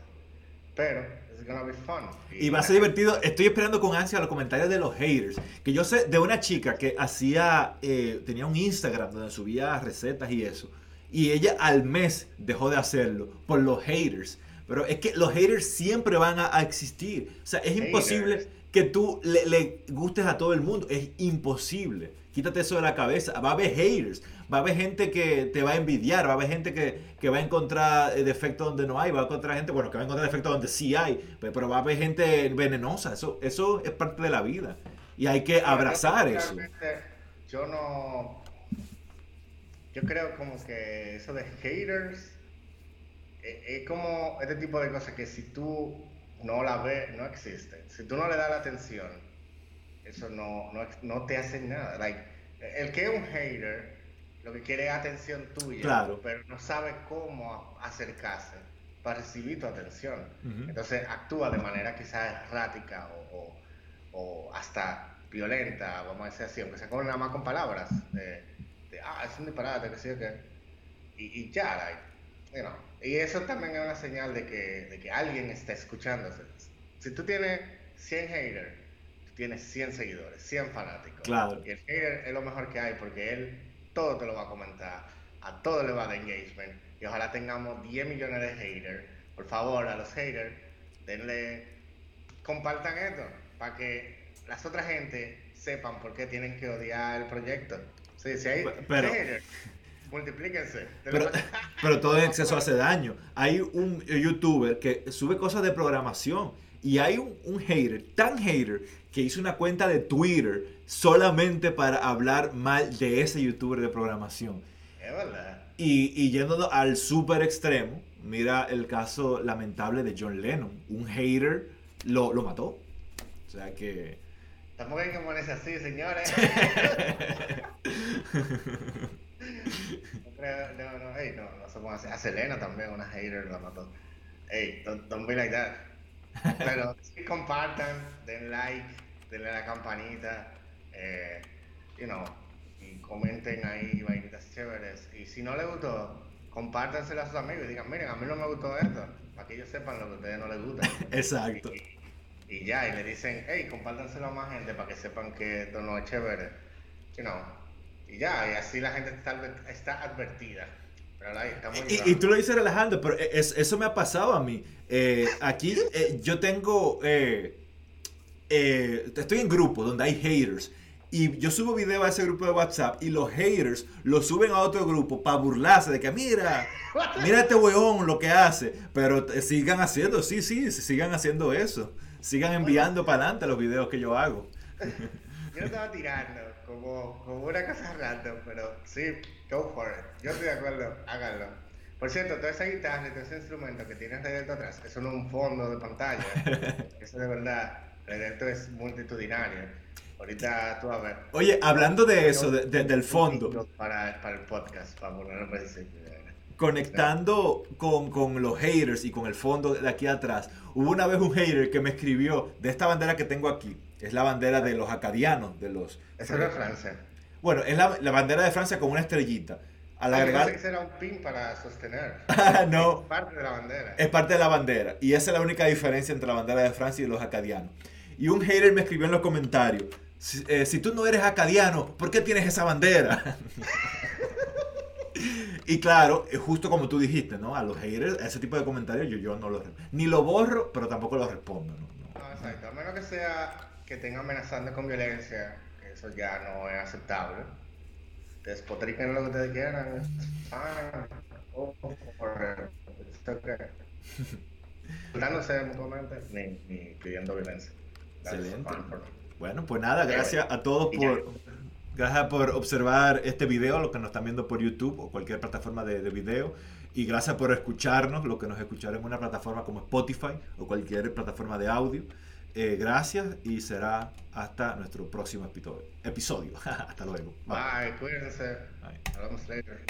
Pero 0.75 1.05
it's 1.33 1.45
gonna 1.45 1.63
be 1.63 1.73
fun. 1.73 2.03
Y, 2.31 2.49
va 2.49 2.59
a 2.59 2.63
ser 2.63 2.75
divertido. 2.75 3.21
Estoy 3.21 3.47
esperando 3.47 3.79
con 3.79 3.95
ansia 3.95 4.19
los 4.19 4.27
comentarios 4.27 4.69
de 4.69 4.79
los 4.79 4.95
haters. 4.95 5.37
Que 5.63 5.73
yo 5.73 5.83
sé 5.83 6.05
de 6.05 6.19
una 6.19 6.39
chica 6.39 6.75
que 6.75 6.95
hacía, 6.97 7.75
eh, 7.81 8.21
tenía 8.25 8.45
un 8.45 8.55
Instagram 8.55 9.11
donde 9.11 9.31
subía 9.31 9.79
recetas 9.79 10.31
y 10.31 10.43
eso. 10.43 10.69
Y 11.11 11.31
ella 11.31 11.57
al 11.59 11.83
mes 11.83 12.27
dejó 12.37 12.69
de 12.69 12.77
hacerlo 12.77 13.29
por 13.47 13.59
los 13.59 13.83
haters. 13.83 14.37
Pero 14.67 14.85
es 14.85 14.99
que 14.99 15.13
los 15.15 15.33
haters 15.33 15.65
siempre 15.65 16.17
van 16.17 16.37
a, 16.39 16.61
existir. 16.61 17.31
O 17.43 17.47
sea, 17.47 17.59
es 17.61 17.75
imposible 17.75 18.47
que 18.71 18.83
tú 18.83 19.19
le, 19.23 19.83
gustes 19.89 20.25
a 20.25 20.37
todo 20.37 20.53
el 20.53 20.61
mundo. 20.61 20.85
Es 20.89 21.09
imposible. 21.17 22.11
Quítate 22.31 22.59
eso 22.59 22.75
de 22.75 22.81
la 22.81 22.93
cabeza. 22.93 23.39
Va 23.41 23.49
a 23.49 23.53
haber 23.53 23.73
haters. 23.73 24.21
Va 24.51 24.57
a 24.57 24.61
haber 24.61 24.75
gente 24.75 25.11
que 25.11 25.45
te 25.45 25.61
va 25.61 25.71
a 25.71 25.75
envidiar. 25.75 26.25
Va 26.25 26.31
a 26.31 26.33
haber 26.33 26.47
gente 26.47 26.73
que, 26.73 27.29
va 27.29 27.37
a 27.37 27.41
encontrar 27.41 28.15
defectos 28.15 28.67
donde 28.67 28.87
no 28.87 28.99
hay. 28.99 29.11
Va 29.11 29.21
a 29.21 29.23
encontrar 29.23 29.55
gente, 29.55 29.71
bueno, 29.71 29.91
que 29.91 29.97
va 29.97 30.01
a 30.01 30.05
encontrar 30.05 30.27
defectos 30.27 30.51
donde 30.51 30.67
sí 30.67 30.95
hay. 30.95 31.37
Pero, 31.39 31.69
va 31.69 31.77
a 31.77 31.79
haber 31.79 31.97
gente 31.97 32.49
venenosa. 32.49 33.13
Eso, 33.13 33.39
eso 33.41 33.83
es 33.83 33.91
parte 33.91 34.21
de 34.21 34.29
la 34.29 34.41
vida. 34.41 34.77
Y 35.17 35.27
hay 35.27 35.43
que 35.43 35.61
abrazar 35.61 36.27
eso. 36.27 36.55
Yo 37.47 37.65
no... 37.67 38.43
Yo 39.93 40.03
creo 40.03 40.35
como 40.37 40.55
que 40.65 41.15
eso 41.15 41.33
de 41.33 41.43
haters 41.43 42.31
es 43.41 43.87
como 43.87 44.37
este 44.41 44.55
tipo 44.55 44.79
de 44.79 44.91
cosas 44.91 45.13
que 45.15 45.25
si 45.25 45.41
tú 45.41 46.09
no 46.43 46.63
la 46.63 46.77
ves, 46.77 47.15
no 47.15 47.25
existen. 47.25 47.79
Si 47.89 48.05
tú 48.05 48.15
no 48.15 48.27
le 48.27 48.35
das 48.35 48.49
la 48.49 48.57
atención, 48.57 49.09
eso 50.05 50.29
no, 50.29 50.71
no, 50.73 50.87
no 51.01 51.25
te 51.25 51.37
hace 51.37 51.59
nada. 51.61 51.97
Like, 51.97 52.19
el 52.77 52.91
que 52.91 53.05
es 53.05 53.09
un 53.09 53.25
hater, 53.25 53.98
lo 54.43 54.53
que 54.53 54.61
quiere 54.61 54.87
es 54.87 54.91
atención 54.91 55.45
tuya, 55.53 56.07
pero 56.23 56.43
no 56.47 56.59
sabe 56.59 56.95
cómo 57.07 57.77
acercarse 57.81 58.55
para 59.03 59.19
recibir 59.19 59.59
tu 59.59 59.67
atención. 59.67 60.19
Entonces 60.67 61.07
actúa 61.07 61.49
de 61.49 61.57
manera 61.57 61.95
quizás 61.95 62.43
errática 62.47 63.09
o, 63.31 63.55
o, 64.11 64.53
hasta 64.53 65.15
violenta, 65.29 66.03
vamos 66.03 66.27
a 66.27 66.29
decir 66.31 66.45
así, 66.45 66.61
aunque 66.61 66.77
sea 66.77 66.89
con 66.89 67.05
nada 67.05 67.17
más 67.17 67.29
con 67.29 67.43
palabras, 67.43 67.89
de, 68.13 68.43
ah, 69.03 69.23
es 69.31 69.39
un 69.39 69.45
disparate, 69.45 69.89
que 69.89 69.97
sí, 69.97 70.09
que... 70.17 70.49
Y, 71.17 71.41
y 71.41 71.51
ya, 71.51 71.75
like, 71.75 72.57
you 72.57 72.61
know, 72.61 72.89
y 73.01 73.15
eso 73.15 73.41
también 73.41 73.75
es 73.75 73.81
una 73.81 73.95
señal 73.95 74.33
de 74.33 74.45
que, 74.45 74.87
de 74.89 74.99
que 74.99 75.11
alguien 75.11 75.49
está 75.49 75.73
escuchándose. 75.73 76.41
Si 76.99 77.11
tú 77.11 77.23
tienes 77.23 77.61
100 77.97 78.27
haters, 78.27 78.73
tú 79.27 79.35
tienes 79.35 79.61
100 79.63 79.93
seguidores, 79.93 80.41
100 80.41 80.71
fanáticos. 80.71 81.21
Claro. 81.21 81.61
Y 81.65 81.69
el 81.71 81.77
hater 81.79 82.23
es 82.25 82.33
lo 82.33 82.41
mejor 82.41 82.69
que 82.69 82.79
hay 82.79 82.95
porque 82.95 83.33
él 83.33 83.68
todo 83.93 84.17
te 84.17 84.25
lo 84.25 84.33
va 84.33 84.43
a 84.43 84.49
comentar, 84.49 85.05
a 85.41 85.61
todo 85.61 85.83
le 85.83 85.93
va 85.93 86.03
a 86.03 86.07
dar 86.07 86.15
engagement. 86.15 86.73
Y 87.01 87.05
ojalá 87.05 87.31
tengamos 87.31 87.81
10 87.83 88.07
millones 88.07 88.41
de 88.41 88.53
haters. 88.55 89.03
Por 89.35 89.47
favor, 89.47 89.87
a 89.87 89.95
los 89.95 90.11
haters, 90.13 90.53
denle, 91.05 91.65
compartan 92.43 92.97
esto 92.97 93.23
para 93.57 93.75
que 93.75 94.17
las 94.47 94.65
otras 94.65 94.85
gente 94.87 95.37
sepan 95.53 95.99
por 95.99 96.13
qué 96.13 96.25
tienen 96.25 96.59
que 96.59 96.69
odiar 96.69 97.21
el 97.21 97.27
proyecto. 97.27 97.79
Sí, 98.17 98.37
si 98.37 98.47
hay 98.47 98.65
haters 98.89 99.43
multiplíquense. 100.11 100.87
Pero, 101.03 101.29
pero 101.81 101.99
todo 101.99 102.17
en 102.17 102.25
exceso 102.25 102.57
hace 102.57 102.73
daño. 102.73 103.15
Hay 103.35 103.61
un 103.61 104.01
youtuber 104.05 104.79
que 104.79 105.05
sube 105.11 105.37
cosas 105.37 105.61
de 105.61 105.71
programación 105.71 106.51
y 106.81 106.97
hay 106.99 107.17
un, 107.17 107.59
hater, 107.59 108.03
tan 108.15 108.37
hater, 108.37 108.81
que 109.11 109.21
hizo 109.21 109.39
una 109.39 109.55
cuenta 109.55 109.87
de 109.87 109.99
Twitter 109.99 110.65
solamente 110.85 111.71
para 111.71 111.97
hablar 111.97 112.53
mal 112.53 112.97
de 112.97 113.21
ese 113.21 113.41
youtuber 113.41 113.79
de 113.79 113.89
programación. 113.89 114.61
Es 115.03 115.11
verdad. 115.11 115.63
Y, 115.77 116.13
y 116.15 116.31
yéndonos 116.31 116.69
al 116.71 116.97
super 116.97 117.41
extremo, 117.41 118.01
mira 118.23 118.67
el 118.69 118.87
caso 118.87 119.41
lamentable 119.41 120.03
de 120.03 120.15
John 120.17 120.41
Lennon. 120.41 120.71
Un 120.89 121.07
hater 121.07 121.69
lo, 122.05 122.33
lo 122.33 122.43
mató. 122.43 122.77
O 123.47 123.51
sea 123.51 123.73
que... 123.73 124.19
Tampoco 124.77 125.01
hay 125.01 125.11
que 125.11 125.19
ponerse 125.19 125.51
así, 125.51 125.77
señores. 125.79 126.33
no, 130.77 130.97
no, 130.99 131.13
hey, 131.17 131.33
no, 131.35 131.43
no 131.57 131.67
se 131.99 132.07
A 132.07 132.17
Selena 132.17 132.57
también, 132.59 132.91
una 132.91 133.05
hater 133.05 133.47
la 133.51 133.59
mató. 133.59 133.91
Hey, 134.49 134.81
don't, 134.85 135.09
don't 135.09 135.27
be 135.27 135.35
like 135.35 135.51
that. 135.51 135.88
Pero 136.57 136.95
si 137.01 137.23
compartan, 137.23 137.97
den 138.25 138.51
like, 138.51 138.85
denle 139.29 139.49
a 139.49 139.53
la 139.53 139.65
campanita, 139.65 140.47
eh, 140.93 141.41
you 141.97 142.05
know, 142.05 142.23
y 142.79 142.99
comenten 143.01 143.65
ahí 143.65 144.01
vainitas 144.03 144.49
chéveres. 144.53 145.09
Y 145.13 145.25
si 145.25 145.43
no 145.43 145.55
les 145.55 145.67
gustó, 145.67 146.25
compártanselo 146.49 147.21
a 147.21 147.25
sus 147.25 147.35
amigos 147.35 147.65
y 147.65 147.67
digan, 147.69 147.89
miren, 147.89 148.09
a 148.09 148.15
mí 148.15 148.25
no 148.25 148.35
me 148.35 148.47
gustó 148.47 148.77
esto, 148.77 149.05
para 149.35 149.47
que 149.47 149.55
ellos 149.55 149.69
sepan 149.69 149.99
lo 149.99 150.07
que 150.07 150.11
a 150.11 150.15
ustedes 150.15 150.39
no 150.39 150.47
les 150.47 150.61
gusta. 150.61 150.89
Exacto. 151.11 151.71
Y, 152.47 152.65
ya, 152.65 152.87
y 152.87 152.91
le 152.93 153.03
dicen, 153.03 153.45
hey, 153.47 153.67
compártanselo 153.69 154.27
a 154.27 154.31
más 154.31 154.51
gente 154.51 154.73
para 154.73 154.87
que 154.87 154.95
sepan 154.95 155.33
que 155.33 155.63
esto 155.63 155.81
no 155.81 155.97
es 155.97 156.05
chévere. 156.05 156.49
You 157.15 157.23
know, 157.23 157.39
y 158.07 158.17
ya, 158.17 158.51
y 158.51 158.55
así 158.55 158.81
la 158.81 158.91
gente 158.91 159.11
está, 159.11 159.39
está 159.69 160.01
advertida. 160.01 160.67
Y, 162.05 162.15
tú 162.15 162.27
lo 162.27 162.35
dices 162.35 162.55
relajando, 162.55 163.01
pero 163.01 163.17
e, 163.17 163.29
eso 163.33 163.77
me 163.77 163.85
ha 163.85 163.93
pasado 163.93 164.33
a 164.33 164.43
mí. 164.43 164.63
Eh, 164.87 165.27
aquí 165.41 165.75
eh, 165.93 166.19
yo 166.21 166.39
tengo, 166.39 166.99
eh, 167.03 167.57
estoy 168.49 169.39
en 169.39 169.49
grupos 169.49 169.87
donde 169.87 170.03
hay 170.03 170.15
haters. 170.15 170.71
Y 171.11 171.37
yo 171.39 171.49
subo 171.49 171.73
video 171.73 172.03
a 172.03 172.09
ese 172.09 172.23
grupo 172.23 172.45
de 172.45 172.51
WhatsApp 172.51 173.01
y 173.01 173.09
los 173.09 173.31
haters 173.31 173.85
lo 174.03 174.21
suben 174.21 174.51
a 174.51 174.59
otro 174.59 174.85
grupo 174.85 175.23
para 175.23 175.37
burlarse 175.37 175.89
de 175.89 175.99
que 175.99 176.11
mira, 176.11 176.67
mira 177.23 177.41
este 177.41 177.55
weón 177.55 178.05
lo 178.05 178.19
que 178.19 178.29
hace. 178.29 178.73
Pero 178.93 179.27
sigan 179.41 179.81
haciendo, 179.81 180.21
sí, 180.21 180.41
sí, 180.41 180.71
sigan 180.71 181.13
haciendo 181.13 181.51
eso. 181.53 181.91
Sigan 182.21 182.53
enviando 182.53 183.05
para 183.05 183.23
adelante 183.23 183.47
los 183.47 183.57
videos 183.57 183.89
que 183.89 183.99
yo 183.99 184.17
hago. 184.17 184.47
Yo 185.55 185.65
estaba 185.65 185.91
tirando 185.91 186.48
como, 186.69 187.19
como 187.25 187.45
una 187.45 187.65
cosa 187.65 187.93
random, 187.99 188.37
pero 188.45 188.75
sí, 188.85 189.01
go 189.49 189.71
for 189.73 189.87
it. 189.87 190.23
Yo 190.23 190.31
estoy 190.31 190.45
de 190.45 190.53
acuerdo, 190.53 190.95
háganlo. 191.07 191.47
Por 191.99 192.09
cierto, 192.09 192.35
toda 192.35 192.51
esa 192.51 192.65
guitarra 192.65 193.07
y 193.07 193.11
todo 193.11 193.23
ese 193.23 193.37
instrumento 193.37 193.87
que 193.87 193.95
tienes 193.95 194.23
dentro 194.23 194.53
atrás, 194.53 194.79
eso 194.85 195.01
no 195.01 195.09
es 195.09 195.15
un 195.15 195.29
fondo 195.29 195.69
de 195.69 195.77
pantalla. 195.77 196.23
eso 197.01 197.17
de 197.17 197.27
verdad, 197.27 197.79
Esto 198.07 198.47
es 198.47 198.69
multitudinario. 198.69 199.61
Ahorita 200.19 200.79
tú 200.79 200.91
a 200.91 200.99
ver. 200.99 201.15
Oye, 201.31 201.59
hablando 201.61 202.05
de 202.05 202.29
eso, 202.29 202.51
del 202.51 203.03
fondo. 203.03 203.67
Para, 203.75 204.21
para 204.21 204.35
el 204.35 204.45
podcast, 204.45 204.97
para 204.99 205.15
ponerlo 205.15 205.47
conectando 206.55 207.63
con, 207.77 208.11
con, 208.11 208.41
los 208.41 208.59
haters 208.59 209.05
y 209.05 209.11
con 209.11 209.27
el 209.27 209.33
fondo 209.33 209.75
de 209.75 209.87
aquí 209.87 210.07
atrás, 210.07 210.49
hubo 210.75 210.91
una 210.91 211.07
vez 211.07 211.21
un 211.21 211.31
hater 211.31 211.71
que 211.71 211.79
me 211.79 211.91
escribió 211.91 212.51
de 212.59 212.69
esta 212.69 212.85
bandera 212.85 213.15
que 213.15 213.23
tengo 213.23 213.47
aquí. 213.47 213.77
Es 214.01 214.13
la 214.13 214.23
bandera 214.23 214.61
de 214.61 214.73
los 214.73 214.89
acadianos, 214.89 215.59
de 215.59 215.69
los... 215.69 215.99
Esa 216.17 216.33
es 216.35 216.39
de 216.39 216.49
Francia. 216.49 216.95
Bueno, 217.41 217.63
es 217.63 217.77
la, 217.77 217.97
la, 218.01 218.11
bandera 218.11 218.43
de 218.43 218.51
Francia 218.51 218.79
con 218.79 218.91
una 218.91 219.01
estrellita. 219.01 219.59
Al 219.97 220.13
ah, 220.13 220.17
agregar... 220.17 220.55
que 220.55 220.67
era 220.67 220.79
un 220.79 220.89
pin 220.99 221.21
para 221.21 221.55
sostener. 221.61 222.15
no. 222.69 223.01
Es 223.01 223.07
parte 223.07 223.35
de 223.35 223.43
la 223.43 223.51
bandera. 223.51 223.95
Es 223.97 224.07
parte 224.07 224.33
de 224.33 224.39
la 224.39 224.47
bandera. 224.47 224.95
Y 225.01 225.13
esa 225.13 225.31
es 225.31 225.37
la 225.37 225.41
única 225.41 225.65
diferencia 225.65 226.13
entre 226.13 226.27
la 226.27 226.33
bandera 226.33 226.61
de 226.63 226.71
Francia 226.71 227.03
y 227.03 227.07
los 227.07 227.21
acadianos. 227.21 227.71
Y 228.17 228.29
un 228.29 228.41
hater 228.41 228.71
me 228.73 228.81
escribió 228.81 229.05
en 229.05 229.11
los 229.11 229.21
comentarios, 229.21 229.85
si, 230.17 230.43
eh, 230.47 230.65
si 230.65 230.79
tú 230.79 230.93
no 230.93 231.05
eres 231.05 231.23
acadiano, 231.23 231.97
¿por 231.97 232.11
qué 232.11 232.21
tienes 232.21 232.45
esa 232.45 232.63
bandera? 232.63 233.37
Y 235.69 235.79
claro, 235.79 236.25
justo 236.47 236.67
como 236.67 236.89
tú 236.89 236.97
dijiste, 236.97 237.37
¿no? 237.37 237.55
A 237.55 237.61
los 237.61 237.77
haters, 237.77 238.19
ese 238.23 238.39
tipo 238.39 238.57
de 238.57 238.65
comentarios 238.65 239.07
yo, 239.07 239.17
yo 239.17 239.35
no 239.35 239.51
los... 239.51 239.61
Ni 239.91 240.07
lo 240.07 240.23
borro, 240.23 240.71
pero 240.73 240.87
tampoco 240.87 241.15
lo 241.15 241.29
respondo, 241.29 241.75
¿no? 241.75 241.87
No, 242.19 242.31
exacto. 242.31 242.69
A 242.69 242.71
menos 242.71 242.95
que 242.95 243.03
sea 243.03 243.53
que 243.89 243.97
tenga 243.97 244.19
amenazando 244.19 244.71
con 244.71 244.87
violencia, 244.87 245.57
eso 245.91 246.15
ya 246.15 246.39
no 246.43 246.69
es 246.69 246.77
aceptable. 246.77 247.43
Despotriquen 248.45 249.15
lo 249.15 249.21
que 249.21 249.27
ustedes 249.27 249.51
quieran. 249.51 250.01
Ah, 250.51 251.07
oh, 251.55 251.73
por 252.19 252.69
Dándose 255.19 255.63
mutuamente 255.65 256.21
ni, 256.29 256.61
ni 256.67 256.93
pidiendo 257.03 257.35
violencia. 257.35 257.71
Excelente. 258.21 258.71
Bueno, 259.39 259.65
pues 259.65 259.81
nada, 259.81 260.05
gracias 260.05 260.45
a 260.49 260.61
todos 260.61 260.95
por... 260.95 261.25
Gracias 261.95 262.27
por 262.27 262.51
observar 262.51 263.21
este 263.25 263.45
video, 263.45 263.79
los 263.79 263.91
que 263.91 263.99
nos 263.99 264.07
están 264.07 264.23
viendo 264.23 264.47
por 264.47 264.61
YouTube 264.61 264.99
o 264.99 265.11
cualquier 265.11 265.41
plataforma 265.41 265.83
de, 265.83 266.09
video. 266.11 266.53
Y 266.93 267.05
gracias 267.05 267.35
por 267.35 267.51
escucharnos, 267.51 268.23
lo 268.23 268.37
que 268.39 268.47
nos 268.47 268.57
escucharon 268.57 268.99
en 268.99 269.05
una 269.05 269.19
plataforma 269.19 269.63
como 269.63 269.79
Spotify 269.79 270.39
o 270.57 270.65
cualquier 270.65 271.13
plataforma 271.13 271.57
de 271.57 271.67
audio. 271.67 272.03
Eh, 272.61 272.75
gracias 272.75 273.37
y 273.45 273.61
será 273.61 274.11
hasta 274.33 274.75
nuestro 274.75 275.09
próximo 275.09 275.49
episodio. 276.03 276.51
hasta 276.65 277.05
luego. 277.05 277.33
Bye, 277.45 277.95
cuídense. 278.01 278.57
Hablamos 279.15 279.47
later. 279.47 279.85